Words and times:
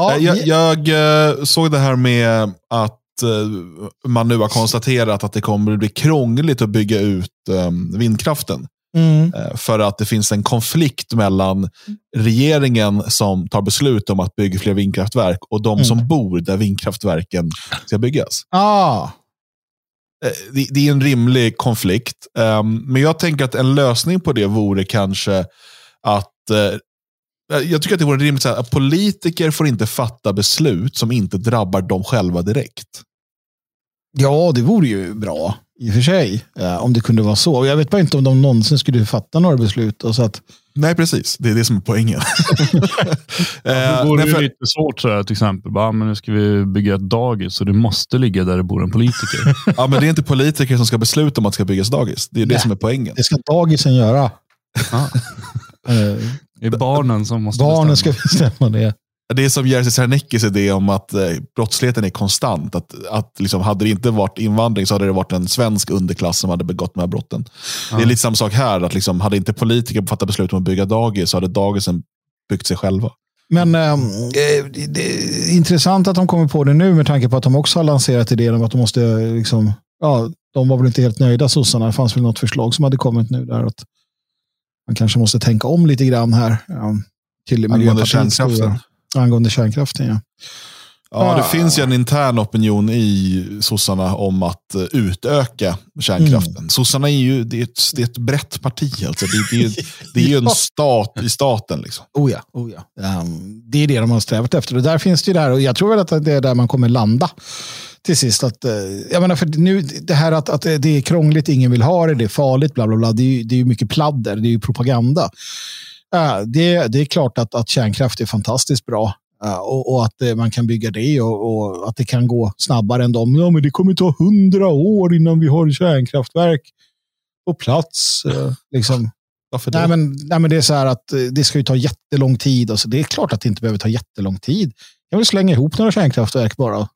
Ja, 0.00 0.16
jag, 0.18 0.46
jag 0.46 0.88
eh, 0.88 1.44
såg 1.44 1.70
det 1.70 1.78
här 1.78 1.96
med 1.96 2.42
att 2.70 3.22
eh, 3.22 4.08
man 4.08 4.28
nu 4.28 4.36
har 4.36 4.48
konstaterat 4.48 5.24
att 5.24 5.32
det 5.32 5.40
kommer 5.40 5.72
att 5.72 5.78
bli 5.78 5.88
krångligt 5.88 6.62
att 6.62 6.68
bygga 6.68 7.00
ut 7.00 7.30
um, 7.50 7.98
vindkraften. 7.98 8.66
Mm. 8.96 9.32
För 9.56 9.78
att 9.78 9.98
det 9.98 10.04
finns 10.04 10.32
en 10.32 10.42
konflikt 10.42 11.14
mellan 11.14 11.68
regeringen 12.16 13.02
som 13.08 13.48
tar 13.48 13.62
beslut 13.62 14.10
om 14.10 14.20
att 14.20 14.36
bygga 14.36 14.58
fler 14.58 14.74
vindkraftverk 14.74 15.38
och 15.50 15.62
de 15.62 15.72
mm. 15.72 15.84
som 15.84 16.08
bor 16.08 16.40
där 16.40 16.56
vindkraftverken 16.56 17.50
ska 17.86 17.98
byggas. 17.98 18.42
Ah. 18.50 19.08
Det, 20.52 20.66
det 20.70 20.88
är 20.88 20.92
en 20.92 21.00
rimlig 21.00 21.56
konflikt. 21.56 22.26
Um, 22.38 22.92
men 22.92 23.02
jag 23.02 23.18
tänker 23.18 23.44
att 23.44 23.54
en 23.54 23.74
lösning 23.74 24.20
på 24.20 24.32
det 24.32 24.46
vore 24.46 24.84
kanske 24.84 25.44
att 26.02 26.32
jag 27.50 27.82
tycker 27.82 27.94
att 27.94 27.98
det 27.98 28.04
vore 28.04 28.24
rimligt 28.24 28.46
att 28.46 28.70
politiker 28.70 29.50
får 29.50 29.66
inte 29.66 29.86
fatta 29.86 30.32
beslut 30.32 30.96
som 30.96 31.12
inte 31.12 31.38
drabbar 31.38 31.82
dem 31.82 32.04
själva 32.04 32.42
direkt. 32.42 33.02
Ja, 34.18 34.52
det 34.54 34.62
vore 34.62 34.88
ju 34.88 35.14
bra 35.14 35.54
i 35.80 35.90
och 35.90 35.94
för 35.94 36.00
sig. 36.00 36.44
om 36.80 36.92
det 36.92 37.00
kunde 37.00 37.22
vara 37.22 37.36
så. 37.36 37.66
Jag 37.66 37.76
vet 37.76 37.90
bara 37.90 38.00
inte 38.00 38.16
om 38.16 38.24
de 38.24 38.42
någonsin 38.42 38.78
skulle 38.78 39.06
fatta 39.06 39.38
några 39.38 39.56
beslut. 39.56 40.04
Och 40.04 40.14
så 40.14 40.22
att... 40.22 40.42
Nej, 40.74 40.94
precis. 40.94 41.36
Det 41.38 41.50
är 41.50 41.54
det 41.54 41.64
som 41.64 41.76
är 41.76 41.80
poängen. 41.80 42.20
ja, 43.62 44.02
det 44.02 44.08
vore 44.08 44.24
ju 44.24 44.32
för... 44.32 44.42
lite 44.42 44.66
svårt 44.66 45.00
så 45.00 45.24
till 45.24 45.34
exempel. 45.34 45.72
Bara, 45.72 45.92
men 45.92 46.08
nu 46.08 46.14
ska 46.14 46.32
vi 46.32 46.66
bygga 46.66 46.94
ett 46.94 47.00
dagis 47.10 47.54
så 47.54 47.64
det 47.64 47.72
måste 47.72 48.18
ligga 48.18 48.44
där 48.44 48.56
det 48.56 48.62
bor 48.62 48.82
en 48.82 48.90
politiker. 48.90 49.56
ja, 49.76 49.86
men 49.86 50.00
det 50.00 50.06
är 50.06 50.10
inte 50.10 50.22
politiker 50.22 50.76
som 50.76 50.86
ska 50.86 50.98
besluta 50.98 51.40
om 51.40 51.46
att 51.46 51.52
det 51.52 51.54
ska 51.54 51.64
byggas 51.64 51.88
dagis. 51.88 52.28
Det 52.28 52.42
är 52.42 52.46
Nej, 52.46 52.56
det 52.56 52.60
som 52.60 52.70
är 52.70 52.76
poängen. 52.76 53.14
Det 53.16 53.24
ska 53.24 53.36
dagisen 53.52 53.94
göra. 53.94 54.30
Det 56.60 56.66
är 56.66 56.70
barnen 56.70 57.26
som 57.26 57.42
måste 57.42 57.64
barnen 57.64 57.88
bestämma. 57.88 58.14
ska 58.14 58.22
bestämma 58.22 58.70
det. 58.70 58.94
Det 59.34 59.44
är 59.44 59.48
som 59.48 59.66
Jerzy 59.66 59.90
Sarneckis 59.90 60.44
idé 60.44 60.72
om 60.72 60.88
att 60.88 61.12
eh, 61.14 61.20
brottsligheten 61.56 62.04
är 62.04 62.10
konstant. 62.10 62.74
Att, 62.74 62.94
att 63.10 63.34
liksom, 63.38 63.62
hade 63.62 63.84
det 63.84 63.90
inte 63.90 64.10
varit 64.10 64.38
invandring 64.38 64.86
så 64.86 64.94
hade 64.94 65.06
det 65.06 65.12
varit 65.12 65.32
en 65.32 65.48
svensk 65.48 65.90
underklass 65.90 66.38
som 66.38 66.50
hade 66.50 66.64
begått 66.64 66.94
de 66.94 67.00
här 67.00 67.06
brotten. 67.06 67.44
Ja. 67.90 67.96
Det 67.96 68.02
är 68.02 68.06
lite 68.06 68.20
samma 68.20 68.36
sak 68.36 68.52
här. 68.52 68.80
Att 68.80 68.94
liksom, 68.94 69.20
hade 69.20 69.36
inte 69.36 69.52
politiker 69.52 70.06
fattat 70.06 70.26
beslut 70.26 70.52
om 70.52 70.58
att 70.58 70.64
bygga 70.64 70.84
dagis 70.84 71.30
så 71.30 71.36
hade 71.36 71.48
dagisen 71.48 72.02
byggt 72.48 72.66
sig 72.66 72.76
själva. 72.76 73.10
Men 73.48 73.74
eh, 73.74 73.96
det 74.88 75.00
är 75.00 75.56
intressant 75.56 76.08
att 76.08 76.14
de 76.14 76.26
kommer 76.26 76.48
på 76.48 76.64
det 76.64 76.74
nu 76.74 76.94
med 76.94 77.06
tanke 77.06 77.28
på 77.28 77.36
att 77.36 77.42
de 77.42 77.56
också 77.56 77.78
har 77.78 77.84
lanserat 77.84 78.32
idén 78.32 78.54
om 78.54 78.62
att 78.62 78.70
de 78.72 78.78
måste, 78.78 79.16
liksom, 79.16 79.72
ja, 80.00 80.30
de 80.54 80.68
var 80.68 80.76
väl 80.76 80.86
inte 80.86 81.02
helt 81.02 81.18
nöjda 81.18 81.48
sossarna. 81.48 81.86
Det 81.86 81.92
fanns 81.92 82.16
väl 82.16 82.22
något 82.22 82.38
förslag 82.38 82.74
som 82.74 82.84
hade 82.84 82.96
kommit 82.96 83.30
nu 83.30 83.44
där. 83.44 83.64
Att 83.64 83.84
man 84.86 84.94
kanske 84.94 85.18
måste 85.18 85.38
tänka 85.38 85.68
om 85.68 85.86
lite 85.86 86.04
grann 86.04 86.32
här. 86.32 86.56
Ja, 86.68 86.96
till 87.48 87.72
angående 87.72 88.06
kärnkraften. 88.06 88.78
Angående 89.16 89.50
kärnkraften, 89.50 90.06
ja. 90.06 90.20
Ja, 91.12 91.34
det 91.34 91.40
ah. 91.40 91.44
finns 91.44 91.78
ju 91.78 91.82
en 91.82 91.92
intern 91.92 92.38
opinion 92.38 92.90
i 92.90 93.46
sossarna 93.60 94.14
om 94.14 94.42
att 94.42 94.74
uh, 94.74 94.82
utöka 94.92 95.78
kärnkraften. 96.00 96.56
Mm. 96.56 96.68
Sossarna 96.68 97.10
är 97.10 97.14
ju 97.14 97.44
det 97.44 97.58
är 97.58 97.62
ett, 97.62 97.80
det 97.94 98.02
är 98.02 98.06
ett 98.06 98.18
brett 98.18 98.62
parti. 98.62 99.04
Alltså. 99.06 99.26
Det, 99.26 99.56
det, 99.56 99.64
är, 99.64 99.86
det 100.14 100.20
är 100.20 100.28
ju 100.28 100.36
en 100.36 100.50
stat 100.50 101.18
i 101.22 101.28
staten. 101.28 101.80
Liksom. 101.80 102.04
Oh 102.14 102.30
ja, 102.30 102.42
oh 102.52 102.70
ja. 102.70 103.20
Um, 103.20 103.62
det 103.70 103.78
är 103.78 103.86
det 103.86 104.00
de 104.00 104.10
har 104.10 104.20
strävat 104.20 104.54
efter. 104.54 104.76
Och 104.76 104.82
där 104.82 104.98
finns 104.98 105.22
det 105.22 105.28
ju 105.28 105.32
där, 105.32 105.50
och 105.50 105.60
jag 105.60 105.76
tror 105.76 105.90
väl 105.90 105.98
att 105.98 106.24
det 106.24 106.32
är 106.32 106.40
där 106.40 106.54
man 106.54 106.68
kommer 106.68 106.88
landa 106.88 107.30
till 108.04 108.16
sist. 108.16 108.44
Att, 108.44 108.64
uh, 108.64 108.72
jag 109.10 109.20
menar, 109.20 109.36
för 109.36 109.46
nu, 109.46 109.82
det 109.82 110.14
här 110.14 110.32
att, 110.32 110.48
att 110.48 110.62
det 110.62 110.86
är 110.86 111.00
krångligt, 111.00 111.48
ingen 111.48 111.70
vill 111.70 111.82
ha 111.82 112.06
det, 112.06 112.14
det 112.14 112.24
är 112.24 112.28
farligt, 112.28 112.74
bla 112.74 112.86
bla 112.86 112.96
bla. 112.96 113.12
Det 113.12 113.22
är 113.22 113.26
ju, 113.26 113.42
det 113.42 113.60
är 113.60 113.64
mycket 113.64 113.90
pladder, 113.90 114.36
det 114.36 114.48
är 114.48 114.50
ju 114.50 114.60
propaganda. 114.60 115.30
Uh, 116.14 116.40
det, 116.46 116.86
det 116.86 117.00
är 117.00 117.04
klart 117.04 117.38
att, 117.38 117.54
att 117.54 117.68
kärnkraft 117.68 118.20
är 118.20 118.26
fantastiskt 118.26 118.86
bra. 118.86 119.14
Uh, 119.44 119.58
och, 119.58 119.94
och, 119.94 120.04
att 120.04 120.36
man 120.36 120.50
kan 120.50 120.66
bygga 120.66 120.90
det 120.90 121.20
och, 121.20 121.56
och, 121.56 121.88
att 121.88 121.96
det 121.96 122.04
kan 122.04 122.26
gå 122.26 122.52
snabbare 122.56 123.04
än 123.04 123.12
dem. 123.12 123.34
Ja, 123.34 123.50
men 123.50 123.62
det 123.62 123.70
kommer 123.70 123.94
ta 123.94 124.14
hundra 124.18 124.68
år 124.68 125.14
innan 125.14 125.40
vi 125.40 125.48
har 125.48 125.70
kärnkraftverk 125.70 126.60
på 127.46 127.54
plats. 127.54 128.22
Liksom. 128.70 129.10
Varför 129.50 129.70
nej, 129.70 129.88
men, 129.88 130.18
nej, 130.22 130.38
men 130.38 130.50
det 130.50 130.56
är 130.56 130.60
så 130.60 130.74
här 130.74 130.86
att 130.86 131.12
det 131.32 131.44
ska 131.44 131.58
ju 131.58 131.64
ta 131.64 131.76
jättelång 131.76 132.38
tid. 132.38 132.70
Alltså, 132.70 132.88
det 132.88 133.00
är 133.00 133.02
klart 133.02 133.32
att 133.32 133.40
det 133.40 133.48
inte 133.48 133.60
behöver 133.60 133.78
ta 133.78 133.88
jättelång 133.88 134.38
tid. 134.38 134.72
Jag 135.08 135.18
vill 135.18 135.26
slänga 135.26 135.52
ihop 135.52 135.78
några 135.78 135.92
kärnkraftverk 135.92 136.56
bara. 136.56 136.88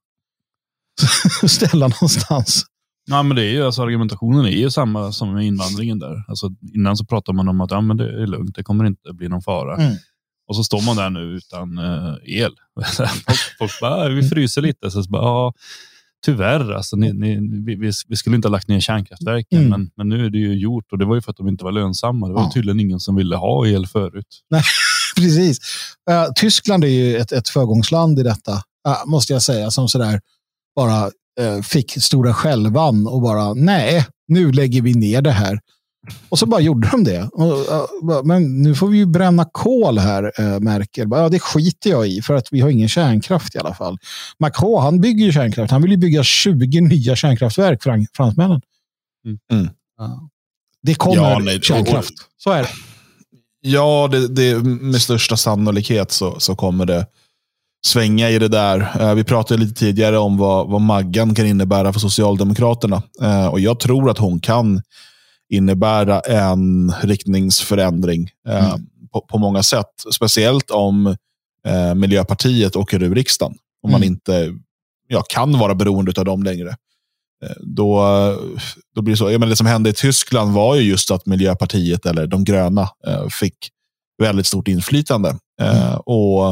Ställa 1.46 1.88
någonstans. 1.88 2.64
Ja, 3.06 3.22
men 3.22 3.36
det 3.36 3.44
är 3.44 3.50
ju, 3.50 3.64
alltså, 3.64 3.82
argumentationen 3.82 4.44
är 4.44 4.50
ju 4.50 4.70
samma 4.70 5.12
som 5.12 5.34
med 5.34 5.44
invandringen 5.44 5.98
där. 5.98 6.24
Alltså, 6.28 6.50
innan 6.74 6.96
så 6.96 7.04
pratar 7.04 7.32
man 7.32 7.48
om 7.48 7.60
att 7.60 7.70
ja, 7.70 7.80
men 7.80 7.96
det 7.96 8.22
är 8.22 8.26
lugnt, 8.26 8.54
det 8.54 8.62
kommer 8.62 8.84
inte 8.84 9.12
bli 9.12 9.28
någon 9.28 9.42
fara. 9.42 9.76
Mm. 9.76 9.96
Och 10.48 10.56
så 10.56 10.64
står 10.64 10.82
man 10.82 10.96
där 10.96 11.10
nu 11.10 11.20
utan 11.20 11.78
uh, 11.78 12.14
el. 12.24 12.52
folk, 13.26 13.38
folk 13.58 13.80
bara, 13.80 14.08
vi 14.08 14.28
fryser 14.28 14.62
lite. 14.62 14.90
Så, 14.90 15.02
så 15.02 15.10
bara, 15.10 15.22
ja, 15.22 15.52
tyvärr, 16.24 16.72
alltså, 16.72 16.96
ni, 16.96 17.12
ni, 17.12 17.36
vi, 17.76 17.92
vi, 18.08 18.16
skulle 18.16 18.36
inte 18.36 18.48
ha 18.48 18.52
lagt 18.52 18.68
ner 18.68 18.80
kärnkraftverken, 18.80 19.58
mm. 19.58 19.70
men, 19.70 19.90
men 19.96 20.08
nu 20.08 20.26
är 20.26 20.30
det 20.30 20.38
ju 20.38 20.58
gjort 20.58 20.92
och 20.92 20.98
det 20.98 21.04
var 21.04 21.14
ju 21.14 21.22
för 21.22 21.30
att 21.30 21.36
de 21.36 21.48
inte 21.48 21.64
var 21.64 21.72
lönsamma. 21.72 22.28
Det 22.28 22.34
var 22.34 22.42
ja. 22.42 22.50
tydligen 22.54 22.80
ingen 22.80 23.00
som 23.00 23.16
ville 23.16 23.36
ha 23.36 23.66
el 23.66 23.86
förut. 23.86 24.42
Nej, 24.50 24.62
precis. 25.16 25.58
Uh, 26.10 26.32
Tyskland 26.36 26.84
är 26.84 26.88
ju 26.88 27.16
ett, 27.16 27.32
ett 27.32 27.48
förgångsland 27.48 28.18
i 28.18 28.22
detta, 28.22 28.52
uh, 28.52 29.06
måste 29.06 29.32
jag 29.32 29.42
säga, 29.42 29.70
som 29.70 29.88
sådär 29.88 30.20
bara 30.76 31.06
uh, 31.40 31.62
fick 31.62 32.02
stora 32.02 32.34
skälvan 32.34 33.06
och 33.06 33.22
bara 33.22 33.54
nej, 33.54 34.06
nu 34.28 34.52
lägger 34.52 34.82
vi 34.82 34.94
ner 34.94 35.22
det 35.22 35.30
här. 35.30 35.60
Och 36.28 36.38
så 36.38 36.46
bara 36.46 36.60
gjorde 36.60 36.88
de 36.90 37.04
det. 37.04 37.30
Men 38.24 38.62
nu 38.62 38.74
får 38.74 38.88
vi 38.88 38.98
ju 38.98 39.06
bränna 39.06 39.44
kol 39.52 39.98
här, 39.98 40.32
äh, 40.38 40.60
Merkel. 40.60 41.08
Ja, 41.10 41.28
det 41.28 41.38
skiter 41.38 41.90
jag 41.90 42.08
i, 42.08 42.22
för 42.22 42.34
att 42.34 42.48
vi 42.50 42.60
har 42.60 42.70
ingen 42.70 42.88
kärnkraft 42.88 43.54
i 43.54 43.58
alla 43.58 43.74
fall. 43.74 43.98
Macron, 44.38 44.82
han 44.82 45.00
bygger 45.00 45.24
ju 45.24 45.32
kärnkraft. 45.32 45.70
Han 45.70 45.82
vill 45.82 45.90
ju 45.90 45.96
bygga 45.96 46.22
20 46.22 46.80
nya 46.80 47.16
kärnkraftverk, 47.16 47.82
frans 47.82 48.08
fransmännen. 48.16 48.60
Mm. 49.26 49.38
Mm. 49.52 49.68
Det 50.82 50.94
kommer 50.94 51.16
ja, 51.16 51.38
nej, 51.38 51.60
kärnkraft. 51.62 52.14
Så 52.36 52.50
är 52.50 52.62
det. 52.62 52.68
Ja, 53.60 54.08
det, 54.12 54.28
det, 54.28 54.64
med 54.64 55.02
största 55.02 55.36
sannolikhet 55.36 56.10
så, 56.10 56.40
så 56.40 56.56
kommer 56.56 56.86
det 56.86 57.06
svänga 57.86 58.30
i 58.30 58.38
det 58.38 58.48
där. 58.48 59.00
Uh, 59.00 59.14
vi 59.14 59.24
pratade 59.24 59.60
lite 59.60 59.74
tidigare 59.74 60.18
om 60.18 60.36
vad, 60.36 60.70
vad 60.70 60.80
Maggan 60.80 61.34
kan 61.34 61.46
innebära 61.46 61.92
för 61.92 62.00
Socialdemokraterna. 62.00 63.02
Uh, 63.22 63.46
och 63.46 63.60
Jag 63.60 63.80
tror 63.80 64.10
att 64.10 64.18
hon 64.18 64.40
kan 64.40 64.82
innebära 65.48 66.20
en 66.20 66.92
riktningsförändring 67.02 68.30
eh, 68.48 68.68
mm. 68.68 68.86
på, 69.12 69.20
på, 69.20 69.38
många 69.38 69.62
sätt. 69.62 69.92
Speciellt 70.14 70.70
om 70.70 71.16
eh, 71.66 71.94
Miljöpartiet 71.94 72.76
åker 72.76 73.02
ur 73.02 73.14
riksdagen. 73.14 73.56
Om 73.82 73.90
mm. 73.90 74.00
man 74.00 74.06
inte 74.06 74.58
ja, 75.08 75.22
kan 75.28 75.58
vara 75.58 75.74
beroende 75.74 76.12
av 76.16 76.24
dem 76.24 76.42
längre. 76.42 76.68
Eh, 77.44 77.56
då, 77.60 78.02
då 78.94 79.02
blir 79.02 79.14
det 79.14 79.18
så. 79.18 79.30
Jag 79.30 79.40
menar, 79.40 79.50
det 79.50 79.56
som 79.56 79.66
hände 79.66 79.90
i 79.90 79.92
Tyskland 79.92 80.52
var 80.54 80.74
ju 80.74 80.82
just 80.82 81.10
att 81.10 81.26
Miljöpartiet, 81.26 82.06
eller 82.06 82.26
de 82.26 82.44
gröna, 82.44 82.88
eh, 83.06 83.28
fick 83.28 83.70
väldigt 84.22 84.46
stort 84.46 84.68
inflytande. 84.68 85.38
Eh, 85.60 85.86
mm. 85.86 85.98
och 86.06 86.48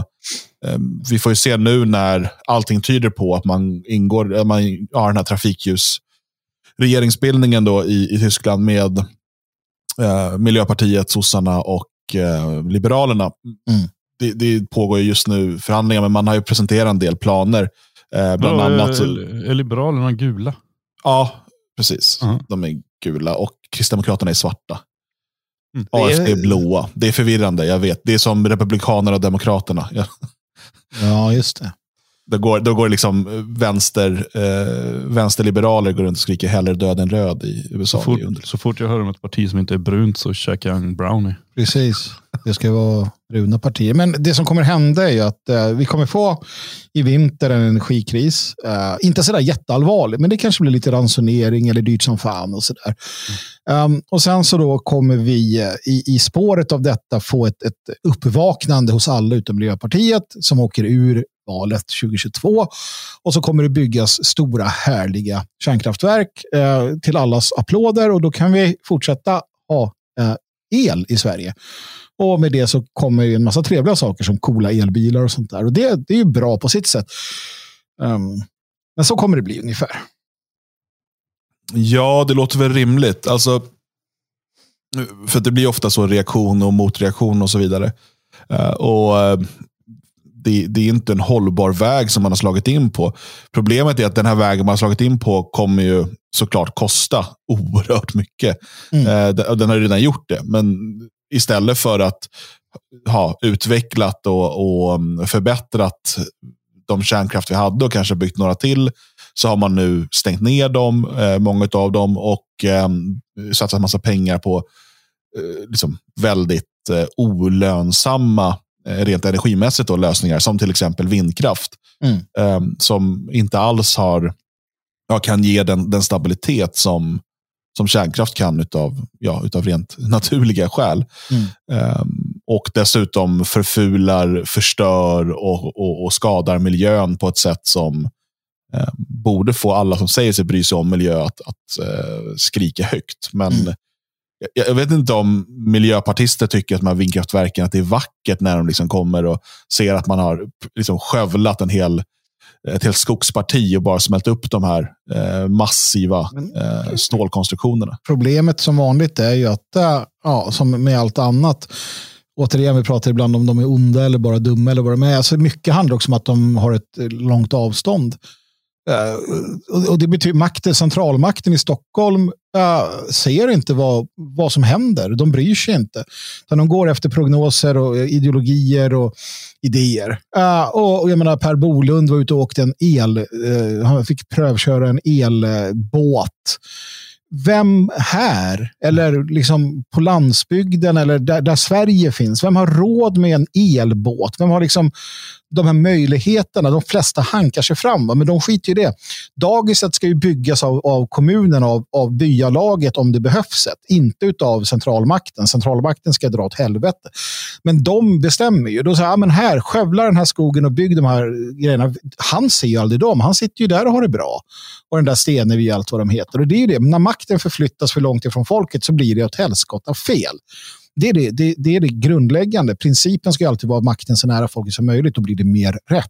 eh, 0.67 0.79
Vi 1.11 1.19
får 1.19 1.33
ju 1.33 1.37
se 1.37 1.57
nu 1.57 1.85
när 1.85 2.31
allting 2.47 2.81
tyder 2.81 3.11
på 3.11 3.35
att 3.35 3.45
man 3.45 3.83
ingår, 3.87 4.45
man 4.45 4.63
har 4.93 5.09
den 5.09 5.17
här 5.17 5.25
trafikljus 5.25 5.99
regeringsbildningen 6.79 7.65
då 7.65 7.85
i, 7.85 8.15
i 8.15 8.19
Tyskland 8.19 8.65
med 8.65 8.99
eh, 9.99 10.39
Miljöpartiet, 10.39 11.11
sossarna 11.11 11.61
och 11.61 11.89
eh, 12.15 12.69
Liberalerna. 12.69 13.25
Mm. 13.71 13.89
Det, 14.19 14.33
det, 14.33 14.71
pågår 14.71 15.01
just 15.01 15.29
nu 15.29 15.59
förhandlingar, 15.59 16.03
men 16.03 16.13
man 16.13 16.29
har 16.29 16.35
ju 16.35 16.43
presenterat 16.43 16.91
en 16.91 16.99
del 16.99 17.17
planer. 17.17 17.69
Eh, 18.15 18.37
bland 18.37 18.61
ja, 18.61 18.65
annat 18.65 19.01
är, 19.01 19.45
är 19.51 19.55
Liberalerna 19.55 20.13
gula? 20.13 20.55
Ja, 21.05 21.31
precis. 21.77 22.19
-huh. 22.23 22.45
De 22.49 22.65
är 22.65 22.83
gula 23.05 23.35
och 23.35 23.51
Kristdemokraterna 23.77 24.31
är 24.31 24.35
svarta. 24.35 24.81
Mm. 25.75 25.87
AFD 25.91 26.33
är 26.33 26.43
blåa. 26.43 26.89
Det 26.95 27.09
är 27.09 27.13
förvirrande, 27.13 27.67
jag 27.67 27.79
vet. 27.79 28.01
Det 28.05 28.15
är 28.15 28.19
som 28.19 28.49
Republikanerna 28.49 29.15
och 29.17 29.21
Demokraterna. 29.21 29.89
Ja, 29.93 30.05
ja 31.01 31.33
just 31.33 31.61
det. 31.61 31.73
Då 32.31 32.39
går, 32.39 32.61
då 32.61 32.75
går 32.75 32.89
liksom 32.89 33.45
vänster, 33.59 34.27
eh, 34.35 35.13
vänsterliberaler 35.15 35.93
går 35.93 36.05
runt 36.05 36.17
och 36.17 36.21
skriker 36.21 36.49
hellre 36.49 36.75
död 36.75 37.01
än 37.01 37.11
röd 37.11 37.45
i 37.45 37.69
USA. 37.71 37.99
Så 37.99 38.05
fort, 38.05 38.21
så 38.45 38.59
fort 38.59 38.81
jag 38.81 38.89
hör 38.89 39.01
om 39.01 39.09
ett 39.09 39.23
parti 39.23 39.51
som 39.51 39.59
inte 39.59 39.75
är 39.75 39.79
brunt 39.79 40.19
så 40.19 40.33
käkar 40.33 40.71
jag 40.71 40.79
en 40.79 40.97
brownie. 40.97 41.35
Precis. 41.55 42.11
Det 42.45 42.55
ska 42.55 42.73
vara 42.73 43.11
bruna 43.33 43.59
partier. 43.59 43.95
Men 43.95 44.15
det 44.19 44.35
som 44.35 44.45
kommer 44.45 44.63
hända 44.63 45.09
är 45.09 45.13
ju 45.13 45.21
att 45.21 45.49
eh, 45.49 45.69
vi 45.69 45.85
kommer 45.85 46.07
få 46.07 46.43
i 46.93 47.03
vinter 47.03 47.51
en 47.51 47.61
energikris. 47.61 48.55
Eh, 48.65 48.97
inte 49.01 49.23
sådär 49.23 49.41
jätteallvarlig, 49.41 50.21
men 50.21 50.31
det 50.31 50.37
kanske 50.37 50.63
blir 50.63 50.73
lite 50.73 50.93
ransonering 50.93 51.69
eller 51.69 51.83
dyrt 51.83 52.03
som 52.03 52.19
fan 52.19 52.55
och 52.55 52.65
sådär. 52.65 52.95
Mm. 53.71 53.93
Um, 53.93 54.03
och 54.11 54.23
sen 54.23 54.45
så 54.45 54.57
då 54.57 54.79
kommer 54.79 55.17
vi 55.17 55.61
eh, 55.61 55.93
i, 55.93 56.03
i 56.07 56.19
spåret 56.19 56.73
av 56.73 56.83
detta 56.83 57.21
få 57.21 57.47
ett, 57.47 57.63
ett 57.63 57.97
uppvaknande 58.09 58.93
hos 58.93 59.09
alla 59.09 59.35
utom 59.35 59.57
Miljöpartiet 59.57 60.25
som 60.41 60.61
åker 60.61 60.85
ur 60.85 61.25
valet 61.47 61.85
2022. 62.03 62.67
Och 63.23 63.35
så 63.35 63.41
kommer 63.41 63.63
det 63.63 63.69
byggas 63.69 64.25
stora 64.25 64.65
härliga 64.65 65.47
kärnkraftverk 65.65 66.29
eh, 66.55 66.97
till 67.03 67.17
allas 67.17 67.53
applåder 67.53 68.11
och 68.11 68.21
då 68.21 68.31
kan 68.31 68.53
vi 68.53 68.77
fortsätta 68.85 69.43
ha 69.69 69.93
eh, 70.21 70.35
el 70.71 71.07
i 71.09 71.17
Sverige. 71.17 71.55
Och 72.19 72.41
med 72.41 72.53
det 72.53 72.67
så 72.67 72.85
kommer 72.93 73.35
en 73.35 73.45
massa 73.45 73.63
trevliga 73.63 73.97
saker 73.97 74.25
som 74.25 74.39
coola 74.39 74.73
elbilar 74.73 75.23
och 75.23 75.31
sånt 75.31 75.51
där. 75.51 75.65
Och 75.65 75.73
det, 75.73 76.07
det 76.07 76.15
är 76.15 76.19
ju 76.19 76.25
bra 76.25 76.59
på 76.59 76.69
sitt 76.69 76.87
sätt. 76.87 77.07
Um, 78.03 78.45
men 78.97 79.05
så 79.05 79.17
kommer 79.17 79.37
det 79.37 79.43
bli 79.43 79.61
ungefär. 79.61 79.91
Ja, 81.73 82.25
det 82.29 82.35
låter 82.35 82.59
väl 82.59 82.73
rimligt. 82.73 83.27
Alltså, 83.27 83.63
för 85.27 85.41
det 85.41 85.51
blir 85.51 85.67
ofta 85.67 85.91
så 85.91 86.07
reaktion 86.07 86.63
och 86.63 86.73
motreaktion 86.73 87.43
och 87.43 87.51
så 87.51 87.59
vidare. 87.59 87.93
Uh, 88.53 88.71
och 88.71 89.15
uh, 89.15 89.47
det, 90.45 90.67
det, 90.67 90.81
är 90.81 90.89
inte 90.89 91.13
en 91.13 91.21
hållbar 91.21 91.73
väg 91.73 92.11
som 92.11 92.23
man 92.23 92.33
har 92.33 92.37
slagit 92.37 92.69
in 92.69 92.91
på. 92.91 93.17
Problemet 93.53 94.01
är 94.01 94.07
att 94.07 94.15
den 94.15 94.27
här 94.27 94.35
vägen 94.35 94.67
man 94.67 94.73
har 94.73 94.77
slagit 94.77 95.01
in 95.01 95.19
på 95.19 95.43
kommer 95.43 95.83
ju 95.83 96.07
såklart 96.37 96.75
kosta 96.75 97.27
oerhört 97.53 98.15
mycket. 98.15 98.59
Mm. 98.93 99.07
Uh, 99.39 99.57
den 99.57 99.71
har 99.71 99.79
redan 99.79 100.03
gjort 100.03 100.25
det, 100.29 100.41
men 100.45 100.77
istället 101.35 101.79
för 101.79 101.99
att 101.99 102.19
ha 103.09 103.39
utvecklat 103.43 104.27
och, 104.27 104.85
och 104.87 104.95
mm, 104.95 105.27
förbättrat 105.27 106.17
de 106.89 107.03
kärnkraft 107.03 107.51
vi 107.51 107.55
hade 107.55 107.85
och 107.85 107.93
kanske 107.93 108.15
byggt 108.15 108.39
några 108.39 108.55
till, 108.55 108.91
så 109.35 109.49
har 109.49 109.57
man 109.57 109.75
nu 109.75 110.09
stängt 110.13 110.41
ner 110.41 110.69
dem, 110.69 111.19
eh, 111.19 111.39
många 111.39 111.69
av 111.73 111.93
dem, 111.93 112.19
och 112.19 112.65
eh, 112.65 112.89
satsat 113.53 113.81
massa 113.81 113.99
pengar 113.99 114.39
på 114.39 114.63
eh, 115.39 115.69
liksom 115.69 115.99
väldigt 116.21 116.65
eh, 116.91 117.07
olönsamma, 117.17 118.49
eh, 118.49 118.57
rent 118.85 119.25
energimässigt, 119.25 119.89
då, 119.89 119.97
lösningar, 119.97 120.39
som 120.39 120.59
till 120.59 120.71
exempel 120.71 121.09
vindkraft. 121.09 121.73
Mm. 122.05 122.19
Ehm, 122.39 122.77
som 122.79 123.29
inte 123.33 123.59
alls 123.59 123.97
har, 123.97 124.35
ja, 125.09 125.19
kan 125.19 125.45
ge 125.45 125.63
den, 125.63 125.91
den 125.91 126.03
stabilitet 126.03 126.77
som, 126.77 127.21
som 127.77 127.89
kärnkraft 127.89 128.35
kan 128.35 128.61
utav, 128.61 129.07
ja, 129.19 129.43
utav 129.45 129.65
rent 129.65 129.97
naturliga 129.99 130.69
skäl. 130.69 131.05
Mm. 131.31 131.45
Um, 132.01 132.35
och 132.47 132.71
dessutom 132.75 133.45
förfular, 133.45 134.43
förstör 134.47 135.31
och, 135.31 135.77
och, 135.77 136.05
och, 136.05 136.13
skadar 136.13 136.59
miljön 136.59 137.19
på 137.19 137.29
ett 137.29 137.39
sätt 137.39 137.61
som 137.63 138.09
um, 138.75 138.95
borde 139.09 139.55
få 139.55 139.73
alla 139.73 139.97
som 139.97 140.09
säger 140.09 140.33
sig 140.33 140.45
bry 140.45 140.65
sig 140.65 140.77
om 140.77 140.91
miljö 140.91 141.23
att, 141.23 141.41
att 141.41 141.87
uh, 141.87 142.35
skrika 142.37 142.85
högt. 142.85 143.29
Men 143.33 143.53
mm. 143.53 143.75
Jag, 144.55 144.69
jag, 144.69 144.75
vet 144.75 144.91
inte 144.91 145.13
om 145.13 145.47
miljöpartister 145.49 146.47
tycker 146.47 146.75
att 146.75 146.81
de 146.81 146.87
här 146.87 146.95
vindkraftverken 146.95 147.65
att 147.65 147.73
det 147.73 147.79
är 147.79 147.83
vackert 147.83 148.41
när 148.41 148.57
de 148.57 148.67
liksom 148.67 148.89
kommer 148.89 149.25
och 149.25 149.39
ser 149.75 149.95
att 149.95 150.07
man 150.07 150.19
har 150.19 150.41
liksom 150.75 150.99
skövlat 150.99 151.61
en 151.61 151.69
hel 151.69 152.03
ett 152.69 152.85
helt 152.85 152.97
skogsparti 152.97 153.77
och 153.77 153.83
bara 153.83 153.99
smält 153.99 154.27
upp 154.27 154.51
de 154.51 154.65
här 154.65 154.89
eh, 155.15 155.49
massiva 155.49 156.21
eh, 156.57 156.95
stålkonstruktionerna. 156.97 157.99
Problemet 158.07 158.61
som 158.61 158.77
vanligt 158.77 159.19
är 159.19 159.35
ju 159.35 159.47
att, 159.47 159.77
äh, 159.77 160.03
ja, 160.25 160.51
som 160.51 160.85
med 160.85 160.99
allt 160.99 161.19
annat, 161.19 161.73
återigen, 162.37 162.77
vi 162.77 162.85
pratar 162.85 163.11
ibland 163.11 163.37
om 163.37 163.47
de 163.47 163.59
är 163.59 163.71
onda 163.71 164.05
eller 164.05 164.19
bara 164.19 164.39
dumma 164.39 164.71
eller 164.71 164.83
vad 164.83 164.93
de 164.93 165.03
är. 165.03 165.17
Alltså 165.17 165.37
mycket 165.37 165.75
handlar 165.75 165.97
också 165.97 166.11
om 166.11 166.15
att 166.15 166.25
de 166.25 166.57
har 166.57 166.73
ett 166.73 167.13
långt 167.13 167.55
avstånd. 167.55 168.15
Uh, 168.91 169.91
och 169.91 169.99
det 169.99 170.09
betyder 170.09 170.39
makten, 170.39 170.75
centralmakten 170.75 171.53
i 171.53 171.59
Stockholm 171.59 172.29
uh, 172.57 173.11
ser 173.11 173.51
inte 173.51 173.75
vad, 173.75 174.07
vad 174.17 174.53
som 174.53 174.63
händer. 174.63 175.11
De 175.17 175.33
bryr 175.33 175.55
sig 175.55 175.75
inte. 175.75 176.05
Utan 176.47 176.59
de 176.59 176.69
går 176.69 176.91
efter 176.91 177.09
prognoser 177.09 177.77
och 177.77 177.97
eh, 177.97 178.13
ideologier 178.13 178.95
och 178.95 179.15
idéer. 179.63 180.19
Uh, 180.37 180.69
och, 180.69 181.03
och, 181.03 181.11
jag 181.11 181.19
menar, 181.19 181.37
Per 181.37 181.55
Bolund 181.55 182.11
var 182.11 182.21
ute 182.21 182.35
och 182.35 182.41
åkte 182.41 182.63
en 182.63 182.75
el, 182.79 183.27
han 183.85 184.05
fick 184.07 184.29
prövköra 184.29 184.89
en 184.89 185.01
elbåt 185.05 186.59
vem 187.35 187.91
här, 187.97 188.73
eller 188.85 189.25
liksom 189.25 189.85
på 189.95 190.01
landsbygden 190.01 190.97
eller 190.97 191.19
där, 191.19 191.41
där, 191.41 191.57
Sverige 191.57 192.13
finns, 192.13 192.45
vem 192.45 192.57
har 192.57 192.67
råd 192.67 193.19
med 193.19 193.35
en 193.35 193.47
elbåt? 193.55 194.37
Vem 194.39 194.51
har 194.51 194.61
liksom 194.61 194.91
de 195.51 195.67
här 195.67 195.73
möjligheterna? 195.73 196.71
De 196.71 196.83
flesta 196.83 197.21
hankar 197.21 197.63
sig 197.63 197.77
fram, 197.77 198.07
men 198.07 198.27
de 198.27 198.41
skiter 198.41 198.71
i 198.73 198.75
det. 198.75 198.95
Dagiset 199.37 199.95
ska 199.95 200.07
ju 200.07 200.15
byggas 200.15 200.63
av, 200.63 200.87
av 200.87 201.07
kommunen, 201.07 201.63
av, 201.63 201.85
av 201.97 202.13
byalaget 202.13 202.97
om 202.97 203.13
det 203.13 203.21
behövs 203.21 203.67
ett, 203.67 203.81
inte 203.89 204.33
av 204.45 204.65
centralmakten. 204.65 205.47
Centralmakten 205.47 206.13
ska 206.13 206.29
dra 206.29 206.43
åt 206.43 206.55
helvete. 206.55 207.09
Men 207.65 207.85
de 207.85 208.21
bestämmer 208.21 208.71
ju. 208.71 208.83
Då 208.83 208.97
säger 208.97 209.11
ja, 209.11 209.17
men 209.17 209.31
här, 209.31 209.61
skövla 209.61 210.05
den 210.05 210.17
här 210.17 210.25
skogen 210.25 210.65
och 210.65 210.73
bygg 210.73 210.97
de 210.97 211.05
här 211.05 211.55
grejerna. 211.63 211.95
Han 212.17 212.51
ser 212.51 212.69
ju 212.69 212.77
aldrig 212.77 213.01
dem. 213.01 213.21
Han 213.21 213.35
sitter 213.35 213.61
ju 213.61 213.67
där 213.67 213.87
och 213.87 213.93
har 213.93 214.03
det 214.03 214.09
bra. 214.09 214.41
Och 214.93 214.99
den 214.99 215.05
där 215.05 215.15
Stenevi, 215.15 215.71
allt 215.71 215.93
vad 215.93 216.01
de 216.01 216.11
heter. 216.11 216.41
Och 216.41 216.47
det 216.47 216.55
är 216.55 216.59
ju 216.59 216.67
det, 216.67 216.79
när 216.79 216.99
makten 216.99 217.39
förflyttas 217.39 217.93
för 217.93 218.01
långt 218.01 218.25
ifrån 218.25 218.45
folket 218.45 218.85
så 218.85 218.93
blir 218.93 219.15
det 219.15 219.25
åt 219.25 219.35
helskotta 219.35 219.95
fel. 219.95 220.39
Det 220.95 221.09
är 221.09 221.13
det, 221.13 221.31
det, 221.31 221.55
det 221.59 221.77
är 221.77 221.81
det 221.81 221.89
grundläggande. 221.89 222.77
Principen 222.77 223.33
ska 223.33 223.49
alltid 223.49 223.69
vara 223.69 223.81
makten 223.81 224.17
så 224.17 224.27
nära 224.27 224.49
folket 224.49 224.75
som 224.75 224.87
möjligt. 224.87 225.15
Då 225.15 225.21
blir 225.21 225.37
det 225.37 225.45
mer 225.45 225.79
rätt. 225.91 226.09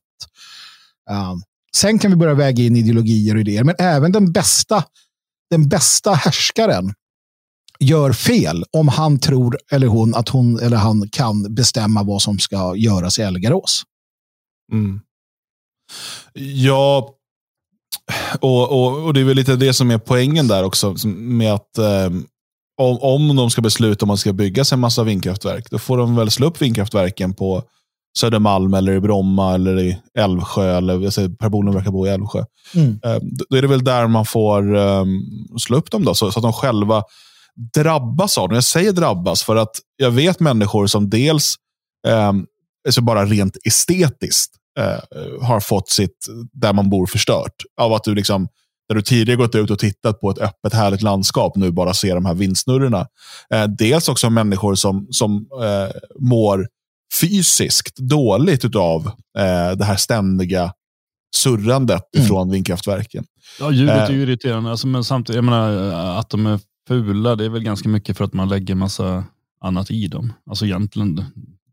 Um, 1.11 1.43
sen 1.77 1.99
kan 1.99 2.11
vi 2.11 2.17
börja 2.17 2.35
väga 2.35 2.65
in 2.65 2.77
ideologier 2.77 3.35
och 3.35 3.41
idéer, 3.41 3.65
men 3.65 3.75
även 3.79 4.13
den 4.13 4.33
bästa, 4.33 4.85
den 5.51 5.69
bästa 5.69 6.13
härskaren 6.13 6.95
gör 7.81 8.13
fel 8.13 8.65
om 8.71 8.89
han 8.89 9.21
tror 9.21 9.59
eller 9.71 9.87
hon 9.87 10.15
att 10.15 10.29
hon 10.29 10.61
eller 10.61 10.77
han 10.77 11.09
kan 11.09 11.55
bestämma 11.55 12.03
vad 12.03 12.23
som 12.23 12.39
ska 12.39 12.77
göras 12.77 13.19
i 13.19 13.23
Elgarås. 13.23 13.83
Mm. 14.73 15.01
Ja, 16.35 17.15
och, 18.41 18.73
och, 18.73 19.05
och, 19.05 19.15
det 19.15 19.21
är 19.21 19.25
väl 19.25 19.37
lite 19.37 19.57
det 19.57 19.73
som 19.73 19.91
är 19.91 19.99
poängen 19.99 20.49
där 20.49 20.65
också. 20.65 20.95
Med 21.15 21.55
att 21.55 21.79
eh, 21.79 22.11
om, 22.79 22.99
om 23.01 23.37
de 23.37 23.51
ska 23.51 23.63
besluta 23.63 24.05
om 24.05 24.09
man 24.09 24.19
ska 24.19 24.33
bygga 24.33 24.65
sig 24.65 24.77
en 24.77 24.81
massa 24.81 25.03
vindkraftverk, 25.03 25.71
då 25.71 25.79
får 25.79 25.99
de 25.99 26.17
väl 26.17 26.31
slå 26.31 26.47
upp 26.47 26.63
vindkraftverken 26.63 27.35
på 27.35 27.63
Södermalm, 28.19 28.75
eller 28.75 28.93
i 28.93 29.01
Bromma, 29.01 29.55
eller 29.55 29.81
i 29.81 29.99
Älvsjö. 30.19 30.77
Eller, 30.77 31.01
jag 31.01 31.13
säger, 31.13 31.29
per 31.29 31.49
Bolund 31.49 31.75
verkar 31.75 31.91
bo 31.91 32.07
i 32.07 32.11
Älvsjö. 32.11 32.45
Mm. 32.75 33.01
Eh, 33.05 33.19
då 33.49 33.57
är 33.57 33.63
det 33.63 33.69
väl 33.69 33.85
där 33.85 34.07
man 34.07 34.27
får 34.27 34.75
um, 34.75 35.23
slå 35.59 35.77
upp 35.77 35.91
dem, 35.91 36.05
då, 36.05 36.15
så, 36.15 36.33
så, 36.33 36.39
att 36.39 36.43
de 36.43 36.53
själva 36.53 37.03
drabbas 37.75 38.39
av 38.39 38.49
dem. 38.49 38.55
Jag 38.55 38.65
säger 38.65 38.93
drabbas 38.93 39.43
för 39.43 39.57
att 39.57 39.77
jag 39.97 40.11
vet 40.11 40.41
människor 40.41 40.87
som 40.87 41.11
dels, 41.11 41.55
um, 42.09 42.47
alltså 42.87 43.01
bara 43.01 43.25
rent 43.25 43.57
estetiskt, 43.65 44.55
uh, 44.81 45.45
har 45.45 45.61
fått 45.61 45.89
sitt 45.89 46.27
där 46.53 46.73
man 46.73 46.91
bor 46.91 47.07
förstört. 47.07 47.63
Av 47.81 47.93
att 47.93 48.05
du 48.05 48.15
liksom 48.15 48.49
där 48.89 48.95
du 48.97 49.03
tidigare 49.03 49.37
gått 49.37 49.55
ut 49.55 49.71
och 49.71 49.79
tittat 49.79 50.21
på 50.21 50.31
ett 50.31 50.39
öppet 50.39 50.75
härligt 50.75 51.03
landskap, 51.03 51.57
nu 51.57 51.71
bara 51.71 51.95
ser 51.95 52.15
de 52.15 52.27
här 52.27 52.35
vindsnurrorna. 52.35 53.07
Eh, 53.55 53.65
dels 53.65 54.09
också 54.09 54.31
människor 54.31 54.75
som, 54.75 55.07
som 55.11 55.47
eh, 55.63 55.97
mår 56.21 56.69
fysiskt 57.21 57.97
dåligt 57.97 58.77
av 58.77 59.07
eh, 59.39 59.77
det 59.77 59.85
här 59.85 59.97
ständiga 59.97 60.73
surrandet 61.37 62.03
mm. 62.17 62.29
från 62.29 62.51
vindkraftverken. 62.51 63.25
Ja, 63.61 63.71
ljudet 63.71 64.09
är 64.09 64.13
ju 64.13 64.17
eh, 64.17 64.23
irriterande. 64.23 64.71
Alltså, 64.71 64.87
men 64.87 65.05
samtidigt, 65.05 65.37
jag 65.37 65.45
menar, 65.45 65.93
att 66.19 66.31
de 66.31 66.47
är 66.47 66.61
fula, 66.89 67.37
det 67.37 67.45
är 67.45 67.49
väl 67.49 67.63
ganska 67.63 67.89
mycket 67.89 68.17
för 68.17 68.25
att 68.25 68.33
man 68.33 68.49
lägger 68.49 68.75
massa 68.75 69.25
annat 69.61 69.91
i 69.91 70.07
dem. 70.07 70.33
Alltså 70.51 70.65
egentligen, 70.65 71.25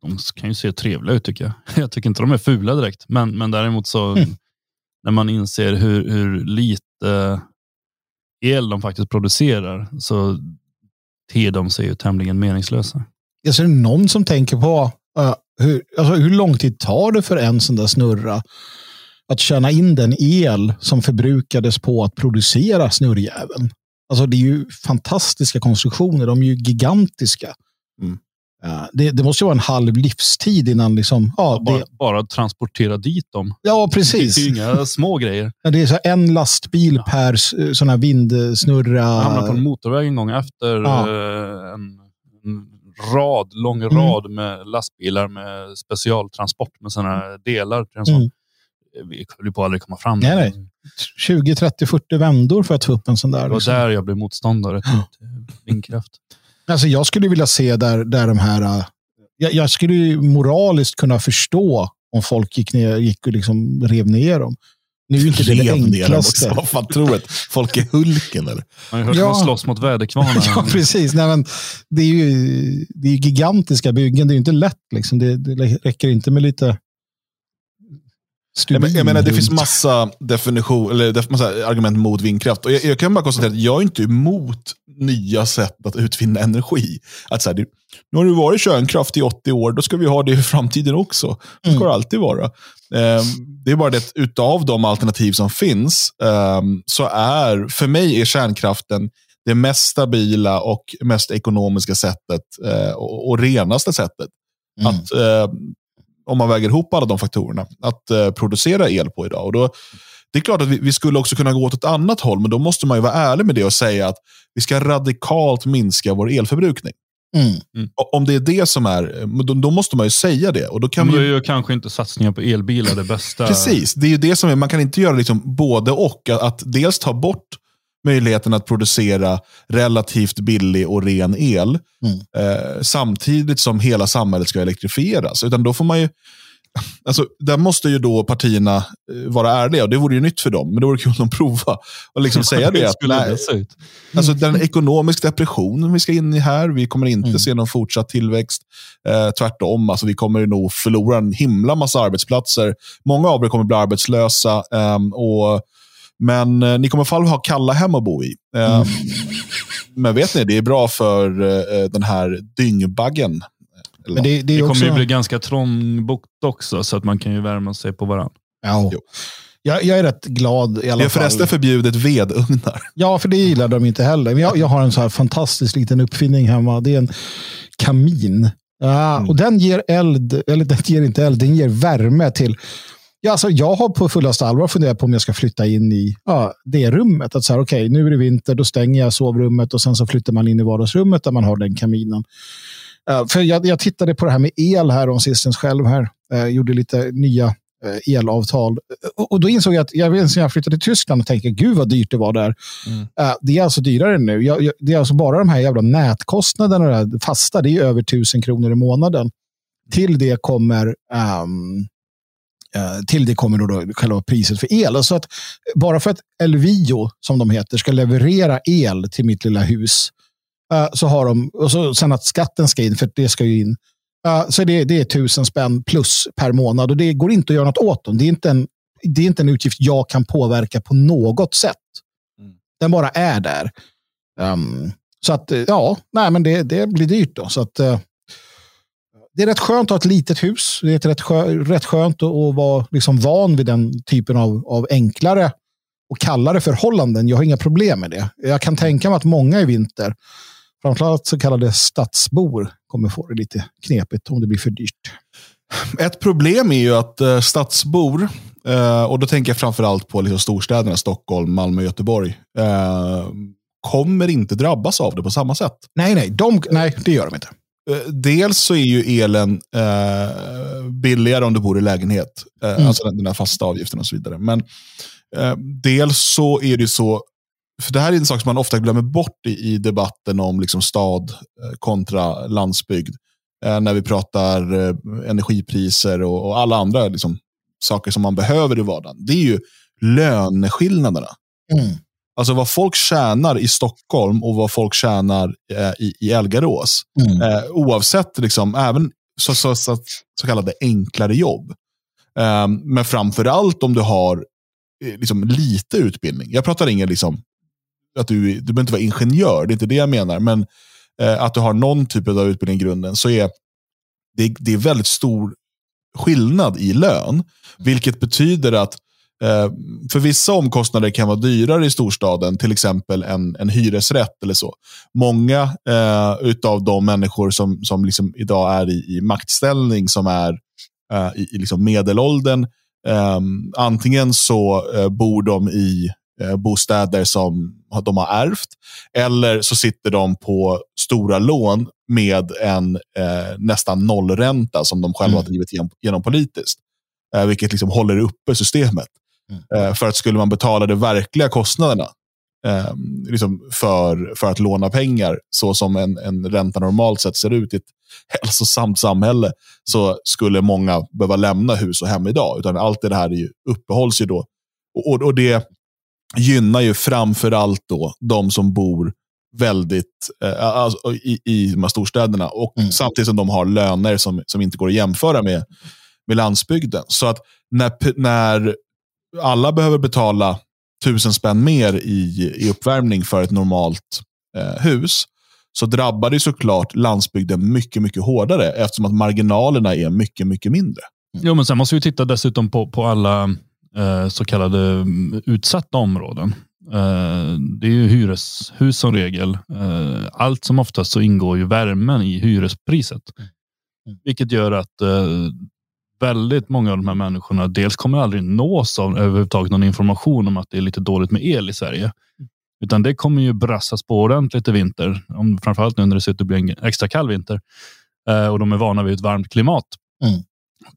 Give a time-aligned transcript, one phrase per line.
[0.02, 1.54] de kan ju se trevliga ut tycker jag.
[1.84, 4.30] Jag tycker inte de är fula direkt, men, men däremot så mm.
[5.04, 7.42] när man inser hur, hur lite
[8.46, 10.40] el de faktiskt producerar så
[11.34, 13.04] ter de sig ju tämligen meningslösa.
[13.42, 17.38] Jag ser någon som tänker på uh, hur, alltså hur lång tid tar det för
[17.38, 18.42] en sån där snurra
[19.32, 23.72] att tjäna in den el som förbrukades på att producera snurrjäveln.
[24.10, 27.54] Alltså det är ju fantastiska konstruktioner, de är ju gigantiska.
[28.02, 28.20] Mm.
[28.94, 31.34] Det, det, måste ju vara en halv livstid innan liksom...
[31.38, 31.86] Ja, bara, det...
[31.92, 33.54] bara transportera dit dem.
[33.62, 34.36] Ja, precis.
[34.36, 35.52] Det är ju inga små grejer.
[35.64, 37.04] Ja, det är så en lastbil ja.
[37.12, 37.36] per
[37.74, 39.00] sån här vindsnurra.
[39.00, 41.10] Jag hamnade på en motorväg en gång efter ja.
[41.10, 42.00] Eh, en,
[42.46, 42.66] en,
[43.14, 43.98] rad, lång mm.
[43.98, 44.36] rad mm.
[44.36, 47.86] med lastbilar med specialtransport med sådana delar.
[47.86, 48.16] Till en sån.
[48.16, 48.30] Mm.
[49.10, 50.20] Vi höll på att aldrig komma fram.
[50.20, 50.68] Nej, nej.
[51.18, 53.44] 20, 30, 40 vändor för att få upp en sån där.
[53.44, 53.74] Det var liksom.
[53.74, 55.04] där jag blev motståndare till
[55.66, 56.12] vindkraft.
[56.70, 58.62] Alltså jag skulle vilja se där, där de här...
[58.62, 58.86] Äh,
[59.38, 64.40] jag, jag skulle moraliskt kunna förstå om folk gick, ner, gick och liksom rev ner
[64.40, 64.56] dem.
[65.10, 66.18] Nu är ju inte det det enklaste.
[66.18, 66.54] också.
[66.56, 67.16] Vad fan tror du?
[67.16, 68.64] att Folk är Hulken eller?
[68.92, 69.26] Man har ju hört Ja.
[69.26, 70.44] dem slåss mot väderkvarnar.
[70.56, 71.14] Ja, precis.
[71.14, 71.46] Nej, men
[71.90, 74.28] det, är ju, det är ju gigantiska byggen.
[74.28, 74.78] Det är ju inte lätt.
[74.96, 75.20] Liksom.
[75.20, 76.78] Det, det räcker inte med lite
[78.68, 82.66] Jag, men, jag menar, det stubin finns massa, definition, eller massa argument mot vindkraft.
[82.66, 86.40] Och jag, jag kan bara konstatera att jag är inte emot nya sätt att utvinna
[86.40, 87.00] energi.
[87.30, 87.66] Att så här, det,
[88.12, 90.96] nu har det varit kärnkraft i 80 år, då ska vi ha det i framtiden
[90.96, 91.28] också.
[91.28, 91.84] Så ska Mm.
[91.84, 92.46] det alltid vara.
[92.96, 93.24] Ehm,
[93.66, 98.22] det är bara det att utav de alternativ som finns, ehm, så är, för mig
[98.22, 99.10] är kärnkraften
[99.46, 104.28] det mest stabila och mest ekonomiska sättet eh, och, renaste sättet
[104.82, 104.96] Mm.
[104.96, 105.54] att, eh,
[106.26, 109.46] om man väger ihop alla de faktorerna, att eh, producera el på idag.
[109.46, 109.70] Och då,
[110.34, 112.50] det är klart att vi, vi skulle också kunna gå åt ett annat håll, men
[112.52, 114.18] då måste man ju vara ärlig med det och säga att
[114.56, 116.94] vi ska radikalt minska vår elförbrukning.
[117.36, 117.90] Mm.
[117.96, 120.68] Och Om det är det som är, då, då måste man ju säga det.
[120.68, 123.48] Och då kan Men då ju, är ju kanske inte satsningar på elbilar det bästa.
[123.48, 126.30] Precis, det är ju det som är, man kan inte göra liksom både och.
[126.30, 127.48] Att, att dels ta bort
[128.06, 132.20] möjligheten att producera relativt billig och ren el Mm.
[132.38, 135.44] eh, samtidigt som hela samhället ska elektrifieras.
[135.44, 136.10] Utan då får man ju,
[137.06, 138.84] alltså, där måste ju då partierna eh,
[139.32, 140.70] vara ärliga och det vore ju nytt för dem.
[140.70, 141.78] Men det vore kul att prova
[142.14, 142.86] och liksom säga det.
[142.90, 143.38] Att, nej?
[144.16, 147.40] Alltså den ekonomiska depressionen vi ska in i här, vi kommer inte Mm.
[147.40, 148.62] se någon fortsatt tillväxt.
[149.10, 152.76] Eh, tvärtom, alltså vi kommer nog förlora en himla massa arbetsplatser.
[153.06, 154.64] Många av er kommer bli arbetslösa.
[154.72, 155.62] ehm, och,
[156.20, 158.36] men eh, ni kommer i alla fall ha kalla hem att bo i.
[158.56, 158.88] Eh, Mm.
[159.96, 163.42] Men vet ni, det är bra för eh, den här dyngbaggen.
[164.10, 164.86] Eller Men det, det Det är kommer också...
[164.86, 168.34] ju bli ganska trångbott också, så att man kan ju värma sig på varandra.
[168.66, 168.90] ja.
[168.94, 169.00] Jo.
[169.62, 171.22] jag, jag är rätt glad i det alla är fall.
[171.22, 172.82] förresten förbjudet vedugnar.
[172.96, 174.32] Ja, för det gillar de inte heller.
[174.34, 176.82] Men jag, jag har en så här fantastisk liten uppfinning hemma.
[176.82, 177.10] Det är en
[177.78, 178.50] kamin.
[178.80, 179.30] Ja, Mm.
[179.30, 182.56] Och den ger eld, eller den ger inte eld, den ger värme till...
[183.22, 186.16] Ja, alltså, jag har på fullaste allvar funderat på om jag ska flytta in i
[186.26, 187.36] ja, det rummet.
[187.36, 190.08] Att så här, okej, nu är det vinter, då stänger jag sovrummet och sen så
[190.08, 192.24] flyttar man in i vardagsrummet där man har den kaminen.
[193.10, 196.10] Eh, för jag, jag tittade på det här med el här om sistens själv här.
[196.34, 197.46] Eh, gjorde lite nya
[197.86, 198.78] eh, elavtal.
[199.30, 201.78] Och, då insåg jag att jag vet när jag flyttade till Tyskland och tänkte gud
[201.78, 202.56] vad dyrt det var där.
[202.88, 203.08] Mm.
[203.42, 204.44] Det är alltså dyrare nu.
[204.44, 207.82] Jag, jag, det är alltså bara de här jävla nätkostnaderna, det här fasta, det är
[207.82, 209.32] över tusen kronor i månaden.
[209.92, 211.46] Till det kommer eh,
[213.08, 215.04] till det kommer då, då själva priset för el.
[215.04, 215.26] Så att
[215.76, 220.10] bara för att Elvio, som de heter, ska leverera el till mitt lilla hus,
[220.94, 223.76] så har de, och så, sen att skatten ska in, för det ska ju in,
[224.28, 227.56] eh, så det, det är tusen spänn plus per månad och det går inte att
[227.56, 228.18] göra något åt dem.
[228.18, 228.68] Det är inte en,
[229.04, 231.76] det är inte en utgift jag kan påverka på något sätt.
[232.40, 232.54] Mm.
[232.80, 233.72] Den bara är där.
[234.40, 234.92] Ehm,
[235.26, 237.50] så att, eh, ja, nej, men det, det blir dyrt då.
[237.50, 238.00] Så att, eh,
[239.34, 240.80] det är rätt skönt att ha ett litet hus.
[240.82, 244.64] Det är rätt, skö, rätt skönt att, att vara liksom van vid den typen av,
[244.68, 245.52] av enklare
[246.10, 247.28] och kallare förhållanden.
[247.28, 248.30] Jag har inga problem med det.
[248.38, 250.16] Jag kan tänka mig att många i vinter,
[250.82, 255.12] framförallt så kallade stadsbor, kommer få det lite knepigt om det blir för dyrt.
[256.00, 258.30] Ett problem är ju att eh, stadsbor,
[258.68, 263.28] eh, och då tänker jag framförallt på liksom, storstäderna Stockholm, Malmö, Göteborg, eh,
[263.82, 265.78] kommer inte drabbas av det på samma sätt.
[265.96, 267.48] Nej, nej, de, nej det gör de inte.
[268.08, 272.44] Dels så är ju elen eh, billigare om du bor i lägenhet.
[272.64, 272.88] Eh, Mm.
[272.88, 274.38] Alltså den, den fasta avgiften och så vidare.
[274.38, 274.64] Men
[275.38, 277.22] eh, dels så är det så,
[277.82, 280.60] för det här är en sak som man ofta glömmer bort i, i debatten om
[280.60, 283.16] liksom stad eh, kontra landsbygd.
[283.66, 284.96] Eh, när vi pratar eh,
[285.30, 287.38] energipriser och, och alla andra liksom,
[287.84, 289.26] saker som man behöver i vardagen.
[289.26, 289.60] Det är ju
[290.02, 291.28] löneskillnaderna.
[291.74, 291.96] Mm.
[292.36, 297.02] Alltså vad folk tjänar i Stockholm och vad folk tjänar eh, i, i Elgarås.
[297.22, 297.42] Mm.
[297.42, 299.98] Eh, oavsett, liksom, även så, så, så,
[300.42, 301.72] så kallade enklare jobb.
[302.40, 304.46] Eh, men framför allt om du har
[305.18, 306.52] liksom, lite utbildning.
[306.52, 307.42] Jag pratar ingen liksom,
[308.20, 310.40] att du, du behöver inte vara ingenjör, det är inte det jag menar.
[310.40, 310.66] Men
[311.22, 313.50] eh, att du har någon typ av utbildning i grunden, så är
[314.38, 315.54] det, det är väldigt stor
[316.18, 317.44] skillnad i lön.
[317.78, 318.98] Vilket betyder att
[319.44, 319.72] eh,
[320.12, 324.74] för vissa omkostnader kan vara dyrare i storstaden, till exempel en, en hyresrätt eller så.
[325.14, 330.58] Många eh, utav de människor som, som liksom idag är i, i maktställning, som är
[331.14, 332.64] eh, i, i liksom medelåldern,
[333.08, 333.40] eh,
[333.78, 336.10] antingen så eh, bor de i
[336.58, 338.68] bostäder som de har ärvt,
[339.18, 345.38] eller så sitter de på stora lån med en eh, nästan nollränta som de själva
[345.38, 345.46] Mm.
[345.46, 346.80] har drivit igenom, igenom politiskt.
[347.36, 349.08] Eh, vilket liksom håller uppe systemet.
[349.52, 349.64] Mm.
[349.90, 352.08] Eh, för att skulle man betala de verkliga kostnaderna
[352.68, 352.94] eh,
[353.30, 357.74] liksom för, för att låna pengar, så som en, en ränta normalt sett ser ut
[357.74, 357.84] i ett
[358.42, 359.52] hälsosamt samhälle,
[359.84, 362.60] så skulle många behöva lämna hus och hem idag.
[362.60, 364.46] Utan allt det här är ju, uppehålls ju då
[364.96, 365.68] Och, och det
[366.38, 369.14] gynnar ju framför allt då de som bor
[369.58, 372.48] väldigt eh, alltså, i, i de här storstäderna.
[372.48, 372.92] Och mm.
[372.92, 375.64] Samtidigt som de har löner som, som inte går att jämföra med,
[376.28, 377.04] med landsbygden.
[377.08, 377.38] Så att
[377.72, 378.76] när, när
[379.42, 380.60] alla behöver betala
[381.04, 384.22] tusen spänn mer i, i uppvärmning för ett normalt
[384.58, 385.24] eh, hus,
[385.72, 391.04] så drabbar det såklart landsbygden mycket, mycket hårdare eftersom att marginalerna är mycket, mycket mindre.
[391.38, 393.56] Jo, men sen måste vi titta dessutom på, på alla
[394.30, 396.54] så kallade mm, utsatta områden.
[396.94, 399.54] Eh, det är ju hyreshus som regel.
[399.54, 403.22] Eh, allt som oftast så ingår ju värmen i hyrespriset.
[403.38, 403.50] Mm.
[404.08, 404.20] Mm.
[404.24, 405.28] Vilket gör att eh,
[406.20, 410.58] väldigt många av de här människorna dels kommer aldrig nås av överhuvudtaget någon information om
[410.58, 412.12] att det är lite dåligt med el i Sverige.
[412.84, 415.26] Utan det kommer ju brassas på ordentligt i vinter.
[415.28, 417.62] Om, framförallt nu när det ser ut att bli en extra kall vinter.
[418.52, 419.86] och de är vana vid ett varmt klimat.
[420.24, 420.42] Mm.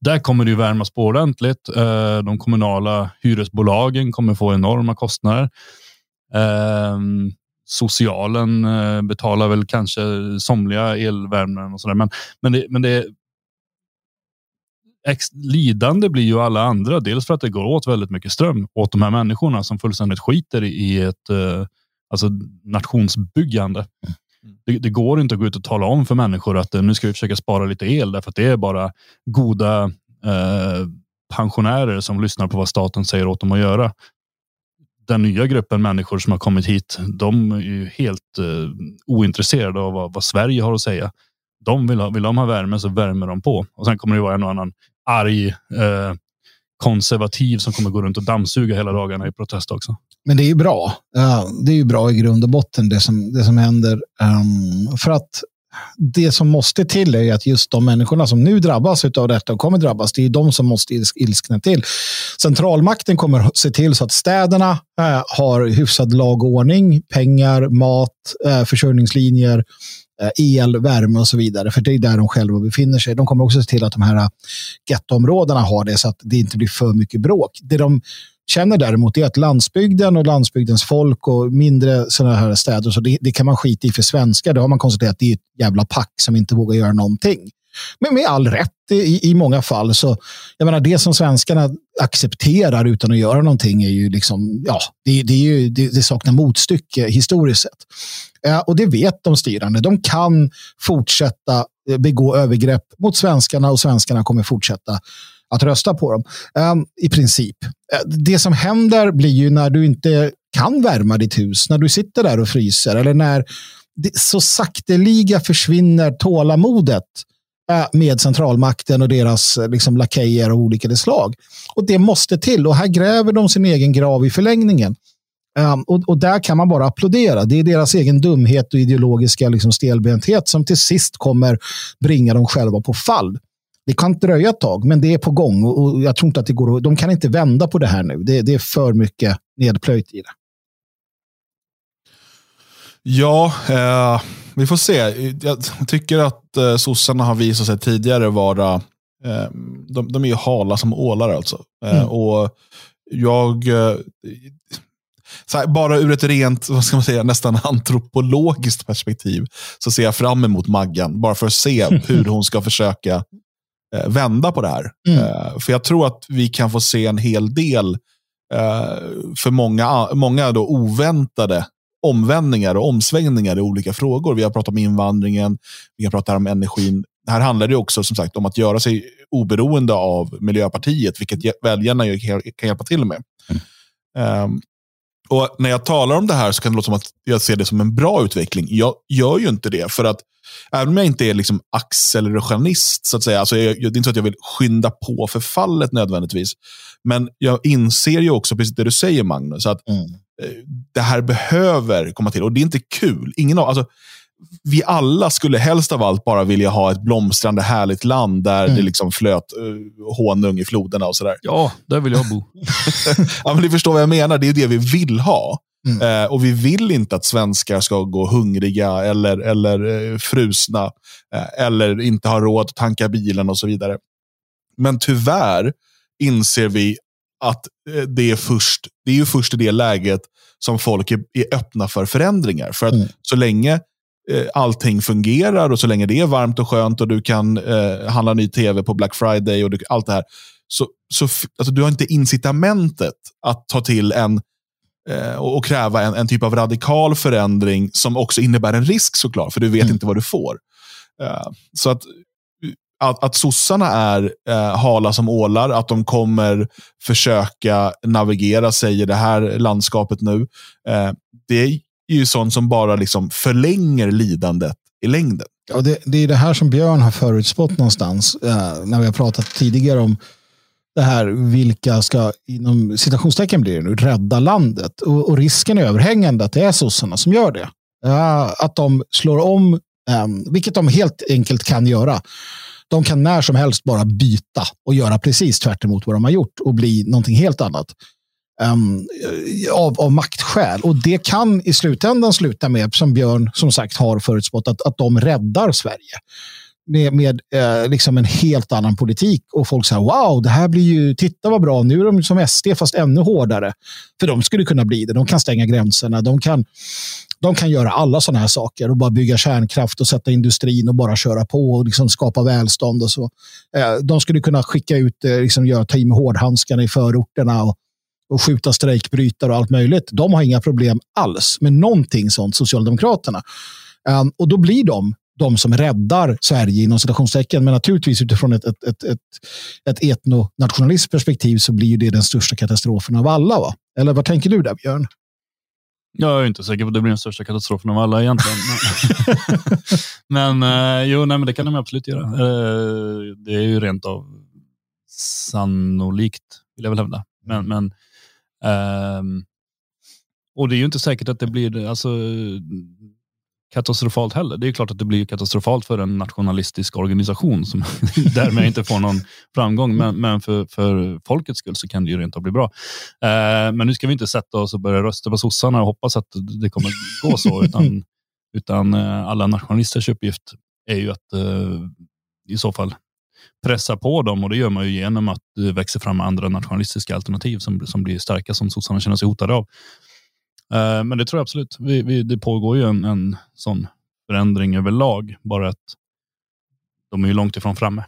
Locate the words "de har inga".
320.12-320.60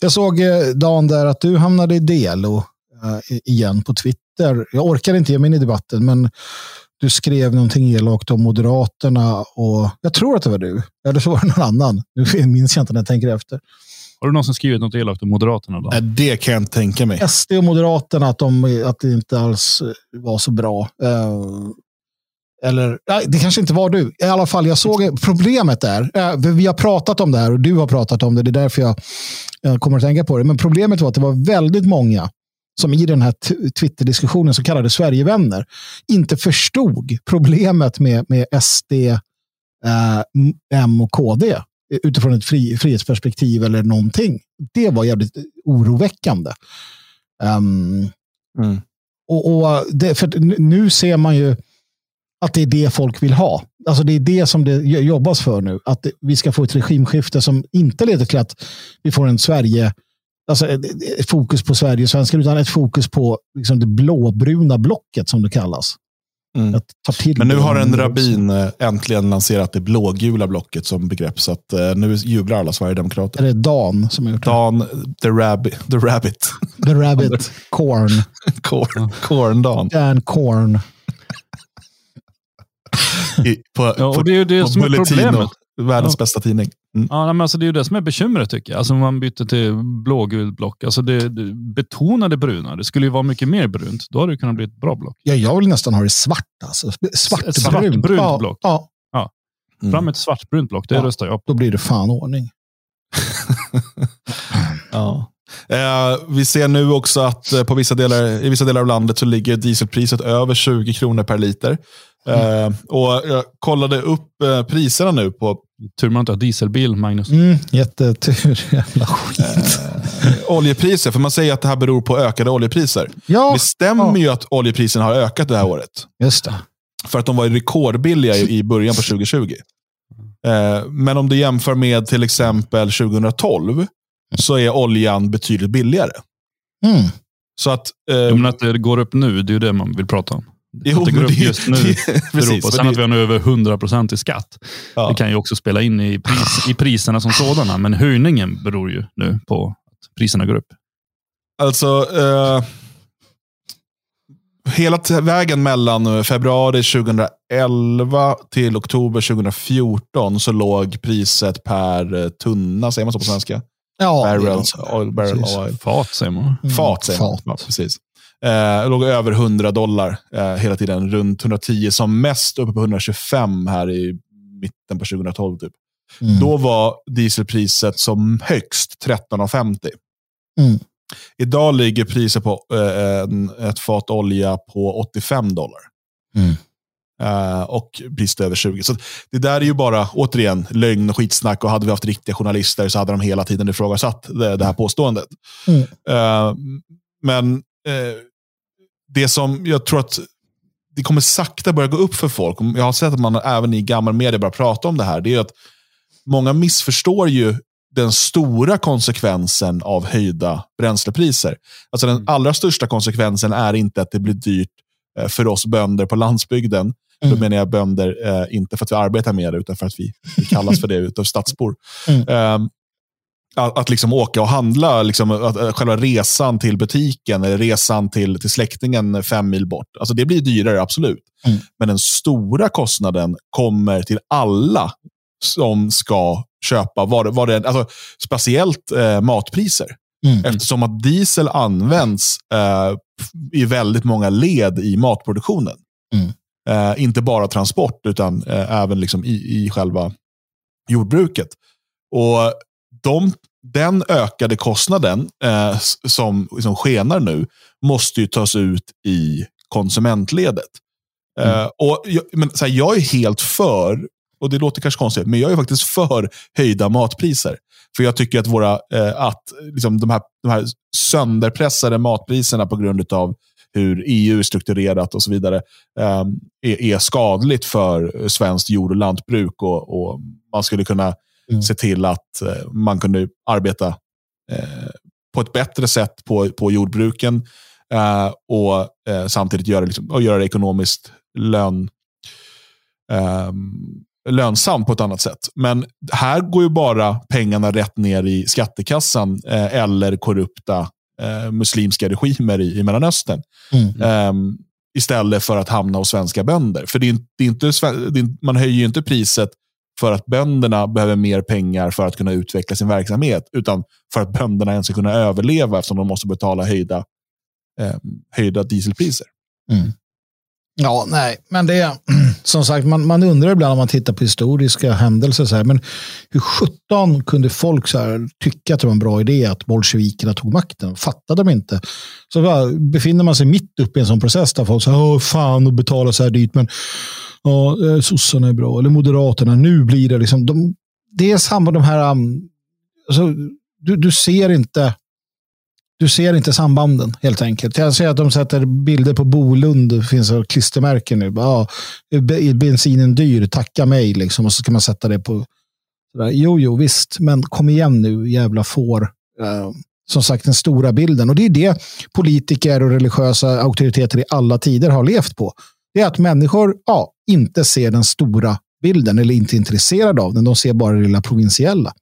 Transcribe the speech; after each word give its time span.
Jag 0.00 0.12
såg 0.12 0.40
eh, 0.40 0.66
dagen 0.74 1.06
där 1.08 1.26
att 1.26 1.40
du 1.40 1.56
hamnade 1.56 1.94
i 1.94 1.98
DLO 1.98 2.56
eh, 2.56 3.36
igen 3.44 3.82
på 3.82 3.94
Twitter. 3.94 4.66
Jag 4.72 4.86
orkar 4.86 5.14
inte 5.14 5.32
ge 5.32 5.38
mig 5.38 5.48
in 5.48 5.54
i 5.54 5.58
debatten, 5.58 6.04
men 6.04 6.30
du 7.00 7.10
skrev 7.10 7.54
någonting 7.54 7.92
elakt 7.92 8.30
om 8.30 8.42
Moderaterna 8.42 9.40
och 9.40 9.90
jag 10.00 10.14
tror 10.14 10.36
att 10.36 10.42
det 10.42 10.50
var 10.50 10.58
du. 10.58 10.82
Eller 11.08 11.20
så 11.20 11.30
var 11.30 11.40
det 11.40 11.46
någon 11.46 11.62
annan. 11.62 12.02
Nu 12.14 12.46
minns 12.46 12.76
jag 12.76 12.82
inte 12.82 12.92
när 12.92 13.00
jag 13.00 13.06
tänker 13.06 13.28
efter. 13.28 13.60
Har 14.20 14.28
du 14.28 14.32
någonsin 14.32 14.54
skrivit 14.54 14.80
något 14.80 14.94
elakt 14.94 15.22
om 15.22 15.28
Moderaterna? 15.28 15.80
Då? 15.80 15.90
Det 16.00 16.36
kan 16.36 16.54
jag 16.54 16.60
inte 16.62 16.72
tänka 16.72 17.06
mig. 17.06 17.28
SD 17.28 17.52
och 17.52 17.64
Moderaterna, 17.64 18.28
att, 18.28 18.38
de, 18.38 18.82
att 18.86 18.98
det 18.98 19.12
inte 19.12 19.40
alls 19.40 19.82
var 20.16 20.38
så 20.38 20.50
bra. 20.50 20.88
Eller, 22.66 22.98
det 23.26 23.38
kanske 23.38 23.60
inte 23.60 23.72
var 23.72 23.90
du. 23.90 24.12
I 24.18 24.24
alla 24.24 24.46
fall, 24.46 24.66
jag 24.66 24.78
såg 24.78 25.20
problemet 25.20 25.80
där. 25.80 26.10
Eh, 26.14 26.36
vi 26.36 26.66
har 26.66 26.74
pratat 26.74 27.20
om 27.20 27.32
det 27.32 27.38
här 27.38 27.52
och 27.52 27.60
du 27.60 27.74
har 27.74 27.86
pratat 27.86 28.22
om 28.22 28.34
det. 28.34 28.42
Det 28.42 28.50
är 28.50 28.62
därför 28.62 28.82
jag, 28.82 29.00
jag 29.60 29.80
kommer 29.80 29.96
att 29.96 30.02
tänka 30.02 30.24
på 30.24 30.38
det. 30.38 30.44
Men 30.44 30.56
problemet 30.56 31.00
var 31.00 31.08
att 31.08 31.14
det 31.14 31.20
var 31.20 31.46
väldigt 31.46 31.86
många 31.86 32.30
som 32.80 32.94
i 32.94 33.06
den 33.06 33.22
här 33.22 33.34
Twitter-diskussionen, 33.80 34.54
så 34.54 34.62
kallade 34.62 34.90
Sverigevänner, 34.90 35.64
inte 36.12 36.36
förstod 36.36 37.18
problemet 37.30 37.98
med, 37.98 38.24
med 38.28 38.46
SD, 38.62 38.92
eh, 38.92 40.22
M 40.74 41.00
och 41.00 41.10
KD 41.10 41.56
utifrån 42.02 42.32
ett 42.32 42.44
fri, 42.44 42.76
frihetsperspektiv 42.76 43.64
eller 43.64 43.82
någonting. 43.82 44.40
Det 44.74 44.90
var 44.90 45.04
jävligt 45.04 45.36
oroväckande. 45.64 46.50
Um, 47.42 48.10
mm. 48.58 48.80
Och, 49.28 49.56
och 49.56 49.86
det, 49.92 50.14
för 50.14 50.58
nu 50.58 50.90
ser 50.90 51.16
man 51.16 51.36
ju 51.36 51.56
att 52.46 52.54
det 52.54 52.62
är 52.62 52.66
det 52.66 52.90
folk 52.94 53.22
vill 53.22 53.32
ha. 53.32 53.62
Alltså 53.88 54.04
det 54.04 54.12
är 54.12 54.20
det 54.20 54.46
som 54.46 54.64
det 54.64 54.76
jobbas 54.82 55.40
för 55.40 55.60
nu. 55.60 55.78
Att 55.84 56.06
vi 56.20 56.36
ska 56.36 56.52
få 56.52 56.64
ett 56.64 56.76
regimskifte 56.76 57.40
som 57.40 57.64
inte 57.72 58.04
leder 58.04 58.24
till 58.24 58.38
att 58.38 58.54
vi 59.02 59.12
får 59.12 59.26
en 59.26 59.38
Sverige, 59.38 59.92
alltså 60.50 60.68
ett 60.68 61.30
fokus 61.30 61.62
på 61.62 61.74
Sverige 61.74 62.02
och 62.02 62.10
svenskar, 62.10 62.38
utan 62.38 62.58
ett 62.58 62.68
fokus 62.68 63.08
på 63.08 63.38
liksom 63.58 63.80
det 63.80 63.86
blåbruna 63.86 64.78
blocket 64.78 65.28
som 65.28 65.42
det 65.42 65.50
kallas. 65.50 65.94
Mm. 66.56 66.80
Men 67.36 67.48
nu 67.48 67.56
har 67.56 67.76
en 67.76 67.96
rabbin. 67.96 68.50
Eh, 68.50 68.68
äntligen 68.78 69.30
lanserat 69.30 69.72
det 69.72 69.80
blågula 69.80 70.46
blocket 70.46 70.86
som 70.86 71.08
begrepp. 71.08 71.40
Så 71.40 71.52
att, 71.52 71.64
uh, 71.74 71.96
nu 71.96 72.14
jublar 72.14 72.58
alla 72.58 72.72
Sverigedemokrater. 72.72 73.40
Är 73.40 73.46
det 73.46 73.52
Dan 73.52 74.10
som 74.10 74.26
har 74.26 74.32
gjort 74.32 74.44
det? 74.44 74.50
Dan, 74.50 74.84
the, 75.22 75.28
rabbi, 75.28 75.70
the 75.70 75.96
Rabbit. 75.96 76.50
The 76.84 76.94
Rabbit, 76.94 77.50
Corn. 77.70 78.10
corn, 78.60 79.10
corn 79.22 79.62
Dan. 79.62 79.88
Dan 79.88 80.22
Corn. 80.22 80.78
I, 83.44 83.56
på, 83.76 83.94
ja, 83.98 84.06
och 84.06 84.24
det 84.24 84.30
är 84.30 84.36
ju 84.36 84.44
det 84.44 84.68
som 84.68 84.82
är 84.82 84.96
problemet. 84.96 85.50
Världens 85.82 86.14
ja. 86.18 86.22
bästa 86.22 86.40
tidning. 86.40 86.70
Mm. 86.96 87.08
Ja, 87.10 87.26
men 87.26 87.40
alltså 87.40 87.58
det 87.58 87.64
är 87.64 87.66
ju 87.66 87.72
det 87.72 87.84
som 87.84 87.96
är 87.96 88.00
bekymret 88.00 88.50
tycker 88.50 88.72
jag. 88.72 88.78
Alltså 88.78 88.94
man 88.94 89.20
byter 89.20 89.44
till 89.44 89.72
blågult 90.04 90.56
block. 90.56 90.84
Alltså 90.84 91.02
det, 91.02 91.28
det, 91.28 91.54
betona 91.54 92.28
det 92.28 92.36
bruna. 92.36 92.76
Det 92.76 92.84
skulle 92.84 93.06
ju 93.06 93.10
vara 93.10 93.22
mycket 93.22 93.48
mer 93.48 93.68
brunt. 93.68 94.02
Då 94.10 94.20
hade 94.20 94.32
det 94.32 94.36
kunnat 94.36 94.54
bli 94.54 94.64
ett 94.64 94.80
bra 94.80 94.96
block. 94.96 95.16
Ja, 95.22 95.34
jag 95.34 95.58
vill 95.58 95.68
nästan 95.68 95.94
ha 95.94 96.02
det 96.02 96.10
svart. 96.10 96.46
Alltså. 96.64 96.90
Svartbrunt. 97.14 97.56
Svartbrunt 97.56 98.20
ja, 98.20 98.38
block. 98.38 98.58
Ja. 98.62 98.88
ja. 99.12 99.30
Mm. 99.82 99.92
Fram 99.92 100.08
ett 100.08 100.16
svartbrunt 100.16 100.68
block. 100.68 100.88
Det 100.88 100.94
ja. 100.94 101.04
röstar 101.04 101.26
jag 101.26 101.44
på. 101.44 101.52
Då 101.52 101.54
blir 101.54 101.70
det 101.70 101.78
fan 101.78 102.10
ordning. 102.10 102.50
ja. 104.92 105.32
Eh, 105.68 106.18
vi 106.28 106.44
ser 106.44 106.68
nu 106.68 106.90
också 106.90 107.20
att 107.20 107.52
eh, 107.52 107.64
på 107.64 107.74
vissa 107.74 107.94
delar, 107.94 108.44
i 108.44 108.48
vissa 108.48 108.64
delar 108.64 108.80
av 108.80 108.86
landet 108.86 109.18
så 109.18 109.24
ligger 109.24 109.56
dieselpriset 109.56 110.20
över 110.20 110.54
20 110.54 110.94
kronor 110.94 111.22
per 111.22 111.38
liter. 111.38 111.78
Mm. 112.26 112.74
och 112.88 113.22
jag 113.28 113.44
kollade 113.58 114.00
upp 114.00 114.42
eh, 114.42 114.62
priserna 114.62 115.10
nu 115.10 115.30
på... 115.30 115.58
Tur 116.00 116.10
man 116.10 116.20
inte 116.20 116.32
har 116.32 116.36
dieselbil, 116.36 116.96
Magnus. 116.96 117.30
Mm, 117.30 117.56
jättetur. 117.70 118.60
Jävla 118.70 119.06
skit. 119.06 119.80
Eh, 120.24 120.32
oljepriser, 120.52 121.10
för 121.10 121.20
man 121.20 121.30
säger 121.30 121.52
att 121.52 121.62
det 121.62 121.68
här 121.68 121.76
beror 121.76 122.00
på 122.00 122.18
ökade 122.18 122.50
oljepriser. 122.50 123.10
Ja. 123.26 123.52
Det 123.52 123.58
stämmer 123.58 124.04
ja. 124.04 124.16
ju 124.16 124.28
att 124.28 124.46
oljepriserna 124.50 125.04
har 125.04 125.14
ökat 125.14 125.48
det 125.48 125.56
här 125.56 125.66
året. 125.66 125.90
Just 126.22 126.44
det. 126.44 126.54
För 127.06 127.18
att 127.18 127.26
de 127.26 127.36
var 127.36 127.48
rekordbilliga 127.48 128.36
i, 128.36 128.58
i 128.58 128.62
början 128.62 128.94
på 128.94 129.02
2020. 129.02 129.54
Eh, 130.46 130.84
men 130.88 131.16
om 131.16 131.28
du 131.28 131.36
jämför 131.36 131.74
med 131.74 132.06
till 132.06 132.22
exempel 132.22 132.92
2012 132.92 133.86
så 134.38 134.58
är 134.58 134.70
oljan 134.70 135.30
betydligt 135.30 135.70
billigare. 135.70 136.12
Mm. 136.86 137.02
Så 137.60 137.70
att, 137.70 137.90
eh, 138.10 138.16
men 138.16 138.46
att 138.46 138.58
det 138.58 138.78
går 138.78 138.98
upp 138.98 139.12
nu, 139.12 139.42
det 139.42 139.50
är 139.50 139.54
ju 139.54 139.58
det 139.58 139.72
man 139.72 139.92
vill 139.92 140.06
prata 140.06 140.34
om. 140.34 140.44
Jo, 140.84 140.98
att 140.98 141.04
det 141.04 141.12
går 141.12 141.24
upp 141.24 141.38
just 141.38 141.68
nu 141.68 141.76
precis, 142.32 142.64
på. 142.64 142.70
Sen 142.70 142.84
det, 142.84 142.90
att 142.90 142.96
vi 142.96 143.00
har 143.00 143.08
nu 143.08 143.18
över 143.18 143.38
100% 143.38 144.14
i 144.14 144.16
skatt. 144.16 144.58
Ja. 144.94 145.08
Det 145.08 145.14
kan 145.14 145.28
ju 145.28 145.36
också 145.36 145.56
spela 145.56 145.82
in 145.82 146.00
i, 146.00 146.18
pris, 146.18 146.68
i 146.68 146.74
priserna 146.74 147.20
som 147.20 147.32
sådana. 147.32 147.78
Men 147.78 147.94
höjningen 147.94 148.62
beror 148.64 148.90
ju 148.90 149.04
nu 149.16 149.38
på 149.48 149.66
att 149.66 150.16
priserna 150.18 150.46
går 150.46 150.54
upp. 150.54 150.66
Alltså, 151.62 152.06
eh, 152.18 152.64
hela 154.74 155.00
vägen 155.22 155.62
mellan 155.62 156.24
februari 156.24 156.82
2011 156.82 158.34
till 158.50 158.76
oktober 158.76 159.20
2014 159.20 160.40
så 160.40 160.52
låg 160.52 161.02
priset 161.02 161.64
per 161.64 162.14
eh, 162.14 162.28
tunna, 162.28 162.92
säger 162.92 163.06
man 163.06 163.12
så 163.12 163.18
på 163.18 163.24
svenska? 163.24 163.62
Ja, 163.98 164.22
barrel, 164.24 164.62
oil, 164.92 165.12
barrel 165.12 165.44
oil. 165.58 165.76
Fat 165.78 166.08
säger 166.08 166.32
man. 166.32 166.56
Fat 166.76 167.04
säger 167.04 167.20
man. 167.20 167.38
Ja, 167.44 167.56
precis. 167.66 167.96
Eh, 168.46 168.90
låg 168.90 169.04
över 169.04 169.32
100 169.32 169.70
dollar 169.70 170.18
eh, 170.32 170.54
hela 170.54 170.76
tiden. 170.76 171.10
Runt 171.10 171.42
110, 171.42 171.90
som 171.90 172.20
mest 172.20 172.58
uppe 172.58 172.72
på 172.72 172.80
125 172.80 173.66
här 173.66 173.90
i 173.90 174.18
mitten 174.60 174.98
på 174.98 175.04
2012. 175.04 175.58
Typ. 175.58 175.72
Mm. 176.20 176.40
Då 176.40 176.56
var 176.56 176.94
dieselpriset 177.06 177.98
som 177.98 178.40
högst 178.42 179.06
13,50. 179.06 179.90
Mm. 180.60 180.78
Idag 181.38 181.74
ligger 181.74 182.04
priset 182.04 182.44
på 182.44 182.60
eh, 182.72 183.68
ett 183.68 183.78
fat 183.78 184.10
olja 184.10 184.56
på 184.56 185.00
85 185.00 185.54
dollar. 185.54 185.80
Mm. 186.36 186.54
Uh, 187.22 187.62
och 187.62 188.02
priset 188.16 188.40
över 188.40 188.56
20. 188.56 188.82
Så 188.82 188.96
Det 189.30 189.38
där 189.38 189.60
är 189.60 189.64
ju 189.64 189.74
bara, 189.74 190.08
återigen, 190.08 190.66
lögn 190.70 191.10
och 191.10 191.16
skitsnack. 191.16 191.64
Och 191.64 191.70
hade 191.70 191.86
vi 191.86 191.90
haft 191.90 192.04
riktiga 192.04 192.34
journalister 192.34 192.88
så 192.88 192.98
hade 192.98 193.12
de 193.12 193.20
hela 193.20 193.44
tiden 193.44 193.68
ifrågasatt 193.68 194.26
det, 194.28 194.56
det 194.56 194.64
här 194.64 194.72
påståendet. 194.72 195.28
Mm. 195.66 195.80
Uh, 195.80 196.56
men 197.22 197.54
uh, 197.88 198.16
det 199.16 199.28
som 199.28 199.66
jag 199.66 199.86
tror 199.86 200.00
att 200.00 200.18
det 200.96 201.02
kommer 201.02 201.20
sakta 201.20 201.72
börja 201.72 201.88
gå 201.88 201.96
upp 201.96 202.14
för 202.14 202.28
folk. 202.28 202.56
Jag 202.60 202.84
har 202.84 202.92
sett 202.92 203.12
att 203.12 203.20
man 203.20 203.36
även 203.36 203.74
i 203.74 203.82
gammal 203.82 204.14
media 204.14 204.38
börjar 204.38 204.52
prata 204.52 204.88
om 204.88 204.96
det 204.96 205.04
här. 205.04 205.20
Det 205.20 205.34
är 205.34 205.40
att 205.40 205.50
många 206.26 206.52
missförstår 206.52 207.28
ju 207.28 207.54
den 207.94 208.12
stora 208.12 208.78
konsekvensen 208.78 209.82
av 209.82 210.06
höjda 210.06 210.64
bränslepriser. 210.78 211.56
Alltså 211.90 212.06
den 212.06 212.16
mm. 212.16 212.28
allra 212.28 212.54
största 212.54 212.86
konsekvensen 212.86 213.52
är 213.52 213.74
inte 213.74 214.02
att 214.02 214.10
det 214.10 214.18
blir 214.18 214.34
dyrt 214.34 214.68
för 215.28 215.46
oss 215.46 215.66
bönder 215.66 216.06
på 216.06 216.16
landsbygden. 216.16 216.94
Mm. 217.24 217.34
Då 217.34 217.40
menar 217.40 217.56
jag 217.56 217.70
bönder, 217.70 218.16
eh, 218.26 218.56
inte 218.56 218.76
för 218.76 218.84
att 218.84 218.92
vi 218.92 218.96
arbetar 218.96 219.32
med 219.32 219.52
det, 219.52 219.58
utan 219.58 219.76
för 219.76 219.86
att 219.86 219.98
vi, 219.98 220.12
vi 220.36 220.44
kallas 220.44 220.80
för 220.80 220.88
det 220.88 220.96
utav 220.96 221.24
stadsbor. 221.24 221.74
Mm. 222.08 222.28
Um, 222.28 222.70
att, 223.56 223.78
att, 223.78 223.90
liksom 223.90 224.12
åka 224.12 224.40
och 224.40 224.48
handla, 224.48 225.02
liksom, 225.02 225.30
att, 225.30 225.56
att 225.56 225.76
själva 225.76 225.96
resan 225.96 226.58
till 226.58 226.78
butiken 226.78 227.44
eller 227.44 227.58
resan 227.58 228.10
till, 228.10 228.40
till 228.40 228.50
släktingen 228.50 229.22
fem 229.22 229.50
mil 229.50 229.66
bort. 229.66 229.96
Alltså 229.98 230.14
det 230.14 230.26
blir 230.26 230.40
dyrare, 230.40 230.82
absolut. 230.82 231.24
Mm. 231.46 231.58
Men 231.78 231.88
den 231.88 231.98
stora 231.98 232.68
kostnaden 232.68 233.36
kommer 233.50 234.02
till 234.02 234.18
alla 234.30 234.92
som 235.44 235.90
ska 235.90 236.44
köpa, 236.64 237.04
var, 237.04 237.24
var 237.24 237.46
det, 237.46 237.56
alltså, 237.66 237.86
speciellt 238.24 238.92
eh, 238.92 239.20
matpriser. 239.20 239.86
Mm. 240.26 240.44
Eftersom 240.44 240.82
att 240.82 241.02
diesel 241.02 241.48
används 241.48 242.36
eh, 242.54 242.96
i 243.52 243.64
väldigt 243.64 244.04
många 244.04 244.30
led 244.30 244.78
i 244.78 244.96
matproduktionen. 244.96 245.76
Mm. 246.14 246.32
Eh, 246.68 247.02
inte 247.02 247.22
bara 247.22 247.48
transport, 247.48 248.00
utan 248.06 248.42
eh, 248.42 248.72
även 248.72 249.00
liksom 249.00 249.24
i, 249.24 249.64
i 249.64 249.70
själva 249.70 250.12
jordbruket. 250.88 251.48
Och 252.16 252.52
de, 253.06 253.32
den 253.72 254.02
ökade 254.08 254.56
kostnaden 254.56 255.28
eh, 255.44 255.78
som, 256.06 256.48
som 256.60 256.76
skenar 256.76 257.20
nu 257.20 257.46
måste 257.86 258.20
ju 258.20 258.26
tas 258.26 258.56
ut 258.56 258.82
i 259.06 259.44
konsumentledet. 259.68 260.68
Mm. 261.40 261.60
Eh, 261.60 261.66
och 261.66 262.02
jag, 262.04 262.24
men, 262.32 262.50
så 262.50 262.64
här, 262.64 262.72
jag 262.72 262.96
är 262.96 263.00
helt 263.00 263.40
för, 263.40 264.08
och 264.40 264.50
det 264.50 264.58
låter 264.58 264.82
kanske 264.82 264.98
konstigt, 264.98 265.26
men 265.26 265.40
jag 265.40 265.52
är 265.52 265.56
faktiskt 265.56 265.82
för 265.82 266.28
höjda 266.56 266.88
matpriser. 266.88 267.56
För 267.96 268.02
jag 268.02 268.16
tycker 268.16 268.40
att, 268.40 268.46
våra, 268.46 268.72
eh, 268.94 269.20
att 269.20 269.42
liksom, 269.72 270.00
de, 270.00 270.10
här, 270.10 270.20
de 270.42 270.48
här 270.48 270.64
sönderpressade 270.96 271.98
matpriserna 271.98 272.66
på 272.66 272.76
grund 272.76 273.12
av 273.12 273.34
hur 273.72 274.04
EU 274.06 274.38
är 274.38 274.42
strukturerat 274.42 275.14
och 275.14 275.22
så 275.22 275.30
vidare, 275.30 275.56
eh, 276.00 276.24
är, 276.66 276.82
är, 276.82 276.98
skadligt 276.98 277.64
för 277.64 278.28
svenskt 278.28 278.70
jord 278.70 278.90
och 278.90 278.96
lantbruk. 278.96 279.62
Och, 279.62 280.00
och 280.00 280.20
man 280.52 280.62
skulle 280.62 280.84
kunna 280.84 281.14
mm. 281.50 281.62
se 281.62 281.74
till 281.74 282.04
att 282.04 282.42
eh, 282.42 282.72
man 282.72 283.00
kunde 283.00 283.28
arbeta 283.50 283.86
eh, 284.52 284.90
på 285.34 285.40
ett 285.40 285.52
bättre 285.52 285.88
sätt 285.88 286.24
på, 286.24 286.50
på 286.50 286.72
jordbruken 286.72 287.46
eh, 287.94 288.32
och 288.48 288.88
samtidigt 289.28 289.66
göra, 289.66 289.84
liksom, 289.84 290.10
och 290.10 290.22
göra 290.22 290.38
det 290.38 290.44
ekonomiskt 290.44 291.12
lön, 291.38 291.88
ehm, 293.12 293.74
lönsamt 294.28 294.86
på 294.86 294.92
ett 294.92 295.00
annat 295.00 295.20
sätt. 295.20 295.38
Men 295.54 295.86
här 296.12 296.40
går 296.40 296.62
ju 296.62 296.68
bara 296.68 297.14
pengarna 297.14 297.70
rätt 297.70 297.96
ner 297.96 298.26
i 298.26 298.46
skattekassan 298.46 299.40
eller 299.46 300.16
korrupta 300.16 300.90
muslimska 301.50 302.08
regimer 302.08 302.60
i, 302.60 302.78
i 302.78 302.82
Mellanöstern. 302.82 303.42
Mm. 303.72 304.28
Um, 304.28 304.58
istället 304.96 305.44
för 305.44 305.56
att 305.56 305.68
hamna 305.68 305.98
hos 305.98 306.08
svenska 306.08 306.44
bönder. 306.44 306.84
För 306.86 306.98
det 306.98 307.08
är, 307.08 307.16
det 307.38 307.44
är 307.44 307.48
inte, 307.48 307.66
det 308.10 308.20
är, 308.20 308.44
man 308.44 308.56
höjer 308.56 308.74
ju 308.74 308.84
inte 308.84 309.02
priset 309.02 309.50
för 310.00 310.12
att 310.12 310.26
bönderna 310.26 310.86
behöver 310.86 311.16
mer 311.16 311.42
pengar 311.42 311.90
för 311.90 312.06
att 312.06 312.16
kunna 312.16 312.32
utveckla 312.32 312.76
sin 312.76 312.88
verksamhet, 312.88 313.48
utan 313.52 313.84
för 314.14 314.20
att 314.20 314.32
bönderna 314.32 314.72
ens 314.72 314.86
ska 314.86 314.94
kunna 314.94 315.12
överleva 315.12 315.78
eftersom 315.78 315.96
de 315.96 316.06
måste 316.06 316.26
betala 316.26 316.64
höjda, 316.64 317.04
eh, 317.80 317.94
höjda 318.30 318.62
dieselpriser. 318.62 319.26
Mm. 319.72 319.92
Ja, 320.74 321.04
nej, 321.08 321.36
men 321.50 321.66
det 321.66 321.98
som 322.46 322.64
sagt, 322.64 322.86
man, 322.86 323.06
man 323.06 323.22
undrar 323.22 323.52
ibland 323.52 323.72
om 323.72 323.78
man 323.78 323.88
tittar 323.88 324.12
på 324.12 324.24
historiska 324.24 324.92
händelser, 324.92 325.44
så 325.44 325.56
här, 325.56 325.64
men 325.64 325.80
hur 326.30 326.40
sjutton 326.40 327.24
kunde 327.24 327.48
folk 327.48 327.88
så 327.88 327.98
här, 327.98 328.28
tycka 328.44 328.74
att 328.74 328.80
det 328.80 328.86
var 328.86 328.92
en 328.92 328.98
bra 328.98 329.20
idé 329.20 329.46
att 329.46 329.66
bolsjevikerna 329.66 330.34
tog 330.34 330.52
makten? 330.52 330.96
Fattade 330.96 331.44
de 331.44 331.50
inte? 331.50 331.80
Så 332.32 332.42
bara, 332.42 332.72
befinner 332.72 333.24
man 333.24 333.34
sig 333.34 333.46
mitt 333.46 333.80
uppe 333.80 333.98
i 333.98 334.00
en 334.00 334.06
sån 334.06 334.20
process 334.20 334.54
där 334.54 334.64
folk 334.64 334.82
säger, 334.82 334.98
åh 334.98 335.18
fan, 335.18 335.66
och 335.66 335.72
betala 335.72 336.12
så 336.12 336.22
här 336.22 336.30
dyrt, 336.30 336.54
men 336.54 336.68
ja, 337.42 337.76
eh, 337.86 338.00
sossarna 338.00 338.48
är 338.48 338.52
bra, 338.52 338.78
eller 338.78 338.90
moderaterna, 338.90 339.54
nu 339.54 339.84
blir 339.84 340.08
det 340.08 340.18
liksom, 340.18 340.46
de, 340.46 340.74
det 341.12 341.32
är 341.32 341.38
samma 341.38 341.70
de 341.70 341.82
här, 341.82 342.10
um, 342.10 342.48
alltså, 343.08 343.34
du, 343.80 343.96
du 343.96 344.12
ser 344.12 344.50
inte 344.50 344.94
du 345.98 346.08
ser 346.08 346.34
inte 346.34 346.52
sambanden 346.52 347.16
helt 347.22 347.42
enkelt. 347.42 347.78
Jag 347.78 347.94
ser 347.94 348.08
att 348.08 348.16
de 348.16 348.30
sätter 348.30 348.64
bilder 348.64 349.14
på 349.14 349.24
Bolund. 349.24 349.90
Det 349.90 350.02
finns 350.02 350.32
klistermärken 350.48 351.18
nu. 351.18 351.32
Ja, 351.36 351.68
bensinen 352.54 353.14
dyr, 353.14 353.46
tacka 353.46 353.86
mig. 353.86 354.14
Liksom. 354.14 354.46
Och 354.46 354.52
så 354.52 354.62
ska 354.62 354.72
man 354.72 354.80
sätta 354.80 355.08
det 355.08 355.18
på... 355.18 355.44
Sådär. 356.12 356.30
Jo, 356.30 356.58
jo, 356.60 356.76
visst. 356.76 357.20
Men 357.20 357.42
kom 357.42 357.68
igen 357.68 358.02
nu, 358.02 358.30
jävla 358.30 358.64
får. 358.64 359.02
Eh, 359.40 359.70
som 360.10 360.22
sagt, 360.22 360.44
den 360.44 360.54
stora 360.54 360.92
bilden. 360.92 361.30
Och 361.30 361.36
det 361.36 361.44
är 361.44 361.50
det 361.50 361.82
politiker 362.14 362.82
och 362.82 362.90
religiösa 362.90 363.60
auktoriteter 363.60 364.18
i 364.18 364.24
alla 364.30 364.58
tider 364.58 364.90
har 364.90 365.04
levt 365.04 365.36
på. 365.36 365.52
Det 365.94 366.00
är 366.00 366.06
att 366.06 366.18
människor 366.18 366.74
ja, 366.86 367.12
inte 367.30 367.64
ser 367.64 367.90
den 367.90 368.04
stora 368.04 368.58
bilden 368.82 369.18
eller 369.18 369.34
inte 369.34 369.56
intresserade 369.56 370.22
av 370.22 370.34
den. 370.34 370.44
De 370.44 370.56
ser 370.56 370.72
bara 370.72 370.96
det 370.96 371.02
lilla 371.02 371.22
provinsiella. 371.22 371.92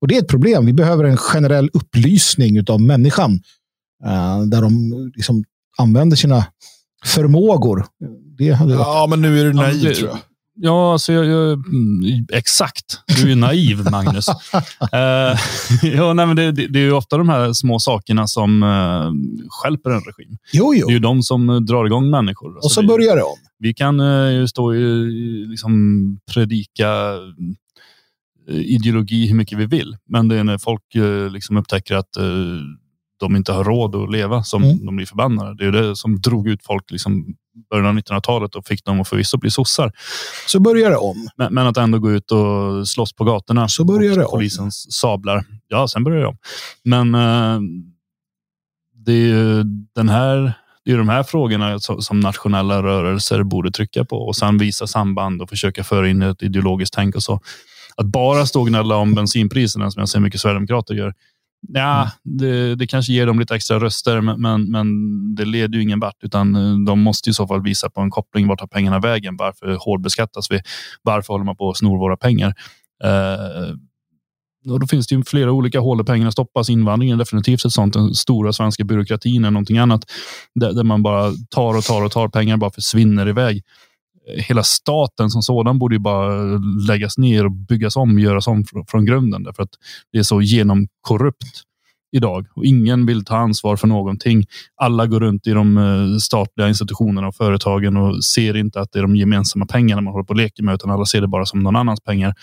Och 0.00 0.08
det 0.08 0.16
är 0.16 0.22
ett 0.22 0.28
problem. 0.28 0.66
Vi 0.66 0.72
behöver 0.72 1.04
en 1.04 1.16
generell 1.16 1.70
upplysning 1.72 2.64
av 2.68 2.80
människan 2.80 3.32
uh, 4.06 4.42
där 4.42 4.62
de 4.62 4.92
liksom 5.16 5.44
använder 5.78 6.16
sina 6.16 6.46
förmågor. 7.04 7.86
Det 8.38 8.50
hade 8.50 8.72
ja, 8.74 9.06
men 9.10 9.22
nu 9.22 9.40
är 9.40 9.44
du 9.44 9.52
naiv 9.52 9.84
ja, 9.84 9.94
tror 9.94 10.08
jag. 10.08 10.18
Ja, 10.54 10.92
alltså 10.92 11.12
jag, 11.12 11.24
jag, 11.26 11.52
mm, 11.52 12.26
exakt. 12.32 12.84
Du 13.22 13.32
är 13.32 13.36
naiv, 13.36 13.90
Magnus. 13.90 14.28
uh, 14.28 14.34
ja, 15.82 16.12
nej, 16.12 16.26
men 16.26 16.36
det, 16.36 16.52
det, 16.52 16.66
det, 16.66 16.78
är 16.78 16.84
ju 16.84 16.92
ofta 16.92 17.16
de 17.16 17.28
här 17.28 17.52
små 17.52 17.78
sakerna 17.78 18.26
som 18.26 18.62
uh, 18.62 19.12
skälper 19.48 19.90
en 19.90 20.00
regim. 20.00 20.38
Jo, 20.52 20.74
jo. 20.74 20.86
Det 20.86 20.92
är 20.92 20.94
ju 20.94 20.98
de 20.98 21.22
som 21.22 21.66
drar 21.66 21.86
igång 21.86 22.10
människor. 22.10 22.50
Och 22.50 22.56
alltså, 22.56 22.80
så 22.80 22.86
börjar 22.86 23.16
det 23.16 23.22
om. 23.22 23.38
Vi 23.62 23.74
kan 23.74 24.00
uh, 24.00 24.46
stå 24.46 24.64
och 24.64 24.74
liksom, 25.48 25.72
predika 26.34 26.88
ideologi 28.48 29.26
hur 29.26 29.34
mycket 29.34 29.58
vi 29.58 29.66
vill, 29.66 29.96
men 30.08 30.28
det 30.28 30.36
är 30.36 30.44
när 30.44 30.58
folk 30.58 30.96
uh, 30.96 31.30
liksom 31.30 31.56
upptäcker 31.56 31.94
att 31.94 32.16
de 33.20 33.36
inte 33.36 33.52
har 33.52 33.64
råd 33.64 33.94
att 33.96 34.10
leva 34.10 34.42
som 34.42 34.62
mm. 34.62 34.86
de 34.86 34.96
blir 34.96 35.06
förbannade. 35.06 35.54
Det 35.54 35.66
är 35.66 35.82
det 35.82 35.96
som 35.96 36.20
drog 36.20 36.48
ut 36.48 36.64
folk 36.64 36.90
liksom 36.90 37.34
början 37.70 37.86
av 37.86 37.94
1900-talet 37.94 38.54
och 38.54 38.66
fick 38.66 38.84
dem 38.84 39.00
att 39.00 39.08
förvisso 39.08 39.38
bli 39.38 39.50
sossar. 39.50 39.92
Så 40.46 40.60
börjar 40.60 40.90
det 40.90 40.96
om. 40.96 41.28
Men, 41.36 41.54
men, 41.54 41.66
att 41.66 41.76
ändå 41.76 41.98
gå 41.98 42.12
ut 42.12 42.32
och 42.32 42.88
slåss 42.88 43.12
på 43.12 43.24
gatorna. 43.24 43.68
Så 43.68 43.84
börjar 43.84 44.16
det 44.16 44.24
om. 44.24 44.30
Polisens 44.30 44.92
sablar. 44.92 45.44
Ja, 45.68 45.88
sen 45.88 46.04
börjar 46.04 46.20
det 46.20 46.26
om. 46.26 46.36
Men 46.84 47.14
uh, 47.14 47.60
det 48.94 49.12
är 49.12 49.26
ju 49.26 49.64
den 49.94 50.08
här 50.08 50.54
det 50.84 50.92
är 50.92 50.98
de 50.98 51.08
här 51.08 51.22
frågorna 51.22 51.78
som 51.78 52.20
nationella 52.20 52.82
rörelser 52.82 53.42
borde 53.42 53.70
trycka 53.70 54.04
på 54.04 54.16
och 54.16 54.36
sen 54.36 54.58
visa 54.58 54.86
samband 54.86 55.42
och 55.42 55.48
försöka 55.48 55.84
föra 55.84 56.08
in 56.08 56.22
ett 56.22 56.42
ideologiskt 56.42 56.94
tänk 56.94 57.14
och 57.16 57.22
så. 57.22 57.40
Att 57.96 58.06
bara 58.06 58.46
stå 58.46 58.60
och 58.60 58.68
gnälla 58.68 58.96
om 58.96 59.14
bensinpriserna 59.14 59.90
som 59.90 60.00
jag 60.00 60.08
ser 60.08 60.20
mycket 60.20 60.40
sverigedemokrater 60.40 60.94
gör 60.94 61.14
Ja, 61.68 62.00
mm. 62.00 62.38
det, 62.38 62.74
det, 62.74 62.86
kanske 62.86 63.12
ger 63.12 63.26
dem 63.26 63.40
lite 63.40 63.54
extra 63.54 63.80
röster, 63.80 64.20
men, 64.20 64.70
men, 64.70 64.86
det 65.34 65.44
leder 65.44 65.74
ju 65.74 65.82
ingen 65.82 66.00
vart. 66.00 66.24
Utan 66.24 66.54
eh, 66.54 66.84
de 66.86 67.00
måste 67.00 67.30
i 67.30 67.32
så 67.32 67.46
fall 67.46 67.62
visa 67.62 67.90
på 67.90 68.00
en 68.00 68.10
koppling. 68.10 68.48
Vart 68.48 68.58
tar 68.58 68.66
pengarna 68.66 68.98
vägen? 68.98 69.36
Varför 69.36 69.76
hårdbeskattas 69.80 70.50
vi? 70.50 70.60
Varför 71.02 71.34
håller 71.34 71.44
man 71.44 71.56
på 71.56 71.70
att 71.70 71.76
snor 71.76 71.98
våra 71.98 72.16
pengar? 72.16 72.54
Eh, 73.04 73.74
och 74.68 74.80
då 74.80 74.86
finns 74.86 75.06
det 75.06 75.14
ju 75.14 75.24
flera 75.24 75.52
olika 75.52 75.80
hål 75.80 75.96
där 75.96 76.04
pengarna 76.04 76.32
stoppas. 76.32 76.70
Invandringen 76.70 77.14
är 77.14 77.18
definitivt 77.18 77.64
ett 77.64 77.72
sånt. 77.72 77.94
Den 77.94 78.14
stora 78.14 78.52
svenska 78.52 78.84
byråkratin 78.84 79.44
är 79.44 79.50
någonting 79.50 79.78
annat. 79.78 80.04
Där, 80.54 80.72
där 80.72 80.84
man 80.84 81.02
bara 81.02 81.32
tar 81.50 81.76
och 81.76 81.84
tar 81.84 82.04
och 82.04 82.12
tar. 82.12 82.28
Pengar 82.28 82.56
bara 82.56 82.70
försvinner 82.70 83.28
iväg. 83.28 83.62
Hela 84.36 84.62
staten 84.62 85.30
som 85.30 85.42
sådan 85.42 85.78
borde 85.78 85.94
ju 85.94 85.98
bara 85.98 86.58
läggas 86.88 87.18
ner 87.18 87.44
och 87.44 87.52
byggas 87.52 87.96
om, 87.96 88.18
göras 88.18 88.46
om 88.46 88.64
från, 88.64 88.86
från 88.86 89.04
grunden. 89.04 89.42
Därför 89.42 89.62
att 89.62 89.72
det 90.12 90.18
är 90.18 90.22
så 90.22 90.42
genomkorrupt 90.42 91.62
idag 92.16 92.46
och 92.54 92.64
ingen 92.64 93.06
vill 93.06 93.24
ta 93.24 93.36
ansvar 93.36 93.76
för 93.76 93.86
någonting. 93.86 94.44
Alla 94.76 95.06
går 95.06 95.20
runt 95.20 95.46
i 95.46 95.50
de 95.50 95.78
eh, 95.78 96.18
statliga 96.18 96.68
institutionerna 96.68 97.28
och 97.28 97.34
företagen 97.34 97.96
och 97.96 98.24
ser 98.24 98.56
inte 98.56 98.80
att 98.80 98.92
det 98.92 98.98
är 98.98 99.02
de 99.02 99.16
gemensamma 99.16 99.66
pengarna 99.66 100.02
man 100.02 100.12
håller 100.12 100.24
på 100.24 100.30
och 100.30 100.36
leker 100.36 100.62
med, 100.62 100.74
utan 100.74 100.90
alla 100.90 101.04
ser 101.04 101.20
det 101.20 101.28
bara 101.28 101.46
som 101.46 101.60
någon 101.60 101.76
annans 101.76 102.00
pengar. 102.00 102.34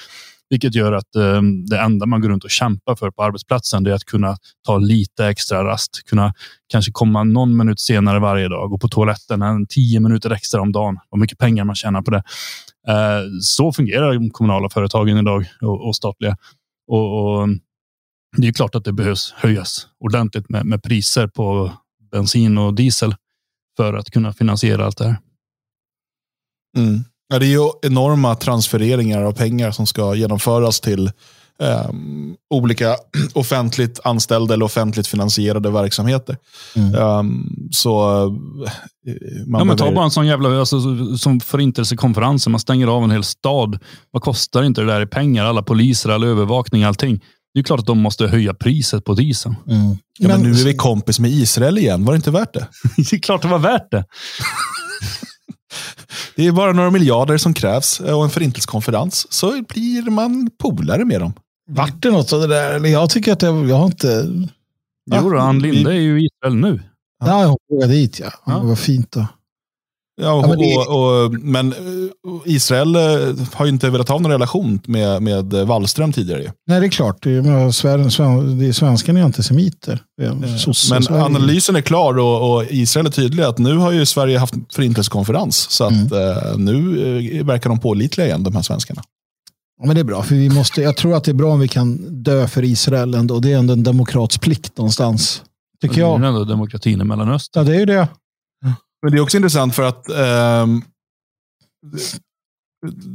Vilket 0.49 0.75
gör 0.75 0.91
att 0.91 1.15
eh, 1.15 1.41
det 1.69 1.79
enda 1.79 2.05
man 2.05 2.21
går 2.21 2.29
runt 2.29 2.43
och 2.43 2.49
kämpar 2.49 2.95
för 2.95 3.11
på 3.11 3.23
arbetsplatsen 3.23 3.87
är 3.87 3.91
att 3.91 4.05
kunna 4.05 4.37
ta 4.65 4.77
lite 4.77 5.25
extra 5.25 5.63
rast. 5.63 6.01
Kunna 6.05 6.33
kanske 6.67 6.91
komma 6.91 7.23
någon 7.23 7.57
minut 7.57 7.79
senare 7.79 8.19
varje 8.19 8.47
dag. 8.47 8.69
Gå 8.69 8.77
på 8.77 8.87
toaletten 8.87 9.41
en 9.41 9.67
tio 9.67 9.99
minuter 9.99 10.29
extra 10.29 10.61
om 10.61 10.71
dagen. 10.71 10.97
Vad 11.09 11.19
mycket 11.19 11.37
pengar 11.37 11.63
man 11.63 11.75
tjänar 11.75 12.01
på 12.01 12.11
det. 12.11 12.23
Eh, 12.87 13.21
så 13.41 13.73
fungerar 13.73 14.13
de 14.13 14.29
kommunala 14.29 14.69
företagen 14.69 15.17
idag 15.17 15.45
och, 15.61 15.87
och 15.87 15.95
statliga. 15.95 16.37
Och, 16.87 17.39
och, 17.39 17.49
det 18.37 18.47
är 18.47 18.51
klart 18.51 18.75
att 18.75 18.83
det 18.83 18.93
behövs 18.93 19.33
höjas 19.37 19.87
ordentligt 19.99 20.49
med, 20.49 20.65
med 20.65 20.83
priser 20.83 21.27
på 21.27 21.71
bensin 22.11 22.57
och 22.57 22.73
diesel 22.73 23.15
för 23.77 23.93
att 23.93 24.11
kunna 24.11 24.33
finansiera 24.33 24.85
allt 24.85 24.97
det 24.97 25.05
här. 25.05 25.17
Mm. 26.77 27.03
Ja, 27.29 27.39
det 27.39 27.45
är 27.45 27.49
ju 27.49 27.69
enorma 27.81 28.35
transfereringar 28.35 29.23
av 29.23 29.31
pengar 29.31 29.71
som 29.71 29.87
ska 29.87 30.15
genomföras 30.15 30.79
till 30.81 31.11
um, 31.59 32.35
olika 32.49 32.95
offentligt 33.33 33.99
anställda 34.03 34.53
eller 34.53 34.65
offentligt 34.65 35.07
finansierade 35.07 35.71
verksamheter. 35.71 36.37
Mm. 36.75 36.95
Um, 36.95 37.69
så 37.71 38.25
uh, 38.25 38.31
man 39.47 39.59
ja, 39.59 39.65
men 39.65 39.77
Ta 39.77 39.91
bara 39.91 40.05
en 40.05 40.11
sån 40.11 40.27
jävla 40.27 40.59
alltså, 40.59 40.77
som 41.17 41.39
förintelsekonferensen. 41.39 42.51
Man 42.51 42.59
stänger 42.59 42.87
av 42.87 43.03
en 43.03 43.11
hel 43.11 43.23
stad. 43.23 43.79
Vad 44.11 44.21
kostar 44.21 44.63
inte 44.63 44.81
det 44.81 44.87
där 44.87 45.01
i 45.01 45.07
pengar? 45.07 45.45
Alla 45.45 45.63
poliser, 45.63 46.09
all 46.09 46.23
övervakning, 46.23 46.83
allting. 46.83 47.19
Det 47.53 47.59
är 47.59 47.63
klart 47.63 47.79
att 47.79 47.85
de 47.85 47.99
måste 47.99 48.27
höja 48.27 48.53
priset 48.53 49.05
på 49.05 49.13
dieseln. 49.13 49.55
Mm. 49.67 49.97
Ja, 50.19 50.27
men, 50.27 50.41
men 50.41 50.51
nu 50.51 50.59
är 50.59 50.65
vi 50.65 50.75
kompis 50.75 51.19
med 51.19 51.31
Israel 51.31 51.77
igen. 51.77 52.05
Var 52.05 52.13
det 52.13 52.17
inte 52.17 52.31
värt 52.31 52.53
det? 52.53 52.67
det 52.97 53.13
är 53.13 53.19
klart 53.19 53.41
det 53.41 53.47
var 53.47 53.59
värt 53.59 53.91
det. 53.91 54.05
Det 56.35 56.47
är 56.47 56.51
bara 56.51 56.73
några 56.73 56.91
miljarder 56.91 57.37
som 57.37 57.53
krävs 57.53 57.99
och 57.99 58.23
en 58.23 58.29
förintelsekonferens 58.29 59.33
så 59.33 59.61
blir 59.61 60.09
man 60.09 60.49
polare 60.57 61.05
med 61.05 61.21
dem. 61.21 61.33
Vart 61.69 62.01
det 62.01 62.11
något 62.11 62.33
av 62.33 62.41
det 62.41 62.47
där? 62.47 62.85
Jag 62.85 63.09
tycker 63.09 63.33
att 63.33 63.41
jag, 63.41 63.69
jag 63.69 63.75
har 63.75 63.85
inte... 63.85 64.25
Jo, 65.11 65.35
ja, 65.35 65.41
Ann 65.41 65.59
Linde 65.59 65.91
är 65.91 65.99
ju 65.99 66.21
i 66.21 66.25
Israel 66.25 66.55
nu. 66.55 66.81
Ja, 67.19 67.41
jag 67.41 67.51
åkte 67.51 67.87
dit 67.87 68.19
ja. 68.19 68.31
ja. 68.45 68.59
Det 68.59 68.67
var 68.67 68.75
fint 68.75 69.11
då. 69.11 69.27
Ja, 70.21 70.33
och, 70.33 70.43
ja, 70.43 70.47
men, 70.47 70.57
det... 70.57 70.77
och, 70.77 71.25
och, 71.25 71.33
men, 71.33 71.73
eh, 71.73 71.77
Israel 72.45 72.95
eh, 72.95 73.01
har 73.53 73.65
ju 73.65 73.71
inte 73.71 73.89
velat 73.89 74.09
ha 74.09 74.19
någon 74.19 74.31
relation 74.31 74.79
med, 74.85 75.21
med 75.21 75.53
Wallström 75.53 76.13
tidigare. 76.13 76.53
Nej, 76.67 76.79
det 76.79 76.85
är 76.85 76.89
klart. 76.89 77.23
Det 77.23 77.31
är, 77.31 77.71
sven, 77.71 78.11
sven, 78.11 78.59
det 78.59 78.67
är 78.67 78.71
svenskarna 78.71 79.19
är 79.19 79.23
antisemiter. 79.23 80.01
men 80.89 81.21
analysen 81.21 81.75
är 81.75 81.81
klar 81.81 82.17
och, 82.17 82.55
och, 82.55 82.65
Israel 82.69 83.05
är 83.05 83.11
tydlig 83.11 83.43
att 83.43 83.57
nu 83.57 83.77
har 83.77 83.91
ju 83.91 84.05
Sverige 84.05 84.39
haft 84.39 84.53
förintelsekonferens. 84.73 85.57
Så 85.69 85.83
att 85.83 86.11
mm. 86.11 86.13
eh, 86.13 86.57
nu 86.57 87.37
eh, 87.37 87.45
verkar 87.45 87.69
de 87.69 87.79
pålitliga 87.79 88.27
igen, 88.27 88.43
de 88.43 88.55
här 88.55 88.61
svenskarna. 88.61 89.01
Ja, 89.81 89.87
men 89.87 89.95
det 89.95 90.01
är 90.01 90.03
bra, 90.03 90.23
för 90.23 90.35
vi 90.35 90.49
måste, 90.49 90.81
jag 90.81 90.97
tror 90.97 91.15
att 91.15 91.23
det 91.23 91.31
är 91.31 91.35
bra 91.35 91.53
om 91.53 91.59
vi 91.59 91.67
kan 91.67 91.97
dö 92.23 92.47
för 92.47 92.63
Israel 92.63 93.13
ändå. 93.13 93.39
Det 93.39 93.53
är 93.53 93.57
ändå 93.57 93.73
en 93.73 93.83
demokrats 93.83 94.37
plikt 94.37 94.77
någonstans. 94.77 95.41
Tycker 95.81 95.99
jag. 95.99 96.21
Det 96.21 96.25
är 96.25 96.29
ändå 96.29 96.43
demokratin 96.43 97.01
i 97.01 97.03
Mellanöstern. 97.03 97.65
Ja, 97.65 97.71
det 97.71 97.75
är 97.75 97.79
ju 97.79 97.85
det. 97.85 98.07
Men 99.01 99.11
det 99.11 99.17
är 99.17 99.21
också 99.21 99.37
intressant 99.37 99.75
för 99.75 99.83
att 99.83 100.09
um, 100.09 100.83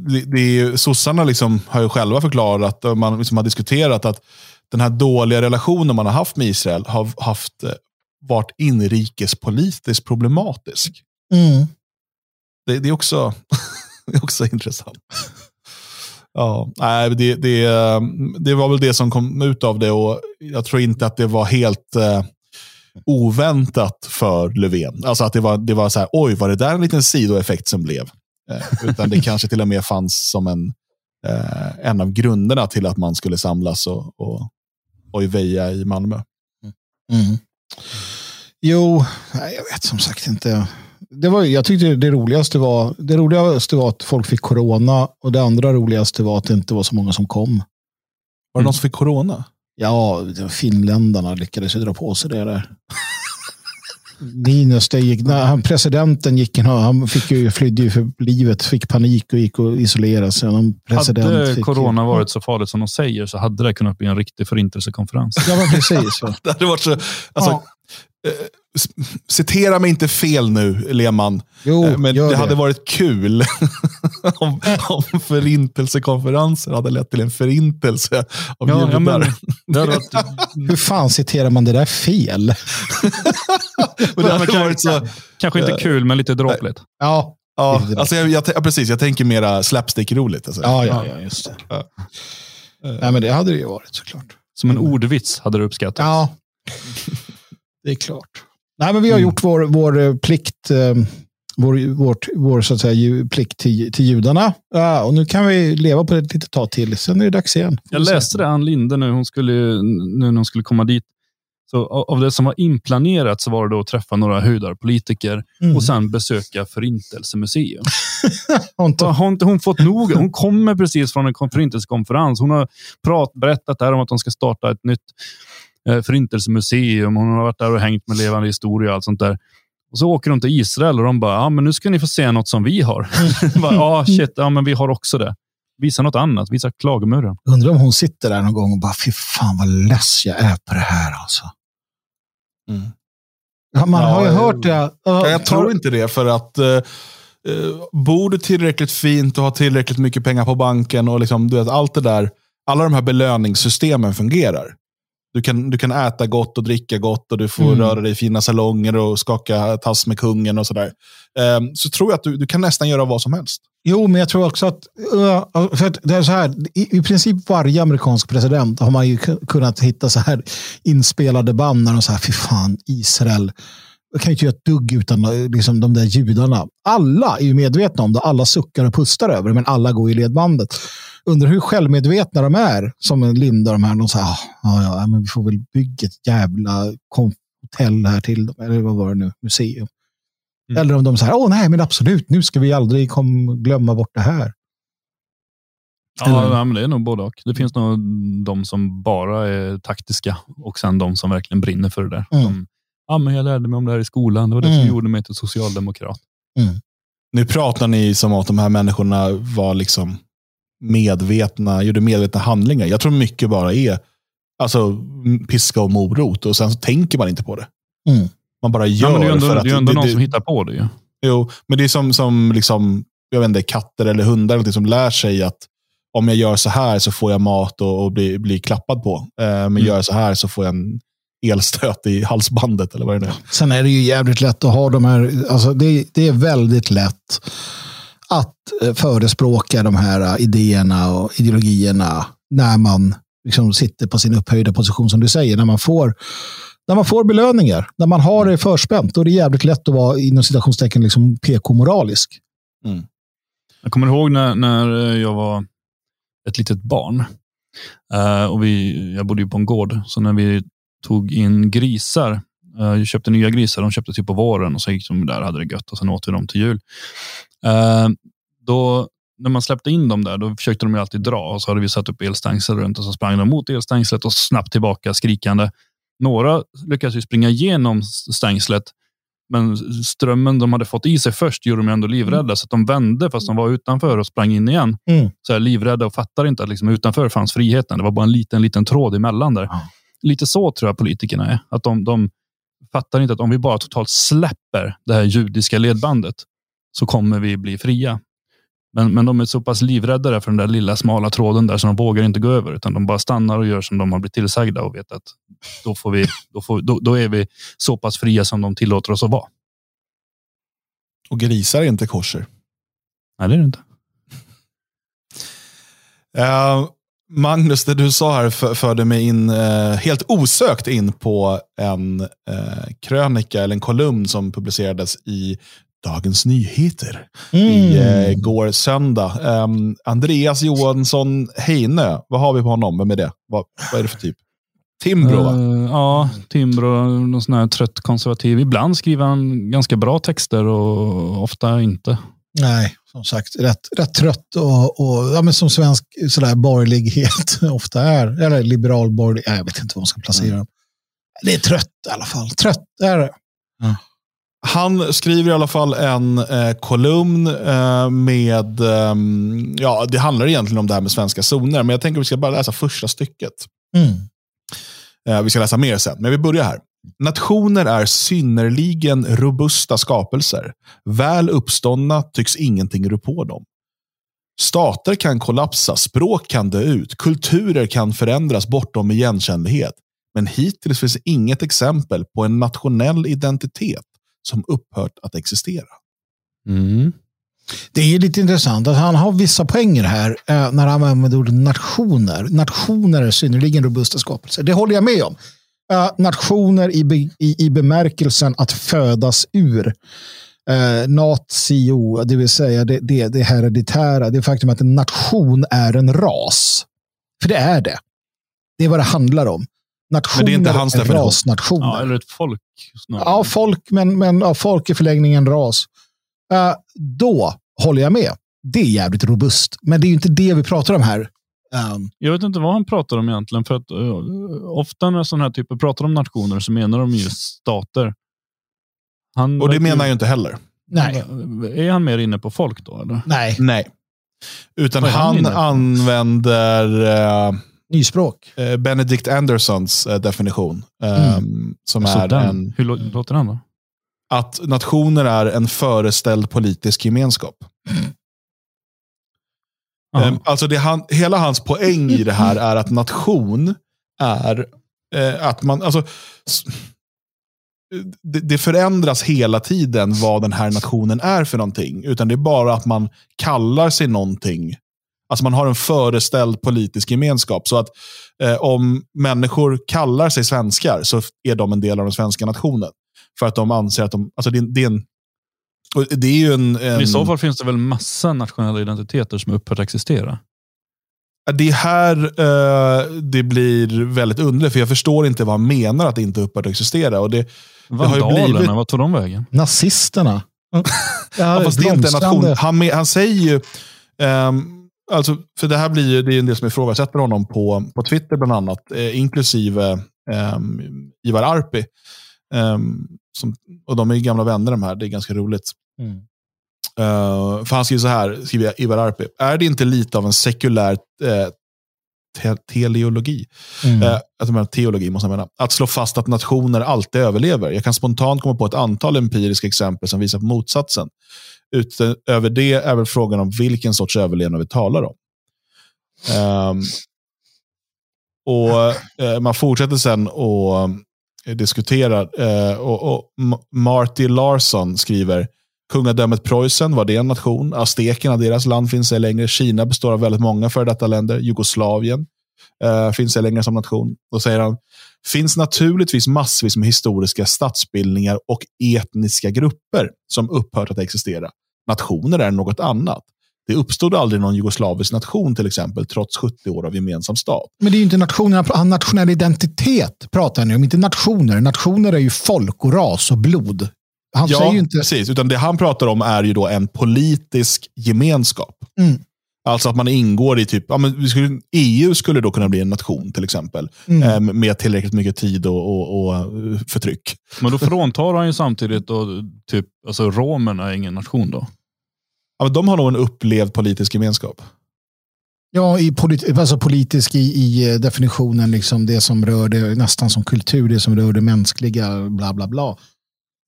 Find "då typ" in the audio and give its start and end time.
579.07-579.85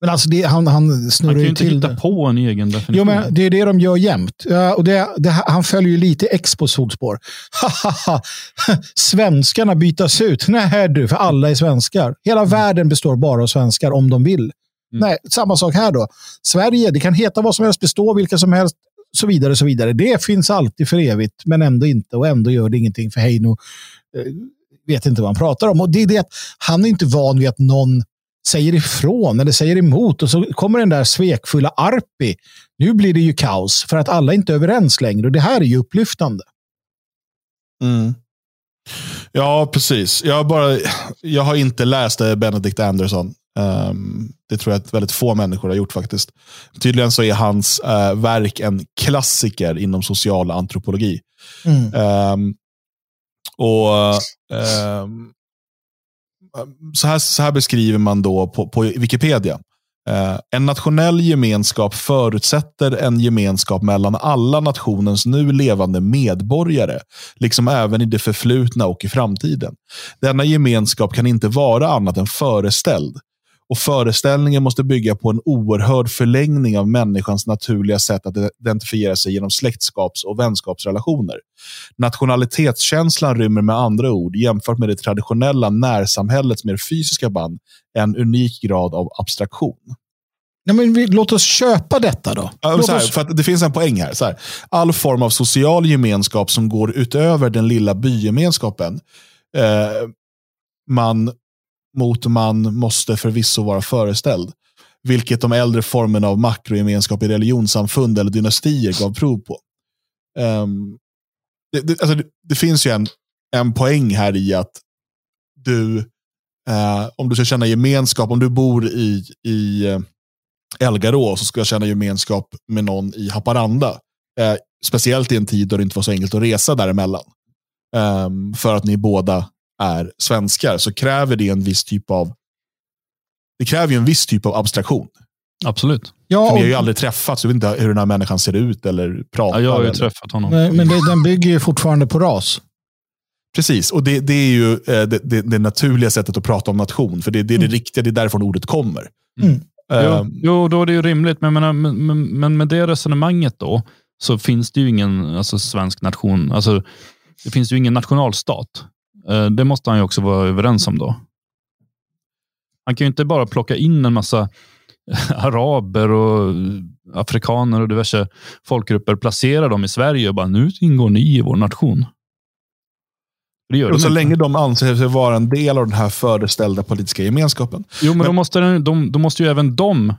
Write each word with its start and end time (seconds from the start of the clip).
Men 0.01 0.09
alltså 0.09 0.29
det, 0.29 0.41
han, 0.41 0.67
han 0.67 1.11
snurrar 1.11 1.39
ju 1.39 1.39
till 1.39 1.47
Han 1.47 1.55
kan 1.55 1.67
ju 1.67 1.73
inte 1.75 1.87
hitta 1.87 2.01
på 2.01 2.25
en 2.25 2.37
egen 2.37 2.69
definition. 2.69 2.95
Jo, 2.95 3.03
men 3.03 3.33
det 3.33 3.45
är 3.45 3.49
det 3.49 3.65
de 3.65 3.79
gör 3.79 3.97
jämt. 3.97 4.43
Ja, 4.45 4.73
och 4.73 4.83
det, 4.83 5.07
det, 5.17 5.29
han 5.29 5.63
följer 5.63 5.91
ju 5.91 5.97
lite 5.97 6.25
Expos 6.25 6.75
fotspår. 6.75 7.19
Svenskarna 8.95 9.75
bytas 9.75 10.21
ut. 10.21 10.47
Nej 10.47 10.89
du, 10.89 11.07
för 11.07 11.15
alla 11.15 11.49
är 11.49 11.55
svenskar. 11.55 12.15
Hela 12.23 12.41
mm. 12.41 12.49
världen 12.49 12.89
består 12.89 13.15
bara 13.15 13.43
av 13.43 13.47
svenskar 13.47 13.91
om 13.91 14.09
de 14.09 14.23
vill. 14.23 14.39
Mm. 14.39 14.51
Nej, 14.91 15.17
samma 15.29 15.57
sak 15.57 15.73
här 15.73 15.91
då. 15.91 16.07
Sverige, 16.41 16.91
det 16.91 16.99
kan 16.99 17.13
heta 17.13 17.41
vad 17.41 17.55
som 17.55 17.65
helst, 17.65 17.79
bestå 17.79 18.13
vilka 18.13 18.37
som 18.37 18.53
helst, 18.53 18.75
så 19.17 19.27
vidare. 19.27 19.55
så 19.55 19.65
vidare. 19.65 19.93
Det 19.93 20.23
finns 20.23 20.49
alltid 20.49 20.89
för 20.89 20.97
evigt, 20.97 21.45
men 21.45 21.61
ändå 21.61 21.85
inte. 21.85 22.17
Och 22.17 22.27
ändå 22.27 22.51
gör 22.51 22.69
det 22.69 22.77
ingenting 22.77 23.11
för 23.11 23.21
Heino. 23.21 23.57
Eh, 24.17 24.23
vet 24.87 25.05
inte 25.05 25.21
vad 25.21 25.29
han 25.29 25.35
pratar 25.35 25.67
om. 25.67 25.81
Och 25.81 25.89
det 25.89 26.01
är 26.01 26.07
det 26.07 26.17
att 26.17 26.29
han 26.57 26.85
är 26.85 26.89
inte 26.89 27.05
van 27.05 27.39
vid 27.39 27.49
att 27.49 27.59
någon 27.59 28.03
säger 28.47 28.75
ifrån 28.75 29.39
eller 29.39 29.51
säger 29.51 29.77
emot 29.77 30.23
och 30.23 30.29
så 30.29 30.45
kommer 30.53 30.79
den 30.79 30.89
där 30.89 31.03
svekfulla 31.03 31.69
Arpi. 31.69 32.35
Nu 32.77 32.93
blir 32.93 33.13
det 33.13 33.19
ju 33.19 33.33
kaos 33.33 33.85
för 33.89 33.97
att 33.97 34.09
alla 34.09 34.33
inte 34.33 34.53
är 34.53 34.55
överens 34.55 35.01
längre 35.01 35.25
och 35.25 35.31
det 35.31 35.39
här 35.39 35.61
är 35.61 35.65
ju 35.65 35.77
upplyftande. 35.77 36.43
Mm. 37.83 38.15
Ja, 39.31 39.69
precis. 39.73 40.23
Jag, 40.23 40.47
bara, 40.47 40.79
jag 41.21 41.43
har 41.43 41.55
inte 41.55 41.85
läst 41.85 42.21
Benedict 42.37 42.79
Anderson. 42.79 43.33
Um, 43.59 44.33
det 44.49 44.57
tror 44.57 44.73
jag 44.73 44.81
att 44.81 44.93
väldigt 44.93 45.11
få 45.11 45.35
människor 45.35 45.69
har 45.69 45.75
gjort 45.75 45.93
faktiskt. 45.93 46.31
Tydligen 46.79 47.11
så 47.11 47.23
är 47.23 47.33
hans 47.33 47.81
uh, 47.83 48.13
verk 48.13 48.59
en 48.59 48.85
klassiker 49.01 49.77
inom 49.77 50.03
social 50.03 50.51
antropologi. 50.51 51.21
Mm. 51.65 51.93
Um, 51.93 52.55
och 53.57 54.13
um, 55.03 55.33
så, 56.93 57.07
här, 57.07 57.19
så 57.19 57.43
här 57.43 57.51
beskriver 57.51 57.97
man 57.99 58.21
då 58.21 58.47
på, 58.47 58.69
på 58.69 58.81
Wikipedia. 58.81 59.59
Eh, 60.09 60.39
en 60.55 60.65
nationell 60.65 61.21
gemenskap 61.21 61.93
förutsätter 61.93 62.91
en 62.91 63.19
gemenskap 63.19 63.81
mellan 63.81 64.15
alla 64.15 64.59
nationens 64.59 65.25
nu 65.25 65.51
levande 65.51 66.01
medborgare, 66.01 66.99
liksom 67.35 67.67
även 67.67 68.01
i 68.01 68.05
det 68.05 68.19
förflutna 68.19 68.85
och 68.87 69.05
i 69.05 69.09
framtiden. 69.09 69.73
Denna 70.21 70.43
gemenskap 70.43 71.13
kan 71.13 71.27
inte 71.27 71.47
vara 71.47 71.89
annat 71.89 72.17
än 72.17 72.27
föreställd. 72.27 73.17
Och 73.69 73.77
Föreställningen 73.77 74.63
måste 74.63 74.83
bygga 74.83 75.15
på 75.15 75.29
en 75.29 75.41
oerhörd 75.45 76.09
förlängning 76.09 76.79
av 76.79 76.87
människans 76.87 77.47
naturliga 77.47 77.99
sätt 77.99 78.25
att 78.25 78.35
identifiera 78.59 79.15
sig 79.15 79.33
genom 79.33 79.49
släktskaps 79.49 80.23
och 80.23 80.39
vänskapsrelationer. 80.39 81.35
Nationalitetskänslan 81.97 83.37
rymmer 83.37 83.61
med 83.61 83.75
andra 83.75 84.11
ord, 84.11 84.35
jämfört 84.35 84.77
med 84.77 84.89
det 84.89 84.95
traditionella 84.95 85.69
närsamhällets 85.69 86.63
mer 86.63 86.77
fysiska 86.89 87.29
band, 87.29 87.59
en 87.93 88.15
unik 88.15 88.61
grad 88.61 88.95
av 88.95 89.09
abstraktion. 89.19 89.95
Nej, 90.65 90.75
men 90.75 90.93
vi, 90.93 91.07
låt 91.07 91.31
oss 91.31 91.43
köpa 91.43 91.99
detta 91.99 92.33
då. 92.33 92.51
Ja, 92.61 92.69
här, 92.69 92.97
oss... 92.97 93.11
för 93.11 93.23
det 93.23 93.43
finns 93.43 93.63
en 93.63 93.71
poäng 93.71 94.01
här, 94.01 94.25
här. 94.25 94.39
All 94.69 94.93
form 94.93 95.21
av 95.21 95.29
social 95.29 95.85
gemenskap 95.85 96.51
som 96.51 96.69
går 96.69 96.97
utöver 96.97 97.49
den 97.49 97.67
lilla 97.67 97.95
bygemenskapen 97.95 98.99
eh, 99.57 100.09
man 100.89 101.31
mot 101.97 102.25
man 102.25 102.75
måste 102.75 103.17
förvisso 103.17 103.63
vara 103.63 103.81
föreställd. 103.81 104.51
Vilket 105.03 105.41
de 105.41 105.51
äldre 105.51 105.81
formerna 105.81 106.27
av 106.27 106.39
makrogemenskap 106.39 107.23
i 107.23 107.27
religionssamfund 107.27 108.19
eller 108.19 108.31
dynastier 108.31 108.99
gav 108.99 109.13
prov 109.13 109.37
på. 109.37 109.59
Um, 110.39 110.97
det, 111.71 111.81
det, 111.81 112.01
alltså 112.01 112.15
det, 112.15 112.23
det, 112.43 112.55
finns 112.55 112.87
ju 112.87 112.91
en, 112.91 113.07
en 113.55 113.73
poäng 113.73 114.15
här 114.15 114.35
i 114.35 114.53
att 114.53 114.71
du, 115.65 115.97
uh, 116.69 117.09
om 117.15 117.29
du 117.29 117.35
ska 117.35 117.45
känna 117.45 117.67
gemenskap, 117.67 118.31
om 118.31 118.39
du 118.39 118.49
bor 118.49 118.85
i, 118.87 119.23
i 119.47 119.85
eh, 119.85 119.99
Elgarå 120.79 121.35
så 121.35 121.45
ska 121.45 121.59
jag 121.59 121.67
känna 121.67 121.85
gemenskap 121.85 122.55
med 122.67 122.83
någon 122.83 123.13
i 123.13 123.29
Haparanda. 123.29 123.99
Eh, 124.39 124.55
speciellt 124.85 125.31
i 125.31 125.35
en 125.35 125.45
tid 125.45 125.67
då 125.67 125.77
det 125.77 125.83
inte 125.83 125.95
var 125.97 126.03
så 126.03 126.11
enkelt 126.11 126.33
att 126.33 126.41
resa 126.41 126.75
däremellan. 126.75 127.23
Um, 127.95 128.53
för 128.53 128.75
att 128.75 128.83
ni 128.83 128.97
båda 128.97 129.49
är 129.79 130.11
svenskar 130.17 130.77
så 130.77 130.93
kräver 130.93 131.35
det 131.35 131.49
en 131.49 131.61
viss 131.61 131.83
typ 131.83 132.11
av 132.11 132.33
det 133.59 133.65
kräver 133.65 133.93
ju 133.93 133.97
en 133.97 134.05
viss 134.05 134.25
typ 134.25 134.45
av 134.45 134.55
abstraktion. 134.55 135.07
Absolut. 135.65 136.13
Ja, 136.27 136.49
För 136.49 136.55
vi 136.55 136.61
har 136.61 136.67
ju 136.67 136.73
aldrig 136.73 136.97
träffats, 136.97 137.43
jag 137.43 137.49
vet 137.49 137.55
inte 137.55 137.75
hur 137.79 137.87
den 137.87 137.97
här 137.97 138.05
människan 138.05 138.39
ser 138.39 138.53
ut 138.53 138.85
eller 138.85 139.23
pratar. 139.31 139.59
Ja, 139.59 139.63
jag 139.63 139.71
har 139.71 139.79
ju 139.79 139.85
eller. 139.85 139.95
träffat 139.95 140.31
honom. 140.31 140.49
Men, 140.51 140.75
men 140.75 140.87
det, 140.87 141.09
den 141.09 141.23
bygger 141.23 141.49
ju 141.49 141.59
fortfarande 141.59 142.07
på 142.07 142.19
ras. 142.19 142.61
Precis, 143.55 143.91
och 143.91 144.03
det, 144.03 144.19
det 144.19 144.33
är 144.33 144.49
ju 144.49 144.73
eh, 144.73 144.77
det, 144.85 145.19
det, 145.23 145.41
det, 145.41 145.59
naturliga 145.59 146.09
sättet 146.09 146.37
att 146.37 146.43
prata 146.43 146.71
om 146.71 146.77
nation. 146.77 147.21
För 147.21 147.31
det, 147.31 147.43
det 147.43 147.53
är 147.53 147.57
mm. 147.57 147.69
det 147.69 147.75
riktiga, 147.75 148.03
det 148.03 148.09
är 148.09 148.11
därifrån 148.11 148.41
ordet 148.41 148.65
kommer. 148.65 149.07
Mm. 149.41 149.53
Uh, 149.53 149.59
jo, 149.91 150.25
jo, 150.43 150.67
då 150.67 150.81
är 150.81 150.85
det 150.85 150.93
ju 150.93 151.01
rimligt. 151.01 151.41
Men, 151.41 151.53
men, 151.53 151.81
men, 152.05 152.23
men 152.23 152.57
med 152.57 152.67
det 152.67 152.87
resonemanget 152.87 153.59
då, 153.59 153.81
så 154.23 154.37
finns 154.37 154.71
det 154.71 154.81
ju 154.81 154.89
ingen 154.89 155.25
alltså, 155.25 155.59
svensk 155.59 156.01
nation. 156.01 156.51
Alltså, 156.51 156.83
det 157.43 157.51
finns 157.51 157.71
ju 157.71 157.77
ingen 157.77 157.93
nationalstat. 157.93 158.85
Eh, 159.29 159.45
det 159.45 159.63
måste 159.63 159.89
han 159.89 159.99
ju 159.99 160.03
också 160.03 160.21
vara 160.21 160.47
överens 160.47 160.87
om 160.87 160.97
då. 160.97 161.15
Han 162.85 162.95
kan 162.95 163.05
ju 163.05 163.07
inte 163.07 163.25
bara 163.25 163.45
plocka 163.45 163.75
in 163.75 164.05
en 164.05 164.13
massa 164.13 164.49
araber 165.35 166.11
och 166.11 166.53
afrikaner 167.13 167.81
och 167.81 167.87
diverse 167.87 168.27
folkgrupper, 168.65 169.15
placera 169.15 169.67
dem 169.67 169.83
i 169.83 169.87
Sverige 169.87 170.29
och 170.29 170.35
bara 170.35 170.47
nu 170.47 170.71
ingår 170.81 171.09
ni 171.09 171.37
i 171.37 171.41
vår 171.41 171.55
nation. 171.55 172.05
Det 173.69 173.77
gör 173.77 173.91
och 173.91 174.01
så 174.01 174.07
inte. 174.07 174.19
länge 174.19 174.35
de 174.35 174.55
anser 174.55 174.95
sig 174.95 175.07
vara 175.07 175.35
en 175.35 175.49
del 175.49 175.77
av 175.77 175.87
den 175.87 175.97
här 175.97 176.09
föreställda 176.09 176.83
politiska 176.83 177.23
gemenskapen. 177.23 177.83
Jo, 178.01 178.11
men, 178.11 178.17
men... 178.17 178.27
Då, 178.27 178.33
måste, 178.33 178.79
de, 178.79 179.11
då 179.11 179.19
måste 179.19 179.43
ju 179.43 179.49
även 179.49 179.75
de 179.75 180.13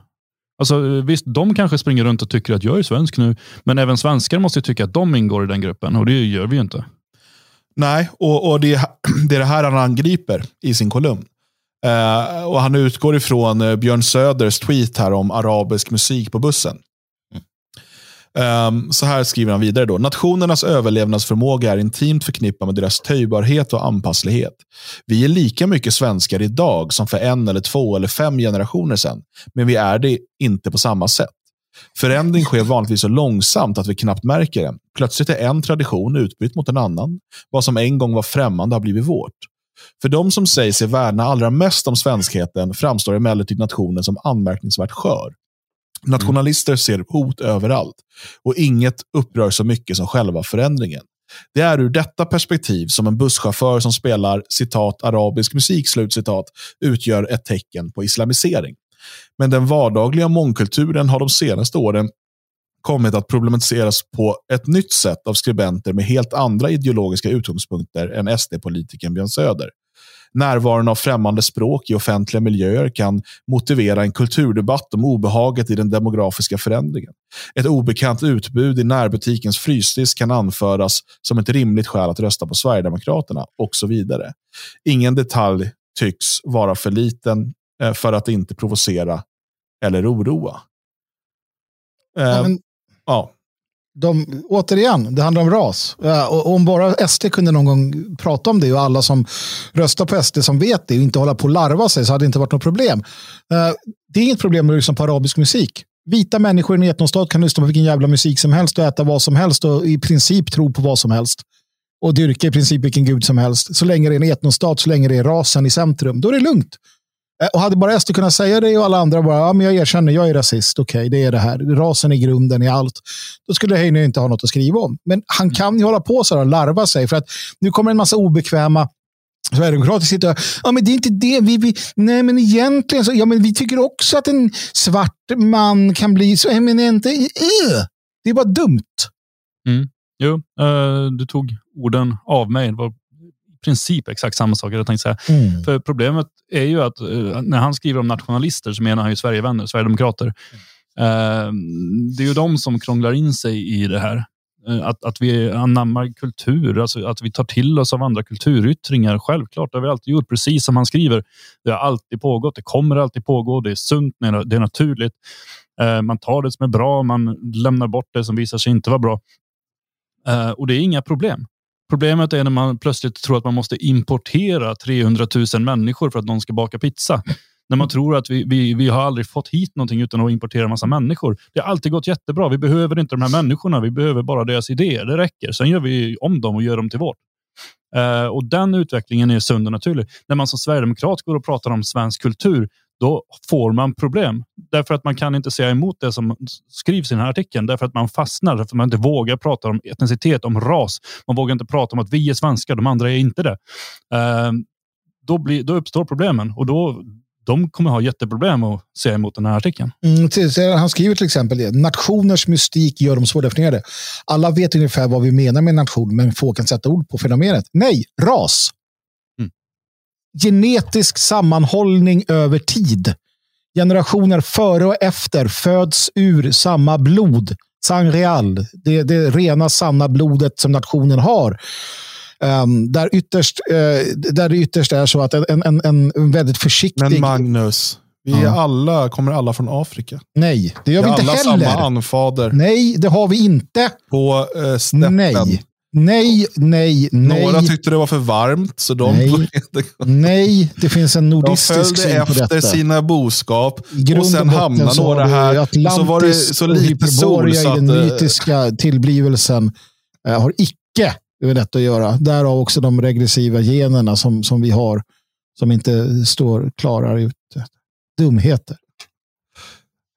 Alltså, 0.59 1.01
visst, 1.01 1.23
de 1.27 1.53
kanske 1.53 1.77
springer 1.77 2.03
runt 2.03 2.21
och 2.21 2.29
tycker 2.29 2.53
att 2.53 2.63
jag 2.63 2.79
är 2.79 2.83
svensk 2.83 3.17
nu, 3.17 3.35
men 3.63 3.77
även 3.77 3.97
svenskar 3.97 4.39
måste 4.39 4.61
tycka 4.61 4.83
att 4.83 4.93
de 4.93 5.15
ingår 5.15 5.43
i 5.43 5.47
den 5.47 5.61
gruppen 5.61 5.95
och 5.95 6.05
det 6.05 6.25
gör 6.25 6.47
vi 6.47 6.55
ju 6.55 6.61
inte. 6.61 6.85
Nej, 7.75 8.09
och, 8.19 8.51
och 8.51 8.59
det, 8.59 8.81
det 9.29 9.35
är 9.35 9.39
det 9.39 9.45
här 9.45 9.63
han 9.63 9.77
angriper 9.77 10.43
i 10.63 10.73
sin 10.73 10.89
kolumn. 10.89 11.25
Uh, 11.85 12.43
och 12.43 12.61
Han 12.61 12.75
utgår 12.75 13.15
ifrån 13.15 13.61
uh, 13.61 13.75
Björn 13.75 14.03
Söders 14.03 14.59
tweet 14.59 14.97
här 14.97 15.13
om 15.13 15.31
arabisk 15.31 15.91
musik 15.91 16.31
på 16.31 16.39
bussen. 16.39 16.77
Um, 18.37 18.91
så 18.91 19.05
här 19.05 19.23
skriver 19.23 19.51
han 19.51 19.61
vidare. 19.61 19.85
då. 19.85 19.97
Nationernas 19.97 20.63
överlevnadsförmåga 20.63 21.71
är 21.71 21.77
intimt 21.77 22.23
förknippad 22.23 22.67
med 22.67 22.75
deras 22.75 22.99
töjbarhet 22.99 23.73
och 23.73 23.85
anpasslighet. 23.85 24.53
Vi 25.05 25.23
är 25.23 25.27
lika 25.27 25.67
mycket 25.67 25.93
svenskar 25.93 26.41
idag 26.41 26.93
som 26.93 27.07
för 27.07 27.17
en 27.17 27.47
eller 27.47 27.61
två 27.61 27.95
eller 27.95 28.07
fem 28.07 28.37
generationer 28.37 28.95
sedan. 28.95 29.21
Men 29.53 29.67
vi 29.67 29.75
är 29.75 29.99
det 29.99 30.19
inte 30.39 30.71
på 30.71 30.77
samma 30.77 31.07
sätt. 31.07 31.29
Förändring 31.97 32.45
sker 32.45 32.63
vanligtvis 32.63 33.01
så 33.01 33.07
långsamt 33.07 33.77
att 33.77 33.87
vi 33.87 33.95
knappt 33.95 34.23
märker 34.23 34.63
det. 34.63 34.73
Plötsligt 34.97 35.29
är 35.29 35.37
en 35.37 35.61
tradition 35.61 36.15
utbytt 36.15 36.55
mot 36.55 36.69
en 36.69 36.77
annan. 36.77 37.19
Vad 37.49 37.63
som 37.63 37.77
en 37.77 37.97
gång 37.97 38.13
var 38.13 38.23
främmande 38.23 38.75
har 38.75 38.81
blivit 38.81 39.05
vårt. 39.05 39.33
För 40.01 40.09
de 40.09 40.31
som 40.31 40.47
säger 40.47 40.71
sig 40.71 40.87
värna 40.87 41.23
allra 41.23 41.49
mest 41.49 41.87
om 41.87 41.95
svenskheten 41.95 42.73
framstår 42.73 43.15
emellertid 43.15 43.59
nationen 43.59 44.03
som 44.03 44.17
anmärkningsvärt 44.23 44.91
skör. 44.91 45.33
Nationalister 46.05 46.75
ser 46.75 47.05
hot 47.07 47.41
överallt 47.41 47.95
och 48.43 48.55
inget 48.55 49.01
upprör 49.17 49.49
så 49.49 49.63
mycket 49.63 49.97
som 49.97 50.07
själva 50.07 50.43
förändringen. 50.43 51.01
Det 51.53 51.61
är 51.61 51.79
ur 51.79 51.89
detta 51.89 52.25
perspektiv 52.25 52.87
som 52.87 53.07
en 53.07 53.17
busschaufför 53.17 53.79
som 53.79 53.91
spelar 53.91 54.43
citat 54.49 55.03
arabisk 55.03 55.53
musik 55.53 55.89
slutcitat 55.89 56.45
utgör 56.85 57.33
ett 57.33 57.45
tecken 57.45 57.91
på 57.91 58.03
islamisering. 58.03 58.75
Men 59.37 59.49
den 59.49 59.65
vardagliga 59.65 60.27
mångkulturen 60.27 61.09
har 61.09 61.19
de 61.19 61.29
senaste 61.29 61.77
åren 61.77 62.09
kommit 62.81 63.13
att 63.13 63.27
problematiseras 63.27 64.01
på 64.17 64.37
ett 64.53 64.67
nytt 64.67 64.93
sätt 64.93 65.27
av 65.27 65.33
skribenter 65.33 65.93
med 65.93 66.05
helt 66.05 66.33
andra 66.33 66.69
ideologiska 66.69 67.29
utgångspunkter 67.29 68.07
än 68.07 68.37
SD-politikern 68.37 69.13
Björn 69.13 69.29
Söder. 69.29 69.69
Närvaron 70.33 70.87
av 70.87 70.95
främmande 70.95 71.41
språk 71.41 71.89
i 71.89 71.93
offentliga 71.93 72.41
miljöer 72.41 72.89
kan 72.95 73.21
motivera 73.51 74.01
en 74.01 74.11
kulturdebatt 74.11 74.93
om 74.93 75.05
obehaget 75.05 75.69
i 75.69 75.75
den 75.75 75.89
demografiska 75.89 76.57
förändringen. 76.57 77.13
Ett 77.55 77.65
obekant 77.65 78.23
utbud 78.23 78.79
i 78.79 78.83
närbutikens 78.83 79.57
frysdisk 79.57 80.17
kan 80.17 80.31
anföras 80.31 80.99
som 81.21 81.37
ett 81.37 81.49
rimligt 81.49 81.87
skäl 81.87 82.09
att 82.09 82.19
rösta 82.19 82.47
på 82.47 82.53
Sverigedemokraterna 82.53 83.45
och 83.57 83.69
så 83.71 83.87
vidare. 83.87 84.31
Ingen 84.85 85.15
detalj 85.15 85.71
tycks 85.99 86.25
vara 86.43 86.75
för 86.75 86.91
liten 86.91 87.53
för 87.93 88.13
att 88.13 88.27
inte 88.27 88.55
provocera 88.55 89.23
eller 89.85 90.13
oroa. 90.13 90.61
Ja, 92.15 92.41
men, 92.43 92.59
ja 93.05 93.33
de, 94.01 94.43
återigen, 94.49 95.15
det 95.15 95.21
handlar 95.21 95.41
om 95.41 95.49
ras. 95.49 95.95
Och 96.29 96.53
om 96.53 96.65
bara 96.65 97.07
SD 97.07 97.25
kunde 97.31 97.51
någon 97.51 97.65
gång 97.65 98.15
prata 98.15 98.49
om 98.49 98.59
det 98.59 98.73
och 98.73 98.79
alla 98.79 99.01
som 99.01 99.25
röstar 99.73 100.05
på 100.05 100.23
SD 100.23 100.43
som 100.43 100.59
vet 100.59 100.87
det 100.87 100.97
och 100.97 101.03
inte 101.03 101.19
hålla 101.19 101.35
på 101.35 101.43
och 101.43 101.49
larva 101.49 101.89
sig 101.89 102.05
så 102.05 102.11
hade 102.11 102.23
det 102.23 102.25
inte 102.25 102.39
varit 102.39 102.51
något 102.51 102.63
problem. 102.63 103.03
Eh, 103.51 103.73
det 104.13 104.19
är 104.19 104.23
inget 104.23 104.39
problem 104.39 104.69
att 104.69 104.75
lyssna 104.75 104.93
på 104.93 105.03
arabisk 105.03 105.37
musik. 105.37 105.83
Vita 106.05 106.39
människor 106.39 106.75
i 106.75 106.79
en 106.85 106.89
etnostat 106.89 107.29
kan 107.29 107.41
lyssna 107.41 107.61
på 107.61 107.65
vilken 107.65 107.83
jävla 107.83 108.07
musik 108.07 108.39
som 108.39 108.53
helst 108.53 108.79
och 108.79 108.85
äta 108.85 109.03
vad 109.03 109.21
som 109.21 109.35
helst 109.35 109.65
och 109.65 109.85
i 109.85 109.99
princip 109.99 110.51
tro 110.51 110.73
på 110.73 110.81
vad 110.81 110.99
som 110.99 111.11
helst. 111.11 111.41
Och 112.01 112.13
dyrka 112.13 112.47
i 112.47 112.51
princip 112.51 112.85
vilken 112.85 113.05
gud 113.05 113.23
som 113.23 113.37
helst. 113.37 113.75
Så 113.75 113.85
länge 113.85 114.09
det 114.09 114.15
är 114.15 114.23
en 114.23 114.31
etnostat, 114.31 114.79
så 114.79 114.89
länge 114.89 115.07
det 115.07 115.17
är 115.17 115.23
rasen 115.23 115.65
i 115.65 115.69
centrum, 115.69 116.21
då 116.21 116.29
är 116.29 116.33
det 116.33 116.39
lugnt. 116.39 116.75
Eh, 117.43 117.47
och 117.53 117.59
hade 117.59 117.75
bara 117.75 117.99
SD 117.99 118.13
kunnat 118.13 118.33
säga 118.33 118.59
det 118.59 118.77
och 118.77 118.85
alla 118.85 118.97
andra 118.97 119.21
bara, 119.21 119.37
ja, 119.37 119.53
men 119.53 119.65
jag 119.65 119.75
erkänner, 119.75 120.11
jag 120.11 120.29
är 120.29 120.33
rasist, 120.33 120.79
okej, 120.79 120.99
okay, 120.99 121.09
det 121.09 121.23
är 121.23 121.31
det 121.31 121.39
här. 121.39 121.57
Rasen 121.59 122.11
är 122.11 122.15
grunden 122.15 122.61
i 122.63 122.67
allt. 122.67 122.99
Då 123.47 123.53
skulle 123.53 123.75
Heine 123.75 124.03
inte 124.03 124.19
ha 124.19 124.27
något 124.27 124.43
att 124.43 124.49
skriva 124.49 124.79
om. 124.79 124.97
Men 125.05 125.21
han 125.25 125.49
kan 125.49 125.77
ju 125.77 125.85
hålla 125.85 125.99
på 125.99 126.23
så 126.23 126.39
och 126.39 126.45
larva 126.45 126.87
sig, 126.87 127.07
för 127.07 127.17
att 127.17 127.25
nu 127.61 127.71
kommer 127.71 127.91
en 127.91 127.97
massa 127.97 128.15
obekväma 128.15 128.87
Sverigedemokrater 129.51 130.05
sitter 130.05 130.29
och 130.29 130.37
ja 130.63 130.71
men 130.71 130.83
det 130.83 130.91
är 130.91 130.93
inte 130.93 131.09
det. 131.09 131.39
Vi, 131.41 131.57
vi, 131.57 131.73
nej 131.95 132.23
men 132.23 132.39
egentligen 132.39 133.05
så, 133.05 133.13
ja 133.13 133.25
men 133.25 133.41
vi 133.41 133.53
tycker 133.53 133.79
också 133.79 134.17
att 134.17 134.27
en 134.27 134.51
svart 134.73 135.15
man 135.37 135.93
kan 135.93 136.13
bli 136.13 136.37
så 136.37 136.49
eminent. 136.49 137.05
Uh, 137.05 137.11
det 138.23 138.29
är 138.29 138.33
bara 138.33 138.45
dumt. 138.45 138.83
Mm. 139.67 139.89
Jo, 140.23 140.33
uh, 140.35 141.11
du 141.11 141.25
tog 141.25 141.51
orden 141.75 142.17
av 142.25 142.51
mig. 142.51 142.67
Det 142.67 142.75
var 142.75 142.93
princip 143.63 144.07
exakt 144.07 144.37
samma 144.37 144.55
sak 144.55 144.73
jag 144.73 144.87
tänkte 144.87 145.01
säga. 145.01 145.17
Mm. 145.29 145.63
För 145.63 145.79
problemet 145.79 146.27
är 146.51 146.63
ju 146.63 146.81
att 146.81 147.01
uh, 147.01 147.41
när 147.41 147.57
han 147.57 147.73
skriver 147.73 147.99
om 147.99 148.07
nationalister 148.07 148.73
så 148.73 148.83
menar 148.83 149.01
han 149.03 149.11
ju 149.11 149.15
Sverigevänner, 149.15 149.65
Sverigedemokrater. 149.65 150.25
Uh, 150.25 151.53
det 152.17 152.23
är 152.23 152.27
ju 152.27 152.33
de 152.33 152.57
som 152.57 152.79
krånglar 152.79 153.13
in 153.13 153.33
sig 153.33 153.81
i 153.81 153.87
det 153.87 153.99
här. 153.99 154.25
Uh, 154.69 154.87
att, 154.87 155.05
att 155.05 155.21
vi 155.21 155.51
anammar 155.51 156.13
kultur, 156.13 156.79
alltså 156.79 157.07
att 157.07 157.21
vi 157.21 157.31
tar 157.31 157.43
till 157.43 157.79
oss 157.79 157.93
av 157.93 158.03
andra 158.03 158.23
kulturyttringar. 158.23 159.19
Självklart, 159.19 159.71
det 159.71 159.77
har 159.77 159.83
vi 159.83 159.89
alltid 159.89 160.11
gjort, 160.11 160.29
precis 160.29 160.65
som 160.65 160.75
han 160.75 160.85
skriver. 160.85 161.23
Det 161.63 161.71
har 161.71 161.77
alltid 161.77 162.21
pågått, 162.21 162.55
det 162.55 162.63
kommer 162.63 162.95
alltid 162.95 163.25
pågå, 163.25 163.61
det 163.61 163.71
är 163.71 163.75
sunt, 163.75 164.15
det 164.19 164.55
är 164.55 164.59
naturligt. 164.59 165.13
Man 166.03 166.17
tar 166.17 166.41
det 166.41 166.51
som 166.51 166.63
är 166.63 166.67
bra, 166.67 167.03
man 167.03 167.37
lämnar 167.63 167.87
bort 167.87 168.09
det 168.13 168.23
som 168.23 168.35
visar 168.35 168.57
sig 168.57 168.71
inte 168.71 168.89
vara 168.89 168.99
bra. 168.99 169.19
Och 170.55 170.67
det 170.67 170.73
är 170.73 170.79
inga 170.79 171.01
problem. 171.01 171.45
Problemet 171.89 172.33
är 172.33 172.43
när 172.43 172.51
man 172.51 172.77
plötsligt 172.77 173.15
tror 173.15 173.37
att 173.37 173.43
man 173.43 173.53
måste 173.53 173.85
importera 173.85 174.75
300 174.75 175.27
000 175.53 175.63
människor 175.63 176.09
för 176.09 176.19
att 176.19 176.25
någon 176.25 176.41
ska 176.41 176.53
baka 176.53 176.79
pizza. 176.79 177.23
När 177.69 177.77
man 177.77 177.89
tror 177.89 178.15
att 178.15 178.29
vi, 178.29 178.43
vi, 178.47 178.73
vi 178.73 178.87
har 178.89 179.01
aldrig 179.01 179.27
fått 179.27 179.47
hit 179.47 179.75
någonting 179.75 180.01
utan 180.01 180.21
att 180.21 180.31
importera 180.31 180.67
massa 180.67 180.87
människor. 180.87 181.37
Det 181.53 181.59
har 181.59 181.67
alltid 181.67 181.91
gått 181.91 182.07
jättebra. 182.07 182.49
Vi 182.49 182.57
behöver 182.57 182.99
inte 182.99 183.15
de 183.15 183.21
här 183.21 183.29
människorna. 183.29 183.79
Vi 183.79 183.91
behöver 183.91 184.23
bara 184.23 184.43
deras 184.43 184.69
idéer. 184.69 185.05
Det 185.05 185.17
räcker. 185.17 185.51
Sen 185.51 185.69
gör 185.69 185.79
vi 185.79 186.17
om 186.17 186.41
dem 186.41 186.55
och 186.55 186.63
gör 186.63 186.77
dem 186.77 186.89
till 186.89 186.99
vårt. 186.99 187.17
Uh, 187.95 188.27
och 188.27 188.45
Den 188.45 188.73
utvecklingen 188.75 189.31
är 189.31 189.39
sund 189.39 189.67
och 189.67 189.71
naturlig. 189.71 190.07
När 190.27 190.35
man 190.35 190.47
som 190.47 190.59
sverigedemokrat 190.59 191.21
går 191.21 191.35
och 191.35 191.45
pratar 191.45 191.71
om 191.71 191.83
svensk 191.83 192.21
kultur, 192.21 192.69
då 192.99 193.23
får 193.49 193.71
man 193.71 193.95
problem. 193.95 194.43
Därför 194.71 194.93
att 194.93 195.03
man 195.03 195.15
kan 195.15 195.35
inte 195.35 195.51
säga 195.51 195.69
emot 195.69 195.97
det 195.99 196.13
som 196.13 196.35
skrivs 196.67 197.11
i 197.11 197.15
den 197.15 197.23
här 197.23 197.29
artikeln. 197.29 197.65
Därför 197.65 197.85
att 197.85 197.93
man 197.93 198.09
fastnar, 198.09 198.51
därför 198.51 198.63
att 198.63 198.73
man 198.73 198.87
inte 198.87 198.97
vågar 198.97 199.37
prata 199.37 199.67
om 199.67 199.79
etnicitet, 199.83 200.45
om 200.45 200.61
ras. 200.61 200.97
Man 201.27 201.35
vågar 201.35 201.53
inte 201.53 201.65
prata 201.65 201.93
om 201.93 201.99
att 201.99 202.13
vi 202.13 202.29
är 202.29 202.33
svenskar, 202.33 202.75
de 202.75 202.87
andra 202.87 203.11
är 203.11 203.17
inte 203.17 203.43
det. 203.43 203.57
Eh, 204.13 204.51
då, 205.27 205.37
blir, 205.37 205.63
då 205.63 205.73
uppstår 205.73 206.05
problemen 206.05 206.53
och 206.57 206.65
då, 206.65 207.03
de 207.45 207.69
kommer 207.69 207.89
ha 207.89 208.01
jätteproblem 208.01 208.63
att 208.63 208.81
säga 208.99 209.15
emot 209.15 209.35
den 209.35 209.45
här 209.45 209.57
artikeln. 209.57 209.91
Mm, 210.05 210.29
han 210.77 210.89
skriver 210.89 211.15
till 211.15 211.25
exempel 211.25 211.57
det. 211.57 211.71
Nationers 211.71 212.47
mystik 212.47 213.01
gör 213.01 213.15
dem 213.15 213.25
svårdefinierade. 213.25 213.81
Alla 214.25 214.51
vet 214.51 214.75
ungefär 214.75 215.07
vad 215.07 215.21
vi 215.21 215.31
menar 215.31 215.61
med 215.61 215.75
nation, 215.75 216.15
men 216.15 216.31
få 216.31 216.53
kan 216.53 216.67
sätta 216.67 216.89
ord 216.89 217.09
på 217.09 217.17
fenomenet. 217.17 217.65
Nej, 217.73 218.03
ras 218.21 218.69
genetisk 220.43 221.17
sammanhållning 221.17 222.23
över 222.27 222.59
tid. 222.59 223.13
Generationer 223.75 224.41
före 224.41 224.85
och 224.85 224.95
efter 225.01 225.47
föds 225.47 226.09
ur 226.15 226.51
samma 226.51 226.97
blod. 226.97 227.55
Sangreal, 227.85 228.65
det, 228.73 229.03
det 229.03 229.29
rena 229.29 229.69
sanna 229.69 230.09
blodet 230.09 230.59
som 230.59 230.71
nationen 230.71 231.19
har. 231.19 231.59
Um, 232.43 232.91
där, 232.91 233.09
ytterst, 233.15 233.59
uh, 233.71 233.75
där 234.15 234.49
det 234.49 234.57
ytterst 234.57 234.91
är 234.91 235.05
så 235.05 235.21
att 235.21 235.33
en, 235.33 235.63
en, 235.63 235.81
en 236.15 236.31
väldigt 236.31 236.57
försiktig... 236.57 237.03
Men 237.03 237.21
Magnus, 237.21 237.99
vi 238.23 238.33
är 238.33 238.43
ja. 238.43 238.61
alla, 238.61 239.09
kommer 239.09 239.31
alla 239.31 239.53
från 239.53 239.67
Afrika. 239.69 240.19
Nej, 240.35 240.75
det 240.85 240.91
gör 240.91 241.03
vi, 241.03 241.05
vi 241.05 241.11
inte 241.11 241.21
heller. 241.21 241.57
Vi 241.57 241.65
alla 241.65 241.73
samma 241.73 241.85
anfader. 241.85 242.51
Nej, 242.51 242.95
det 242.97 243.07
har 243.07 243.27
vi 243.27 243.45
inte. 243.45 243.91
På 244.11 244.47
steppen. 244.79 245.15
Nej. 245.15 245.63
Nej, 245.91 246.47
nej, 246.55 247.09
nej. 247.11 247.45
Några 247.45 247.61
tyckte 247.61 247.89
det 247.89 247.97
var 247.97 248.07
för 248.07 248.17
varmt, 248.17 248.79
så 248.79 248.93
de 248.93 249.15
nej, 249.15 249.49
nej 250.05 250.73
det 250.75 250.89
finns 250.89 251.15
en 251.15 251.29
nordistisk 251.29 251.97
syn 251.97 252.25
på 252.25 252.25
detta. 252.25 252.25
De 252.25 252.25
följde 252.25 252.43
efter 252.43 252.61
sina 252.61 253.01
boskap 253.01 253.79
och 254.19 254.27
sen 254.27 254.49
hamnade 254.49 255.01
några 255.01 255.25
här. 255.25 255.55
Atlantis 255.55 255.95
så 255.95 256.03
var 256.03 256.21
det 256.21 256.33
så 256.33 256.67
lite 256.67 257.07
sol. 257.07 257.55
Så 257.55 257.69
att, 257.69 257.77
i 257.77 257.79
den 257.79 257.89
eh, 257.89 258.03
mytiska 258.03 258.71
tillblivelsen 258.71 259.71
äh, 260.27 260.41
har 260.41 260.53
icke 260.57 261.15
med 261.45 261.55
detta 261.55 261.77
att 261.77 261.83
göra. 261.83 262.17
Därav 262.17 262.59
också 262.59 262.81
de 262.81 263.01
regressiva 263.01 263.59
generna 263.61 264.15
som, 264.15 264.43
som 264.43 264.61
vi 264.61 264.69
har, 264.69 265.03
som 265.59 265.71
inte 265.71 266.25
står 266.25 266.71
klarare 266.75 267.21
ut. 267.21 267.33
Dumheter. 268.17 268.77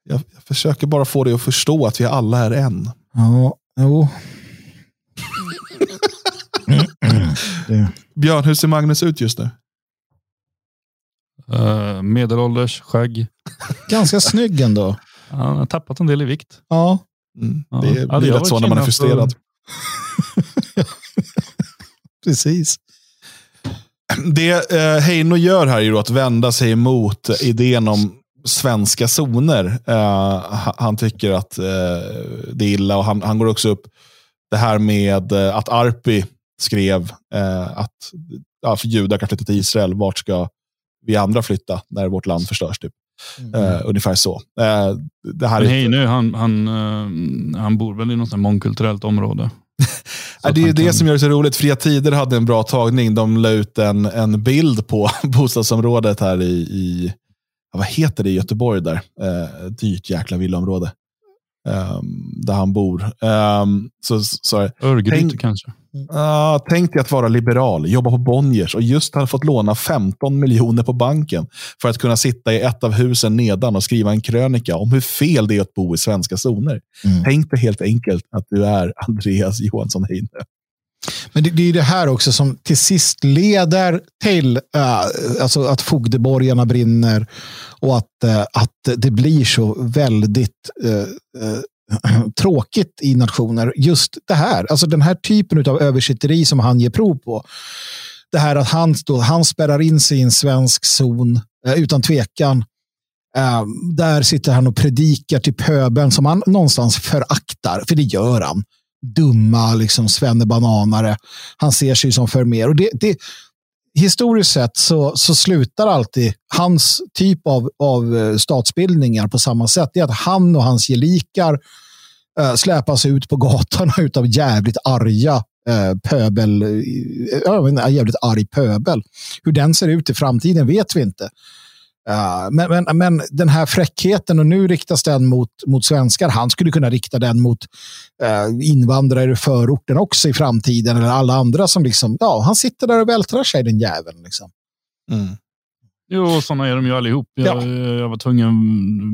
Jag, 0.09 0.21
jag 0.35 0.43
försöker 0.43 0.87
bara 0.87 1.05
få 1.05 1.25
dig 1.25 1.35
att 1.35 1.43
förstå 1.43 1.87
att 1.87 2.01
vi 2.01 2.05
alla 2.05 2.39
är 2.39 2.51
en. 2.51 2.91
Ja, 3.15 3.57
jo. 3.81 4.09
Björn, 8.15 8.45
hur 8.45 8.55
ser 8.55 8.69
Magnus 8.69 9.03
ut 9.03 9.21
just 9.21 9.39
nu? 9.39 9.51
Uh, 11.53 12.03
medelålders, 12.03 12.81
skägg. 12.81 13.27
Ganska 13.89 14.21
snygg 14.21 14.61
ändå. 14.61 14.97
Han 15.29 15.57
har 15.57 15.67
tappat 15.67 16.01
en 16.01 16.07
del 16.07 16.23
i 16.23 16.25
vikt. 16.25 16.61
Ja. 16.69 16.99
Mm. 17.41 17.65
Ja. 17.71 17.81
Det 17.81 17.91
blir 18.21 18.33
lätt 18.33 18.47
så 18.47 18.59
när 18.59 18.69
man 18.69 18.79
är 18.79 18.83
frustrerad. 18.85 19.35
Precis. 22.25 22.77
Det 24.35 24.73
eh, 24.73 24.99
Heino 25.01 25.37
gör 25.37 25.67
här 25.67 25.81
är 25.81 26.01
att 26.01 26.11
vända 26.11 26.53
sig 26.53 26.71
emot 26.71 27.31
idén 27.43 27.89
om 27.89 28.15
svenska 28.45 29.09
zoner. 29.09 29.79
Eh, 29.87 29.95
ha- 29.95 30.75
han 30.79 30.97
tycker 30.97 31.33
att 31.33 31.59
eh, 31.59 31.65
det 32.53 32.65
är 32.65 32.69
illa 32.75 32.97
och 32.97 33.05
han, 33.05 33.23
han 33.23 33.39
går 33.39 33.47
också 33.47 33.69
upp 33.69 33.83
det 34.53 34.59
här 34.59 34.79
med 34.79 35.33
eh, 35.33 35.57
att 35.57 35.69
Arpi 35.69 36.25
skrev 36.61 37.13
eh, 37.35 37.79
att 37.79 37.97
ja, 38.63 38.77
för 38.77 38.89
judar 38.89 39.19
kan 39.19 39.29
flytta 39.29 39.45
till 39.45 39.59
Israel. 39.59 39.95
Vart 39.95 40.19
ska 40.19 40.49
vi 41.07 41.17
andra 41.17 41.43
flytta 41.43 41.83
när 41.91 42.09
vårt 42.09 42.27
land 42.27 42.49
förstörs? 42.49 42.79
Typ. 42.79 42.93
Eh, 43.55 43.81
ungefär 43.85 44.15
så. 44.15 44.35
Eh, 44.61 44.97
det 45.33 45.49
här 45.49 45.61
Men 45.61 45.69
är, 45.71 45.73
hej 45.75 45.89
nu, 45.89 46.07
han, 46.07 46.35
han, 46.35 46.69
eh, 46.69 47.61
han 47.63 47.79
bor 47.79 47.95
väl 47.95 48.11
i 48.11 48.17
något 48.17 48.37
mångkulturellt 48.37 49.05
område. 49.05 49.51
Det 50.55 50.63
är 50.63 50.73
det 50.73 50.85
kan- 50.85 50.95
som 50.95 51.07
gör 51.07 51.15
det 51.15 51.21
så 51.21 51.29
roligt. 51.29 51.57
Fria 51.57 51.77
Tider 51.77 52.13
hade 52.13 52.37
en 52.37 52.45
bra 52.45 52.63
tagning. 52.63 53.15
De 53.15 53.37
la 53.37 53.51
ut 53.51 53.79
en, 53.79 54.07
en 54.07 54.43
bild 54.43 54.87
på 54.87 55.11
bostadsområdet 55.23 56.21
här 56.21 56.43
i, 56.43 56.53
i 56.61 57.13
vad 57.73 57.87
heter 57.87 58.25
det 58.25 58.31
i 58.31 58.35
Göteborg 58.35 58.81
där? 58.83 59.01
Eh, 59.21 59.65
dyrt 59.71 60.11
jäkla 60.11 60.37
villaområde. 60.37 60.93
Ehm, 61.69 62.43
där 62.47 62.55
han 62.55 62.73
bor. 62.73 63.03
Um, 63.03 63.91
så, 64.07 64.21
så, 64.23 64.69
Örgryte 64.83 65.17
Tänk- 65.17 65.41
kanske. 65.41 65.71
uh, 66.13 66.65
tänk 66.69 66.93
dig 66.93 67.01
att 67.01 67.11
vara 67.13 67.29
liberal, 67.29 67.89
jobba 67.89 68.11
på 68.11 68.19
Bonniers 68.19 68.75
och 68.75 68.83
just 68.83 69.15
ha 69.15 69.27
fått 69.27 69.45
låna 69.45 69.75
15 69.75 70.39
miljoner 70.41 70.83
på 70.83 70.93
banken 70.93 71.47
för 71.83 71.89
att 71.89 71.99
kunna 71.99 72.17
sitta 72.17 72.53
i 72.53 72.61
ett 72.61 72.85
av 72.85 72.93
husen 72.93 73.37
nedan 73.37 73.77
och 73.77 73.83
skriva 73.83 74.11
en 74.11 74.21
krönika 74.21 74.77
om 74.77 74.93
hur 74.93 75.01
fel 75.01 75.49
det 75.49 75.57
är 75.57 75.61
att 75.61 75.75
bo 75.75 75.95
i 75.95 75.99
svenska 75.99 76.37
zoner. 76.37 76.81
Mm. 77.05 77.25
Tänk 77.25 77.51
dig 77.51 77.61
helt 77.61 77.83
enkelt 77.83 78.25
att 78.37 78.45
du 78.51 78.65
är 78.65 78.93
Andreas 79.09 79.61
Johansson 79.61 80.05
Heine. 80.09 80.29
Men 81.33 81.43
det, 81.43 81.51
det 81.51 81.69
är 81.69 81.73
det 81.73 81.83
här 81.83 82.09
också 82.09 82.33
som 82.33 82.57
till 82.63 82.77
sist 82.77 83.25
leder 83.25 84.01
till 84.23 84.57
äh, 84.57 85.01
alltså 85.41 85.65
att 85.65 85.81
fogdeborgarna 85.81 86.67
brinner 86.67 87.27
och 87.81 87.97
att, 87.97 88.25
äh, 88.25 88.41
att 88.41 88.97
det 88.97 89.11
blir 89.11 89.45
så 89.45 89.77
väldigt 89.83 90.71
äh, 90.85 92.23
tråkigt 92.41 93.01
i 93.03 93.15
nationer. 93.15 93.73
Just 93.77 94.19
det 94.29 94.35
här, 94.35 94.67
alltså 94.71 94.87
den 94.87 95.03
här 95.03 95.15
typen 95.15 95.71
av 95.71 95.83
översitteri 95.83 96.45
som 96.45 96.59
han 96.59 96.81
ger 96.81 96.91
prov 96.91 97.19
på. 97.19 97.45
Det 98.33 98.39
här 98.39 98.57
att 98.57 98.69
han, 98.69 98.95
då, 99.07 99.19
han 99.19 99.45
spärrar 99.45 99.83
in 99.83 100.01
sig 100.01 100.19
i 100.19 100.23
en 100.23 100.31
svensk 100.31 100.85
zon 100.85 101.41
utan 101.77 102.03
tvekan. 102.03 102.65
Där 103.97 104.23
sitter 104.23 104.53
han 104.53 104.67
och 104.67 104.77
predikar 104.77 105.39
till 105.39 105.55
pöbeln 105.55 106.11
som 106.11 106.27
han 106.27 106.43
någonstans 106.47 106.97
föraktar, 106.97 107.85
för 107.89 107.95
det 107.95 108.03
gör 108.03 108.41
han 108.41 108.65
dumma 109.03 109.75
liksom 109.75 110.09
svennebananare. 110.09 111.17
Han 111.57 111.73
ser 111.73 111.95
sig 111.95 112.13
som 112.13 112.29
förmer. 112.29 112.69
Och 112.69 112.77
det, 112.77 112.91
det, 112.93 113.17
historiskt 113.95 114.51
sett 114.51 114.77
så, 114.77 115.17
så 115.17 115.35
slutar 115.35 115.87
alltid 115.87 116.35
hans 116.55 117.01
typ 117.15 117.47
av, 117.47 117.71
av 117.79 118.17
eh, 118.17 118.37
statsbildningar 118.37 119.29
på 119.29 119.39
samma 119.39 119.69
sätt. 119.69 119.91
Det 119.95 120.01
är 120.01 120.05
att 120.05 120.11
han 120.11 120.57
och 120.57 120.63
hans 120.63 120.87
gelikar 120.89 121.59
äh, 122.41 122.55
släpas 122.55 123.07
ut 123.07 123.29
på 123.29 123.37
gatorna 123.37 123.93
av 124.17 124.27
jävligt 124.27 124.77
arga 124.85 125.35
eh, 125.69 125.99
pöbel, 126.11 126.63
jag 127.45 127.93
jävligt 127.93 128.17
arg 128.23 128.47
pöbel. 128.47 129.03
Hur 129.43 129.53
den 129.53 129.75
ser 129.75 129.89
ut 129.89 130.11
i 130.11 130.15
framtiden 130.15 130.67
vet 130.67 130.97
vi 130.97 131.01
inte. 131.01 131.29
Uh, 132.11 132.49
men, 132.51 132.85
men, 132.85 132.99
men 132.99 133.23
den 133.31 133.49
här 133.49 133.67
fräckheten, 133.67 134.39
och 134.39 134.47
nu 134.47 134.69
riktas 134.69 135.03
den 135.03 135.27
mot, 135.27 135.49
mot 135.67 135.85
svenskar. 135.85 136.29
Han 136.29 136.51
skulle 136.51 136.71
kunna 136.71 136.91
rikta 136.91 137.19
den 137.19 137.41
mot 137.41 137.59
uh, 138.23 138.69
invandrare 138.71 139.33
i 139.33 139.37
förorten 139.37 139.97
också 139.97 140.29
i 140.29 140.33
framtiden. 140.33 140.97
Eller 140.97 141.09
alla 141.09 141.35
andra 141.35 141.69
som 141.69 141.85
liksom, 141.85 142.17
ja, 142.21 142.43
han 142.45 142.57
sitter 142.57 142.87
där 142.87 143.01
och 143.01 143.09
vältrar 143.09 143.45
sig 143.45 143.63
den 143.63 143.79
jäveln. 143.79 144.23
Liksom. 144.23 144.51
Mm. 145.11 145.37
Jo, 146.15 146.41
sådana 146.41 146.69
är 146.69 146.77
de 146.77 146.87
ju 146.87 146.97
allihop. 146.97 147.27
Jag, 147.35 147.57
Ja. 147.57 147.67
jag 147.67 148.09
var 148.09 148.17
tvungen 148.17 148.53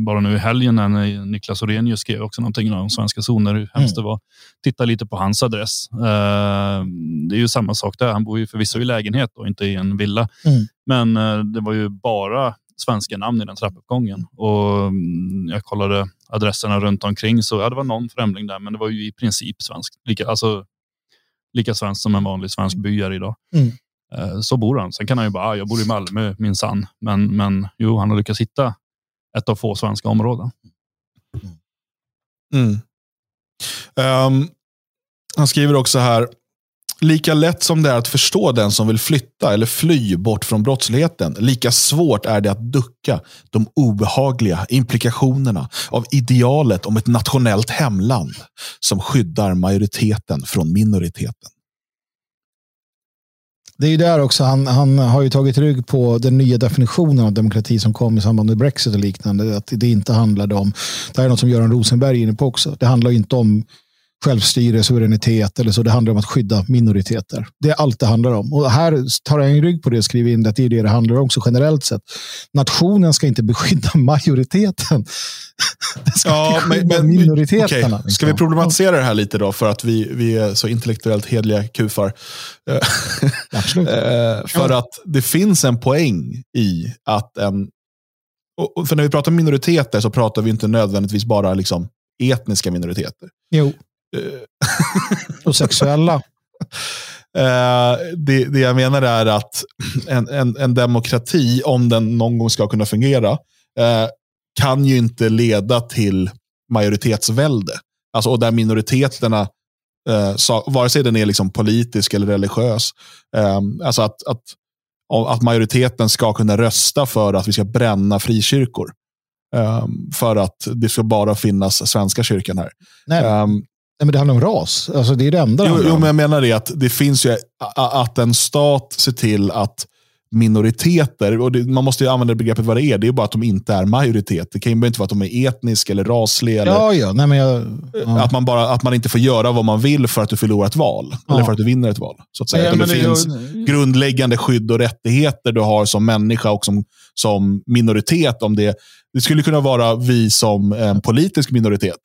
bara 0.04 0.20
nu 0.20 0.34
i 0.34 0.38
helgen 0.38 0.74
när 0.74 1.24
Niklas 1.24 1.62
Orenius 1.62 2.00
skrev 2.00 2.22
också 2.22 2.40
någonting 2.40 2.72
om 2.72 2.90
svenska 2.90 3.22
zoner, 3.22 3.54
hur 3.54 3.70
hemskt 3.74 3.96
det 3.96 4.02
var. 4.02 4.20
Titta 4.64 4.84
lite 4.84 5.06
på 5.06 5.16
hans 5.16 5.42
adress. 5.42 5.88
Eh, 5.92 6.84
det 7.28 7.36
är 7.36 7.38
ju 7.38 7.48
samma 7.48 7.74
sak 7.74 7.94
där. 7.98 8.12
Han 8.12 8.24
bor 8.24 8.38
ju 8.38 8.46
förvisso 8.46 8.80
i 8.80 8.84
lägenhet 8.84 9.30
och 9.34 9.46
inte 9.46 9.64
i 9.64 9.74
en 9.74 9.96
villa. 9.96 10.28
Mm. 10.44 10.66
Men 10.86 11.16
eh, 11.16 11.44
det 11.44 11.60
var 11.60 11.72
ju 11.72 11.88
bara 11.88 12.54
svenska 12.80 13.16
namn 13.16 13.42
i 13.42 13.44
den 13.44 13.56
trappuppgången. 13.56 14.26
Och 14.36 14.86
mm, 14.86 15.48
jag 15.48 15.64
kollade 15.64 16.08
adresserna 16.28 16.80
runt 16.80 17.04
omkring 17.04 17.42
så 17.42 17.60
ja, 17.60 17.70
det 17.70 17.76
var 17.76 17.84
någon 17.84 18.08
främling 18.08 18.46
där, 18.46 18.58
men 18.58 18.72
det 18.72 18.78
var 18.78 18.88
ju 18.88 19.06
i 19.06 19.12
princip 19.12 19.62
svenskt. 19.62 19.94
Lika, 20.04 20.26
alltså, 20.26 20.66
lika 21.52 21.74
svenskt 21.74 22.02
som 22.02 22.14
en 22.14 22.24
vanlig 22.24 22.50
svensk 22.50 22.76
by 22.76 23.00
är 23.02 23.12
idag. 23.12 23.36
Mm. 23.54 23.72
Eh, 24.14 24.40
Så 24.40 24.56
bor 24.56 24.78
han. 24.78 24.92
Sen 24.92 25.06
kan 25.06 25.18
han 25.18 25.26
ju 25.26 25.30
bara, 25.30 25.44
ah, 25.44 25.56
jag 25.56 25.68
bor 25.68 25.80
i 25.80 25.86
Malmö 25.86 26.34
minsann. 26.38 26.86
Men, 27.00 27.36
men 27.36 27.68
jo, 27.78 27.98
han 27.98 28.10
har 28.10 28.16
lyckats 28.16 28.40
hitta 28.40 28.74
ett 29.38 29.48
av 29.48 29.56
få 29.56 29.74
svenska 29.74 30.08
områden. 30.08 30.50
Mm. 32.54 32.78
Ehm, 33.96 34.48
han 35.36 35.46
skriver 35.48 35.74
också 35.74 35.98
här. 35.98 36.28
Lika 37.00 37.34
lätt 37.34 37.62
som 37.62 37.82
det 37.82 37.90
är 37.90 37.94
att 37.94 38.08
förstå 38.08 38.52
den 38.52 38.70
som 38.70 38.86
vill 38.86 38.98
flytta 38.98 39.54
eller 39.54 39.66
fly 39.66 40.16
bort 40.16 40.44
från 40.44 40.62
brottsligheten, 40.62 41.36
lika 41.38 41.72
svårt 41.72 42.26
är 42.26 42.40
det 42.40 42.50
att 42.50 42.72
ducka 42.72 43.20
de 43.50 43.66
obehagliga 43.74 44.66
implikationerna 44.68 45.68
av 45.90 46.04
idealet 46.10 46.86
om 46.86 46.96
ett 46.96 47.06
nationellt 47.06 47.70
hemland 47.70 48.34
som 48.80 49.00
skyddar 49.00 49.54
majoriteten 49.54 50.42
från 50.46 50.72
minoriteten. 50.72 51.50
Det 53.78 53.86
är 53.86 53.90
ju 53.90 53.96
där 53.96 54.20
också, 54.20 54.44
han, 54.44 54.66
han 54.66 54.98
har 54.98 55.22
ju 55.22 55.30
tagit 55.30 55.58
rygg 55.58 55.86
på 55.86 56.18
den 56.18 56.38
nya 56.38 56.58
definitionen 56.58 57.26
av 57.26 57.32
demokrati 57.32 57.78
som 57.78 57.92
kom 57.92 58.18
i 58.18 58.20
samband 58.20 58.48
med 58.48 58.58
Brexit 58.58 58.94
och 58.94 59.00
liknande. 59.00 59.56
Att 59.56 59.72
det 59.72 59.88
inte 59.88 60.12
handlade 60.12 60.54
om, 60.54 60.72
det 61.12 61.20
här 61.20 61.24
är 61.24 61.28
något 61.28 61.40
som 61.40 61.48
Göran 61.48 61.72
Rosenberg 61.72 62.18
är 62.18 62.22
inne 62.22 62.34
på 62.34 62.46
också, 62.46 62.76
det 62.80 62.86
handlar 62.86 63.10
ju 63.10 63.16
inte 63.16 63.36
om 63.36 63.64
självstyre, 64.24 64.82
suveränitet 64.82 65.58
eller 65.58 65.72
så. 65.72 65.82
Det 65.82 65.90
handlar 65.90 66.10
om 66.12 66.16
att 66.18 66.24
skydda 66.24 66.64
minoriteter. 66.68 67.46
Det 67.60 67.68
är 67.70 67.74
allt 67.74 67.98
det 68.00 68.06
handlar 68.06 68.30
om. 68.32 68.52
Och 68.52 68.70
här 68.70 69.04
tar 69.24 69.38
jag 69.40 69.50
en 69.50 69.62
rygg 69.62 69.82
på 69.82 69.90
det 69.90 69.98
och 69.98 70.04
skriver 70.04 70.30
in 70.30 70.46
att 70.46 70.56
det 70.56 70.64
är 70.64 70.68
det 70.68 70.82
det 70.82 70.88
handlar 70.88 71.16
om 71.16 71.24
också 71.24 71.42
generellt 71.46 71.84
sett. 71.84 72.02
Nationen 72.54 73.12
ska 73.12 73.26
inte 73.26 73.42
beskydda 73.42 73.90
majoriteten. 73.98 75.04
Den 76.04 76.14
ska 76.16 76.60
beskydda 76.68 77.02
minoriteterna. 77.02 77.96
okej. 78.00 78.12
Ska 78.12 78.26
vi 78.26 78.32
liksom. 78.32 78.36
problematisera 78.48 78.96
det 78.96 79.02
här 79.02 79.14
lite 79.14 79.38
då, 79.38 79.52
för 79.52 79.68
att 79.70 79.84
vi, 79.84 80.08
vi 80.12 80.36
är 80.38 80.54
så 80.54 80.68
intellektuellt 80.68 81.26
hedliga 81.26 81.68
kufar? 81.68 82.12
Absolut. 83.52 83.88
Eh, 83.88 84.46
för 84.46 84.70
att 84.70 84.88
det 85.04 85.22
finns 85.22 85.64
en 85.64 85.80
poäng 85.80 86.42
i 86.56 86.86
att 87.04 87.36
en... 87.36 87.68
och- 88.76 88.88
För 88.88 88.96
när 88.96 89.02
vi 89.02 89.08
pratar 89.10 89.32
minoriteter 89.32 90.00
så 90.00 90.10
pratar 90.10 90.42
vi 90.42 90.50
inte 90.50 90.68
nödvändigtvis 90.68 91.24
bara 91.24 91.54
liksom 91.54 91.88
etniska 92.22 92.70
minoriteter. 92.70 93.28
Jo, 93.54 93.72
och 95.44 95.56
sexuella. 95.56 96.14
eh, 97.36 97.98
det, 98.16 98.44
det 98.44 98.58
jag 98.58 98.76
menar 98.76 99.02
är 99.02 99.26
att 99.26 99.64
en, 100.08 100.28
en, 100.28 100.56
en 100.56 100.74
demokrati, 100.74 101.62
om 101.64 101.88
den 101.88 102.18
någon 102.18 102.38
gång 102.38 102.50
ska 102.50 102.68
kunna 102.68 102.86
fungera, 102.86 103.30
eh, 103.78 104.08
kan 104.60 104.84
ju 104.84 104.96
inte 104.96 105.28
leda 105.28 105.80
till 105.80 106.30
majoritetsvälde. 106.72 107.72
Alltså, 108.12 108.30
och 108.30 108.38
där 108.38 108.50
minoriteterna, 108.50 109.40
eh, 110.08 110.62
vare 110.66 110.88
sig 110.88 111.02
den 111.02 111.16
är 111.16 111.26
liksom 111.26 111.50
politisk 111.50 112.14
eller 112.14 112.26
religiös, 112.26 112.90
eh, 113.36 113.60
alltså 113.84 114.02
att, 114.02 114.26
att, 114.26 114.42
att 115.28 115.42
majoriteten 115.42 116.08
ska 116.08 116.32
kunna 116.32 116.56
rösta 116.56 117.06
för 117.06 117.34
att 117.34 117.48
vi 117.48 117.52
ska 117.52 117.64
bränna 117.64 118.18
frikyrkor. 118.18 118.90
Eh, 119.56 119.86
för 120.14 120.36
att 120.36 120.68
det 120.74 120.88
ska 120.88 121.02
bara 121.02 121.34
finnas 121.34 121.90
Svenska 121.90 122.22
kyrkan 122.22 122.58
här. 122.58 122.70
Nej, 123.06 123.22
nej, 124.00 124.06
men 124.06 124.12
det 124.12 124.18
handlar 124.18 124.34
om 124.34 124.40
ras. 124.40 124.90
Alltså, 124.94 125.14
det 125.14 125.26
är 125.26 125.30
det 125.30 125.38
enda 125.38 125.64
det 125.64 125.70
Jo, 125.70 125.78
jo, 125.84 125.92
men 125.98 126.06
jag 126.06 126.14
menar 126.14 126.40
det 126.40 126.52
att 126.52 126.70
det 126.74 126.88
finns 126.88 127.26
ju 127.26 127.36
att 127.76 128.18
en 128.18 128.34
stat 128.34 128.92
ser 128.92 129.12
till 129.12 129.50
att 129.50 129.86
minoriteter, 130.30 131.40
och 131.40 131.52
det, 131.52 131.64
man 131.64 131.84
måste 131.84 132.04
ju 132.04 132.10
använda 132.10 132.34
begreppet 132.34 132.64
vad 132.64 132.76
det 132.76 132.82
är, 132.82 132.98
det 132.98 133.06
är 133.06 133.12
bara 133.12 133.24
att 133.24 133.32
de 133.32 133.42
inte 133.42 133.74
är 133.74 133.84
majoritet. 133.84 134.48
Det 134.52 134.60
kan 134.60 134.80
ju 134.80 134.86
inte 134.86 134.98
vara 135.00 135.04
att 135.04 135.10
de 135.10 135.22
är 135.22 135.48
etniska 135.48 135.92
eller 135.92 136.04
rasliga. 136.04 136.62
Eller 136.62 136.72
Ja, 136.72 136.92
ja. 136.92 137.12
Nej, 137.12 137.26
men 137.26 137.38
jag, 137.38 137.62
ja. 138.06 138.20
att, 138.20 138.32
man 138.32 138.44
bara, 138.44 138.68
att 138.70 138.82
man 138.82 138.94
inte 138.94 139.08
får 139.08 139.20
göra 139.20 139.52
vad 139.52 139.64
man 139.64 139.80
vill 139.80 140.06
för 140.08 140.22
att 140.22 140.28
du 140.28 140.36
förlorar 140.36 140.66
ett 140.66 140.76
val. 140.76 141.14
Ja. 141.26 141.34
Eller 141.34 141.44
för 141.44 141.52
att 141.52 141.58
du 141.58 141.64
vinner 141.64 141.88
ett 141.88 141.98
val. 141.98 142.16
Så 142.32 142.42
att 142.42 142.50
säga. 142.50 142.64
Ja, 142.64 142.68
Utan 142.68 142.78
men 142.78 142.88
det, 142.88 142.94
det 142.94 143.00
finns 143.00 143.26
gör- 143.26 143.66
grundläggande 143.66 144.36
skydd 144.36 144.70
och 144.70 144.78
rättigheter 144.78 145.52
du 145.52 145.60
har 145.60 145.84
som 145.84 146.04
människa 146.04 146.50
och 146.50 146.64
som, 146.64 146.84
som 147.14 147.62
minoritet. 147.66 148.42
om 148.42 148.56
det, 148.56 148.76
det 149.14 149.20
skulle 149.20 149.42
kunna 149.42 149.60
vara 149.60 149.94
vi 149.94 150.30
som 150.30 150.72
en 150.72 151.00
politisk 151.00 151.50
minoritet. 151.50 151.96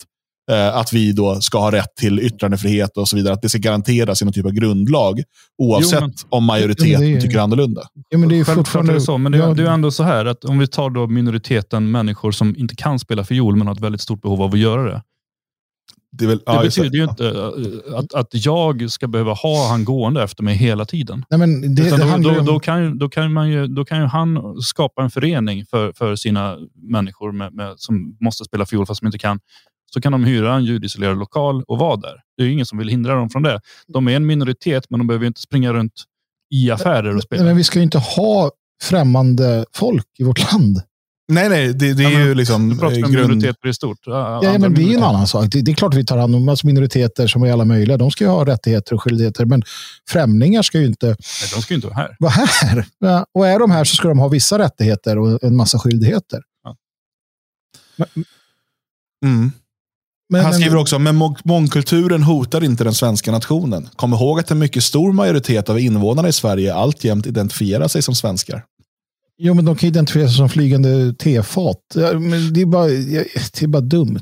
Eh, 0.52 0.78
att 0.78 0.94
vi 0.94 1.12
då 1.12 1.36
ska 1.42 1.60
ha 1.60 1.72
rätt 1.72 1.96
till 2.00 2.20
yttrandefrihet 2.20 2.98
och 2.98 3.08
så 3.08 3.16
vidare. 3.16 3.34
Att 3.34 3.42
det 3.42 3.50
ska 3.50 3.58
garanteras 3.60 4.22
i 4.22 4.26
någon 4.26 4.34
typ 4.34 4.46
av 4.46 4.52
grundlag. 4.52 5.22
Oavsett 5.58 5.94
Jo, 5.94 6.08
men- 6.08 6.14
om 6.30 6.44
majoriteten 6.44 7.10
Jo, 7.10 7.18
är- 7.18 7.22
tycker 7.22 7.40
annorlunda. 7.40 7.82
Ja, 8.10 8.18
men 8.18 8.30
det 8.30 8.36
är 8.36 8.38
ju 8.38 8.44
Självklart 8.44 8.58
är 8.58 8.64
fortfarande... 8.64 8.94
det 8.94 9.02
så, 9.02 9.18
men 9.18 9.32
det, 9.32 9.38
Ja, 9.38 9.54
det 9.54 9.64
är 9.64 9.68
ändå 9.68 9.92
så 9.92 10.04
här 10.04 10.26
att 10.26 10.46
om 10.46 10.60
vi 10.60 10.68
tar 10.68 10.90
då 10.90 11.08
minoriteten 11.08 11.92
människor 11.92 12.32
som 12.32 12.56
inte 12.58 12.76
kan 12.76 13.00
spela 13.00 13.24
fiol 13.24 13.56
men 13.56 13.68
har 13.68 13.74
ett 13.76 13.82
väldigt 13.82 14.02
stort 14.02 14.22
behov 14.22 14.42
av 14.42 14.54
att 14.54 14.60
göra 14.60 14.84
det. 14.92 15.02
Det, 16.18 16.28
väl, 16.28 16.38
Det 16.38 16.44
ja, 16.46 16.62
betyder 16.62 16.98
ju 16.98 17.04
inte 17.04 17.28
eh, 17.30 17.98
att, 18.00 18.14
att 18.14 18.46
jag 18.46 18.92
ska 18.92 19.08
behöva 19.08 19.34
ha 19.34 19.68
han 19.70 19.86
gående 19.86 20.24
efter 20.24 20.44
mig 20.44 20.56
hela 20.56 20.86
tiden. 20.86 21.26
Nej, 21.30 21.40
men 21.40 21.76
det, 21.76 21.82
Utan 21.88 22.22
det 22.22 22.42
då, 22.42 22.60
kan, 22.60 22.84
ju- 22.84 22.94
då, 22.94 23.10
kan 23.10 23.34
man 23.34 23.50
ju, 23.50 23.68
då 23.68 23.86
kan 23.86 24.00
ju 24.00 24.06
han 24.06 24.62
skapa 24.62 25.04
en 25.04 25.10
förening 25.10 25.66
för, 25.66 25.94
för 25.94 26.16
sina 26.16 26.58
människor 26.92 27.32
med, 27.32 27.54
med, 27.54 27.74
som 27.78 28.18
måste 28.22 28.44
spela 28.44 28.66
fiol 28.66 28.86
fast 28.86 29.02
de 29.02 29.06
inte 29.08 29.18
kan. 29.18 29.40
Så 29.94 30.02
kan 30.02 30.12
de 30.12 30.24
hyra 30.24 30.56
en 30.56 30.66
ljudisolerad 30.66 31.18
lokal 31.18 31.64
och 31.68 31.78
vara 31.78 31.96
där. 31.96 32.16
Det 32.38 32.44
är 32.44 32.48
ju 32.48 32.54
ingen 32.54 32.66
som 32.66 32.78
vill 32.78 32.88
hindra 32.88 33.16
dem 33.16 33.30
från 33.30 33.44
det. 33.44 33.62
De 33.88 34.08
är 34.08 34.16
en 34.16 34.26
minoritet 34.26 34.86
men 34.90 35.00
de 35.00 35.08
behöver 35.08 35.24
ju 35.24 35.28
inte 35.28 35.42
springa 35.42 35.74
runt 35.74 35.94
i 36.54 36.72
affärer 36.72 37.16
och 37.16 37.24
spela. 37.24 37.44
Men 37.44 37.58
vi 37.58 37.64
ska 37.64 37.80
ju 37.80 37.84
inte 37.84 37.98
ha 37.98 38.52
främmande 38.84 39.66
folk 39.76 40.06
i 40.20 40.24
vårt 40.24 40.52
land. 40.52 40.82
Nej, 41.28 41.50
nej, 41.50 41.74
det, 41.74 41.94
det 41.94 42.04
är 42.04 42.10
Ja, 42.12 42.18
men 42.18 42.28
ju 42.28 42.36
liksom 42.36 42.70
Du 42.70 42.78
pratar 42.78 42.98
eh, 42.98 43.06
om 43.06 43.12
grund... 43.12 43.30
minoriteter 43.30 43.70
i 43.70 43.74
stort. 43.74 43.98
Ja, 44.06 44.44
ja, 44.44 44.58
men 44.58 44.74
det 44.74 44.82
är 44.82 44.88
ju 44.88 44.96
en 44.96 45.04
annan 45.04 45.28
sak. 45.28 45.46
Det, 45.52 45.62
det 45.62 45.72
är 45.72 45.76
klart 45.76 45.94
vi 45.94 46.06
tar 46.06 46.18
hand 46.18 46.36
om 46.36 46.50
alltså 46.50 46.68
minoriteter 46.68 47.28
som 47.28 47.44
är 47.44 47.52
alla 47.52 47.66
möjliga. 47.66 47.98
De 47.98 48.12
ska 48.12 48.24
ju 48.24 48.30
ha 48.30 48.46
rättigheter 48.46 48.94
och 48.94 49.04
skyldigheter. 49.04 49.46
Men 49.46 49.64
främlingar 50.10 50.62
ska 50.62 50.80
ju 50.80 50.86
inte 50.86 51.06
Nej, 51.06 51.16
de 51.56 51.62
ska 51.62 51.74
ju 51.74 51.76
inte 51.76 51.88
vara 51.88 51.98
här. 51.98 52.16
vara 52.20 52.32
här. 52.32 52.86
Ja, 53.00 53.26
och 53.34 53.48
är 53.48 53.60
de 53.60 53.72
här 53.72 53.84
så 53.84 53.96
ska 53.96 54.08
de 54.08 54.20
ha 54.20 54.28
vissa 54.28 54.60
rättigheter 54.60 55.18
och 55.18 55.44
en 55.44 55.56
massa 55.56 55.80
skyldigheter. 55.80 56.42
Mm. 59.26 59.52
Men, 60.30 60.44
Han 60.44 60.54
skriver 60.54 60.76
också, 60.78 61.00
men 61.00 61.16
må- 61.16 61.38
mångkulturen 61.44 62.24
hotar 62.24 62.64
inte 62.64 62.84
den 62.84 62.94
svenska 62.94 63.32
nationen. 63.32 63.90
Kom 63.96 64.14
ihåg 64.14 64.40
att 64.40 64.52
en 64.52 64.60
mycket 64.60 64.84
stor 64.84 65.12
majoritet 65.14 65.70
av 65.70 65.80
invånarna 65.80 66.28
i 66.28 66.34
Sverige 66.34 66.74
alltjämt 66.74 67.28
identifierar 67.28 67.88
sig 67.88 68.02
som 68.02 68.16
svenskar. 68.16 68.64
Jo, 69.38 69.54
men 69.54 69.66
de 69.66 69.76
kan 69.76 69.88
identifiera 69.88 70.28
sig 70.28 70.38
som 70.38 70.50
flygande 70.50 71.14
tefat. 71.14 71.82
Det, 71.94 72.02
är 72.02 72.66
bara, 72.66 72.88
det 72.88 73.62
är 73.62 73.68
bara 73.68 73.82
dumt. 73.82 74.20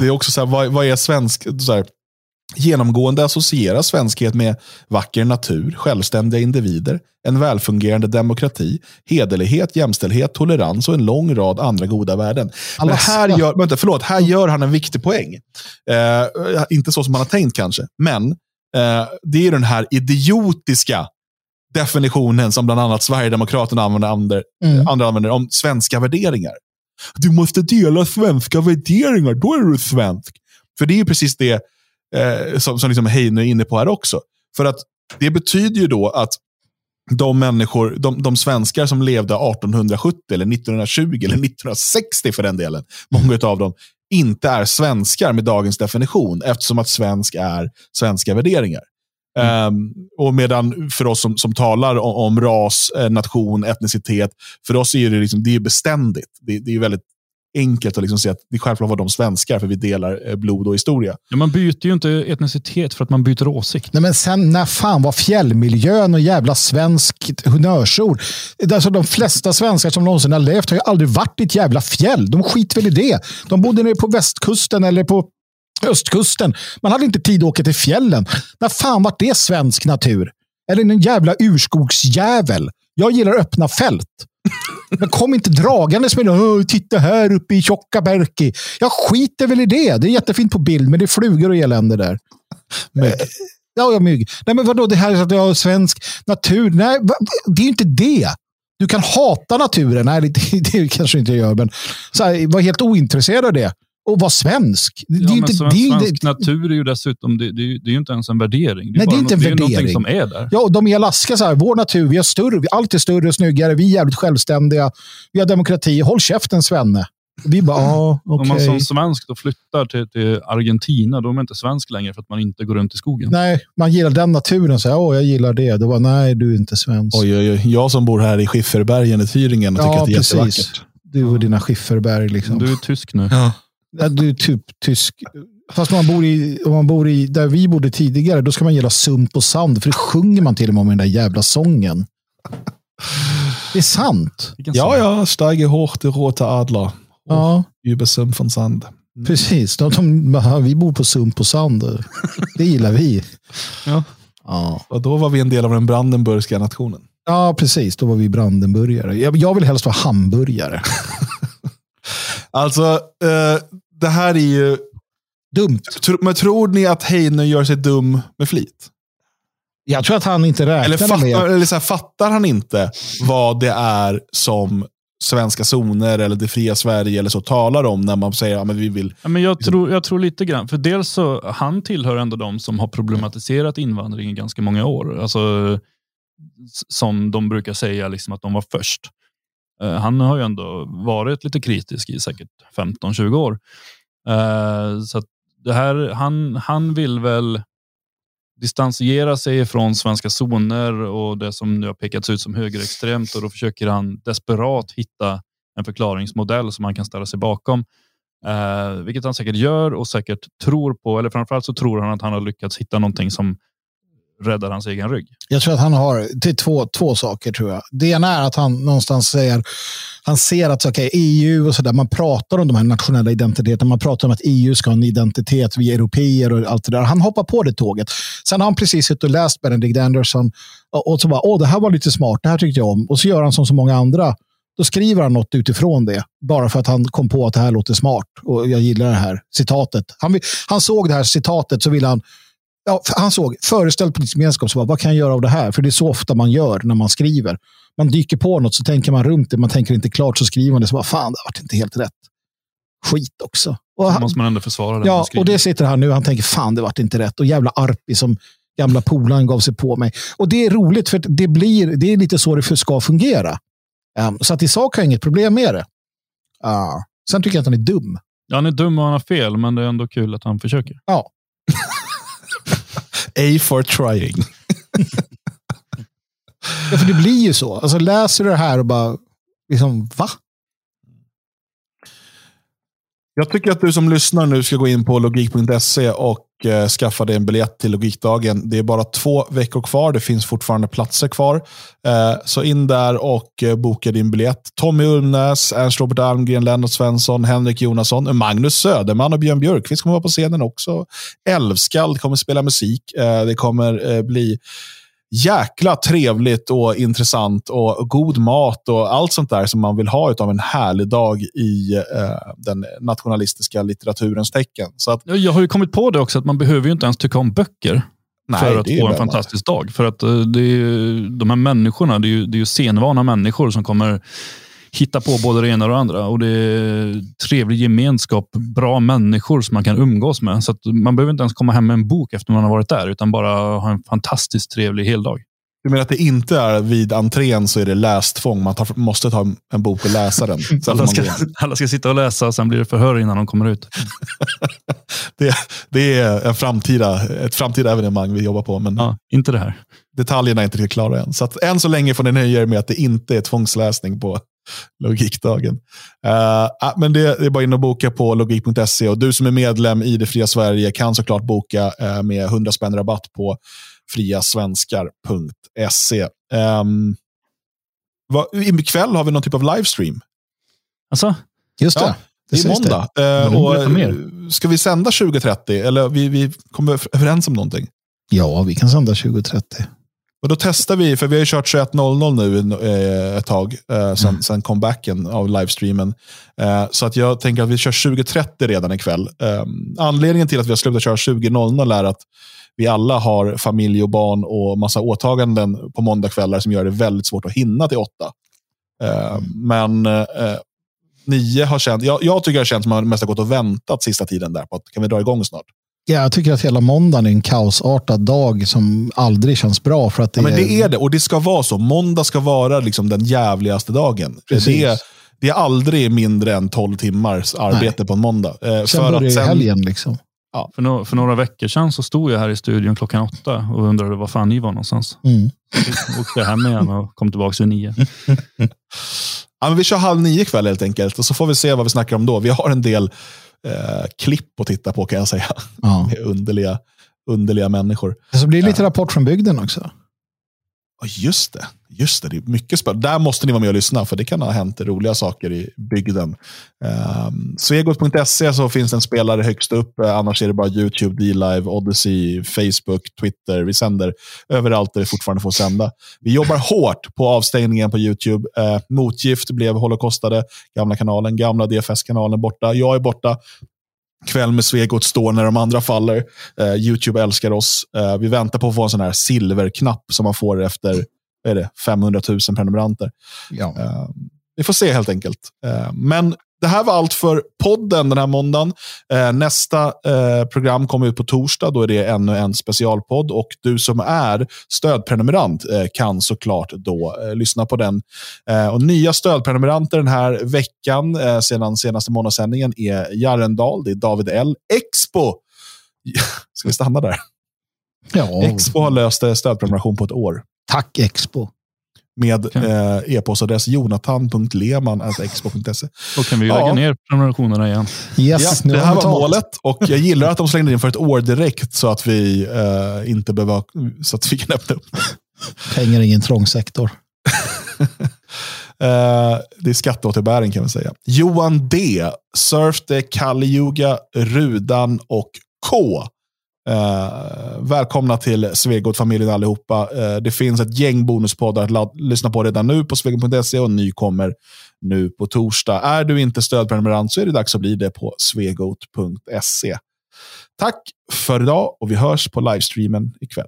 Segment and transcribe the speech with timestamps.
[0.00, 1.46] Det är också så här, vad, vad är svensk?
[1.60, 1.86] Så här,
[2.54, 4.56] genomgående associeras svenskhet med
[4.88, 11.86] vacker natur, självständiga individer, en välfungerande demokrati, hederlighet, jämställdhet, tolerans och en lång rad andra
[11.86, 12.50] goda värden.
[12.78, 15.34] Men här gör, vänta, förlåt, här gör han en viktig poäng.
[15.90, 18.30] Eh, inte så som man har tänkt kanske, men
[18.76, 21.06] eh, det är den här idiotiska
[21.74, 24.88] definitionen som bland annat Sverigedemokraterna använder, andra, Mm.
[24.88, 26.52] andra använder om svenska värderingar.
[27.16, 30.36] Du måste dela svenska värderingar, då är du svensk.
[30.78, 31.60] För det är ju precis det
[32.14, 34.20] eh, som, som liksom Heine är inne på här också.
[34.56, 34.76] För att
[35.18, 36.34] det betyder ju då att
[37.10, 42.84] de människor, de, de svenskar som levde 1870, eller 1920 eller 1960 för den delen,
[43.10, 43.74] många av dem,
[44.10, 48.82] inte är svenskar med dagens definition, eftersom att svensk är svenska värderingar.
[49.38, 54.30] Ehm, och medan för oss som, som talar om, om ras, eh, nation, etnicitet,
[54.66, 56.38] för oss är det, liksom, det är beständigt.
[56.40, 57.04] Det, det är väldigt
[57.56, 60.36] enkelt att liksom säga att det är självklart var de svenskar, för vi delar eh,
[60.36, 61.16] blod och historia.
[61.30, 63.92] Ja, man byter ju inte etnicitet för att man byter åsikt.
[63.92, 68.20] Nej, men sen när fan var fjällmiljön och jävla svenskt honnörsord?
[68.72, 71.80] Alltså, de flesta svenskar som någonsin har levt har ju aldrig varit i ett jävla
[71.80, 72.30] fjäll.
[72.30, 73.20] De skiter väl i det.
[73.48, 75.28] De bodde nere på västkusten eller på
[75.86, 76.54] östkusten.
[76.82, 78.26] Man hade inte tid att åka till fjällen.
[78.60, 80.30] När fan var det svensk natur?
[80.72, 82.70] Eller en jävla urskogsjävel?
[82.94, 84.08] Jag gillar öppna fält.
[84.90, 86.64] Men kom inte dragandes med det.
[86.68, 88.52] Titta här uppe i Tjockaberki.
[88.80, 89.96] Jag skiter väl i det.
[89.96, 92.18] Det är jättefint på bild, men det är flugor och elände där.
[92.92, 93.12] Men,
[93.78, 94.28] Ja, jag mygg.
[94.46, 96.70] Nej, men vadå, det här är att jag har svensk natur.
[96.70, 97.00] Nej,
[97.46, 98.28] det är ju inte det.
[98.78, 100.06] Du kan hata naturen.
[100.06, 101.70] Nej, det, det kanske inte jag gör, men
[102.12, 103.72] så här, var helt ointresserad av det.
[104.06, 105.04] Och vara svensk.
[105.08, 107.38] Det, Ja, det är men inte, svensk, det är svensk inte, natur är ju dessutom,
[107.38, 108.92] det, det, det är ju inte ens en värdering.
[108.92, 109.92] Det är, Nej, det är inte en något- det är någonting värdering.
[109.92, 110.48] som är där.
[110.50, 112.98] Ja, och de i Alaska, så här, vår natur, vi har större, vi- allt är
[112.98, 114.90] större och snyggare, vi är jävligt självständiga,
[115.32, 117.06] vi har demokrati, håll käften Svenne.
[117.44, 121.42] Vi bara, ja, Om man som svensk då flyttar till, till Argentina, då är man
[121.42, 123.28] inte svensk längre för att man inte går runt i skogen.
[123.32, 125.76] Nej, man gillar den naturen, så här, åh, jag gillar det.
[125.76, 127.16] Då var nej, du är inte svensk.
[127.22, 127.60] oj, oj, oj.
[127.64, 130.32] Jag som bor här i Skifferbergen i Thüringen och tycker ja, att det är precis.
[130.34, 130.82] jättevackert.
[131.02, 132.28] Du och dina skifferberg.
[132.28, 132.58] Liksom.
[132.58, 133.28] Du är tysk nu.
[133.30, 133.52] Ja.
[133.98, 135.14] Ja, du är typ tysk.
[135.72, 138.64] Fast om man, bor i, om man bor i där vi bodde tidigare, då ska
[138.64, 139.82] man gilla sump och sand.
[139.82, 142.06] För det sjunger man till och med om i den där jävla sången.
[143.72, 144.52] Det är sant.
[144.56, 146.90] Ja, ja, Steige hoch, der rote Adler.
[147.28, 148.84] Ja, Über Sumpf und Sand.
[149.26, 149.76] precis.
[149.76, 152.04] De, de, vi bor på sump och sand.
[152.58, 153.22] Det gillar vi.
[153.86, 154.04] Ja.
[154.44, 154.84] Ja.
[154.88, 157.00] Och då var vi en del av den brandenburgska nationen.
[157.26, 157.96] ja, precis.
[157.96, 159.14] Då var vi brandenburgare.
[159.18, 160.82] Jag, jag vill helst vara hamburgare.
[162.50, 162.82] Alltså,
[163.24, 163.62] eh,
[164.00, 164.76] det här är ju...
[165.56, 165.80] Dumt.
[166.20, 168.90] Men tror ni att Heine gör sig dum med flit?
[169.84, 171.32] Jag tror att han inte Eller, räknade med...
[171.34, 172.90] fattar, eller så här, fattar han inte
[173.26, 174.86] vad det är som
[175.24, 178.74] svenska zoner eller det fria Sverige eller så talar om när man säger att ja,
[178.74, 179.14] vi vill...
[179.22, 182.58] Ja, men jag, tror, jag tror lite grann, för dels så han tillhör ändå de
[182.58, 185.20] som har problematiserat invandring i ganska många år.
[185.20, 185.40] Alltså,
[186.88, 189.10] som de brukar säga liksom att de var först.
[189.82, 193.58] Eh, han har ju ändå varit lite kritisk i säkert 15-20 år.
[194.28, 195.24] Eh, så att
[195.64, 197.62] det här, han, han vill väl
[198.60, 203.42] distansiera sig från svenska zoner och det som nu har pekats ut som högerextremt och
[203.42, 205.42] då försöker han desperat hitta
[205.78, 207.84] en förklaringsmodell som han kan ställa sig bakom.
[208.46, 212.22] Eh, vilket han säkert gör och säkert tror på, eller framförallt så tror han att
[212.22, 213.56] han har lyckats hitta någonting som
[214.44, 215.28] räddar hans egen rygg.
[215.48, 217.52] Jag tror att han har det är två, två saker.
[217.52, 217.82] tror jag.
[217.90, 219.62] Det ena är att han någonstans säger,
[220.24, 223.88] han ser att okay, EU och sådär, man pratar om de här nationella identiteterna.
[223.88, 226.90] Man pratar om att EU ska ha en identitet, vi är europeer och allt det
[226.90, 227.02] där.
[227.02, 228.08] Han hoppar på det tåget.
[228.48, 230.52] Sen har han precis suttit och läst Benedict Anderson
[230.92, 233.06] och, och så bara, åh, det här var lite smart, det här tyckte jag om.
[233.08, 234.34] Och så gör han som så många andra.
[234.76, 237.70] Då skriver han något utifrån det, bara för att han kom på att det här
[237.70, 240.04] låter smart och jag gillar det här citatet.
[240.18, 242.22] Han, han såg det här citatet så ville han
[242.86, 244.70] ja, han såg föreställd politisk gemenskap.
[244.70, 245.72] Så bara, vad kan jag göra av det här?
[245.72, 247.58] För det är så ofta man gör när man skriver.
[247.98, 249.56] Man dyker på något så tänker man runt det.
[249.56, 250.86] Man tänker inte klart så skriver man det.
[250.86, 252.12] Så bara, fan, det har inte helt rätt.
[253.06, 253.76] Skit också.
[253.96, 255.06] Och han, måste man ändå försvara det.
[255.06, 256.10] Ja, och det sitter han nu.
[256.10, 257.40] Han tänker, fan, det vart inte rätt.
[257.40, 258.36] Och jävla Arpi som
[258.78, 260.12] gamla polaren gav sig på mig.
[260.36, 263.58] Och det är roligt för det, blir, det är lite så det ska fungera.
[264.18, 265.84] Um, så att i sak har jag inget problem med det.
[266.66, 268.18] Uh, sen tycker jag att han är dum.
[268.46, 270.58] Ja, han är dum och han har fel, men det är ändå kul att han
[270.58, 270.96] försöker.
[271.06, 271.30] Ja.
[273.38, 274.34] A for trying.
[276.90, 277.74] ja, för det blir ju så.
[277.74, 279.16] Alltså läser du det här och bara,
[279.68, 280.28] liksom, va?
[283.34, 287.24] Jag tycker att du som lyssnar nu ska gå in på logik.se och och skaffa
[287.24, 288.70] dig en biljett till Logikdagen.
[288.70, 290.12] Det är bara två veckor kvar.
[290.12, 291.56] Det finns fortfarande platser kvar.
[292.06, 294.68] Eh, så in där och eh, boka din biljett.
[294.74, 300.14] Tommy Ulmnäs, Ernst Robert Almgren, Lennart Svensson, Henrik Jonasson, Magnus Söderman och Björn Björkqvist kommer
[300.14, 301.06] vara på scenen också.
[301.48, 303.02] Älvskald kommer spela musik.
[303.46, 304.58] Det kommer bli
[305.30, 310.34] jäkla trevligt och intressant och god mat och allt sånt där som man vill ha
[310.38, 314.88] av en härlig dag i eh, den nationalistiska litteraturens tecken.
[314.96, 317.16] Så att, jag har ju kommit på det också, att man behöver ju inte ens
[317.16, 318.02] tycka om böcker.
[318.48, 319.90] Nej, för att få en fantastisk dag.
[319.90, 323.22] För att eh, det är, de här människorna, det är ju, det är ju scenvana
[323.22, 324.20] människor som kommer
[325.00, 326.26] hitta på både det ena och det andra.
[326.26, 330.64] Och det är trevlig gemenskap, bra människor som man kan umgås med.
[330.64, 333.08] Så man behöver inte ens komma hem med en bok efter man har varit där,
[333.08, 335.38] utan bara ha en fantastiskt trevlig heldag.
[335.86, 338.62] Du menar att det inte är vid entrén så är det lästvång?
[338.62, 340.58] Man tar, måste ta en bok och läsa den.
[340.86, 341.22] alla, ska,
[341.60, 343.88] alla ska sitta och läsa, och sen blir det förhör innan de kommer ut.
[345.38, 345.54] det,
[345.88, 348.78] det, är en framtida, ett framtida evenemang vi jobbar på.
[348.78, 349.74] Men ja, inte det här.
[350.16, 351.32] Detaljerna är inte riktigt klara än.
[351.32, 354.20] Så att än så länge får ni nöja er med att det inte är tvångsläsning
[354.20, 354.38] på
[354.98, 355.74] Logikdagen.
[356.26, 359.50] Uh, men det, det, är bara in och boka på logik.se och du som är
[359.50, 363.56] medlem i det fria Sverige kan såklart boka uh, med 100 spänn rabatt på
[364.10, 366.22] friasvenskar.se.
[366.22, 367.16] Um, ehm,
[368.28, 370.20] vad, ikväll har vi någon typ av livestream.
[371.10, 371.34] Alltså?
[371.80, 372.04] Just det.
[372.04, 372.14] Ja,
[372.50, 373.08] det är måndag.
[373.14, 373.46] Det.
[373.46, 373.76] Uh, och,
[374.52, 375.80] ska vi sända 2030?
[375.80, 377.88] Eller vi, vi kommer överens om någonting?
[378.30, 379.84] Ja, vi kan sända 2030.
[380.46, 384.14] Och då testar vi, för vi har ju kört 21.00 nu eh, ett tag, eh,
[384.14, 384.42] sen, mm.
[384.42, 386.14] sen comebacken av livestreamen.
[386.60, 389.28] Eh, så att jag tänker att vi kör 20.30 redan ikväll.
[389.42, 389.64] Eh,
[389.98, 392.16] anledningen till att vi har slutat köra 20.00 är att
[392.76, 397.26] vi alla har familj och barn och massa åtaganden på måndagskvällar som gör det väldigt
[397.26, 398.32] svårt att hinna till åtta.
[399.02, 400.24] Eh, men eh,
[401.24, 403.38] nio har känt, jag, jag tycker det har känts som att man mest har gått
[403.38, 405.66] och väntat sista tiden där på att kan vi dra igång snart.
[406.08, 410.10] Ja, jag tycker att hela måndagen är en kaosartad dag som aldrig känns bra.
[410.10, 411.78] För att det, ja, men det är det, och det ska vara så.
[411.78, 414.40] Måndag ska vara liksom den jävligaste dagen.
[414.48, 414.98] Det är,
[415.40, 418.06] det är aldrig mindre än 12 timmars arbete Nej.
[418.06, 418.56] på en måndag.
[418.62, 419.80] Eh, sen för börjar att sen, helgen.
[419.80, 420.18] Liksom.
[420.52, 420.70] Ja.
[420.74, 423.84] För, no för, några veckor sedan så stod jag här i studion klockan åtta och
[423.84, 425.18] undrade var fan ni var någonstans.
[425.24, 425.50] Mm.
[425.74, 427.94] Så åkte jag hem igen och kom tillbaka vid nio.
[429.60, 431.86] ja, men vi kör halv nio ikväll helt enkelt och så får vi se vad
[431.86, 432.40] vi snackar om då.
[432.40, 433.10] Vi har en del
[433.66, 435.44] eh, klipp att titta på kan jag säga.
[435.82, 436.10] Ja.
[436.18, 436.78] underliga,
[437.30, 438.14] underliga människor.
[438.32, 439.90] Så blir det lite rapport från bygden också.
[441.04, 441.66] Just det.
[441.88, 443.08] Just det, det är mycket spännande.
[443.08, 445.70] Där måste ni vara med och lyssna, för det kan ha hänt roliga saker i
[445.76, 446.36] bygden.
[446.84, 449.98] Ehm, um, Svegot.se så finns en spelare högst upp.
[449.98, 453.62] Eh, annars är det bara YouTube, D-Live, Odyssey, Facebook, Twitter.
[453.62, 454.14] Vi sänder
[454.48, 455.90] överallt där vi fortfarande får sända.
[456.20, 458.48] Vi jobbar hårt på avstängningen på YouTube.
[458.58, 460.44] Uh, Motgift blev Holocaustade,
[460.76, 461.36] gamla kanalen.
[461.36, 462.74] Gamla DFS-kanalen borta.
[462.74, 463.36] Jag är borta.
[464.26, 466.24] Kväll med Svegot står när de andra faller.
[466.60, 467.84] Uh, YouTube älskar oss.
[467.96, 471.04] Uh, vi väntar på att få en sån här silverknapp som man får efter
[471.46, 473.10] är det, 500 000 prenumeranter.
[473.50, 473.66] Ja.
[473.66, 474.08] Uh,
[474.56, 475.48] vi får se helt enkelt.
[475.66, 478.72] Uh, men det här var allt för podden den här måndagen.
[479.12, 481.70] Eh, nästa eh, program kommer ut på torsdag.
[481.70, 483.30] Då är det ännu en specialpodd.
[483.30, 488.02] Och du som är stödprenumerant eh, kan såklart då eh, lyssna på den.
[488.50, 493.84] Eh, och Nya stödprenumeranter den här veckan, eh, sedan senaste månadssändningen, är Jarendal.
[493.84, 494.56] Det är David L.
[494.74, 495.34] Expo.
[496.52, 497.16] Ska vi stanna där?
[498.12, 498.42] Ja.
[498.42, 500.42] Expo har löst stödprenumeration på ett år.
[500.72, 501.48] Tack Expo.
[502.16, 505.88] Med eh, e-postadress jonathan.leman.expo.se.
[506.16, 506.74] Då kan vi lägga Ja.
[506.74, 507.86] ner prenumerationerna igen.
[508.18, 509.12] Yes, Ja, nu det här vi var betalt.
[509.20, 512.44] målet och jag gillar att de slängde in för ett år direkt så att vi
[512.46, 513.62] eh, inte behöver,
[514.04, 514.86] så att vi kan öppna upp.
[515.74, 516.90] Pengar är ingen trång sektor.
[518.80, 520.92] Eh, det är skatteåterbäring kan man säga.
[521.06, 522.10] Johan D.
[522.36, 525.30] Surfte, Kaliuga, Rudan och
[525.70, 526.02] K.
[526.68, 529.88] Eh, välkomna till Svegot-familjen allihopa.
[529.96, 533.66] Eh, det finns ett gäng bonuspoddar att lad- lyssna på redan nu på svegot.se och
[533.66, 534.34] en ny kommer
[534.80, 535.80] nu på torsdag.
[535.80, 539.76] Är du inte stödprenumerant så är det dags att bli det på svegot.se.
[540.58, 543.46] Tack för idag och vi hörs på livestreamen ikväll.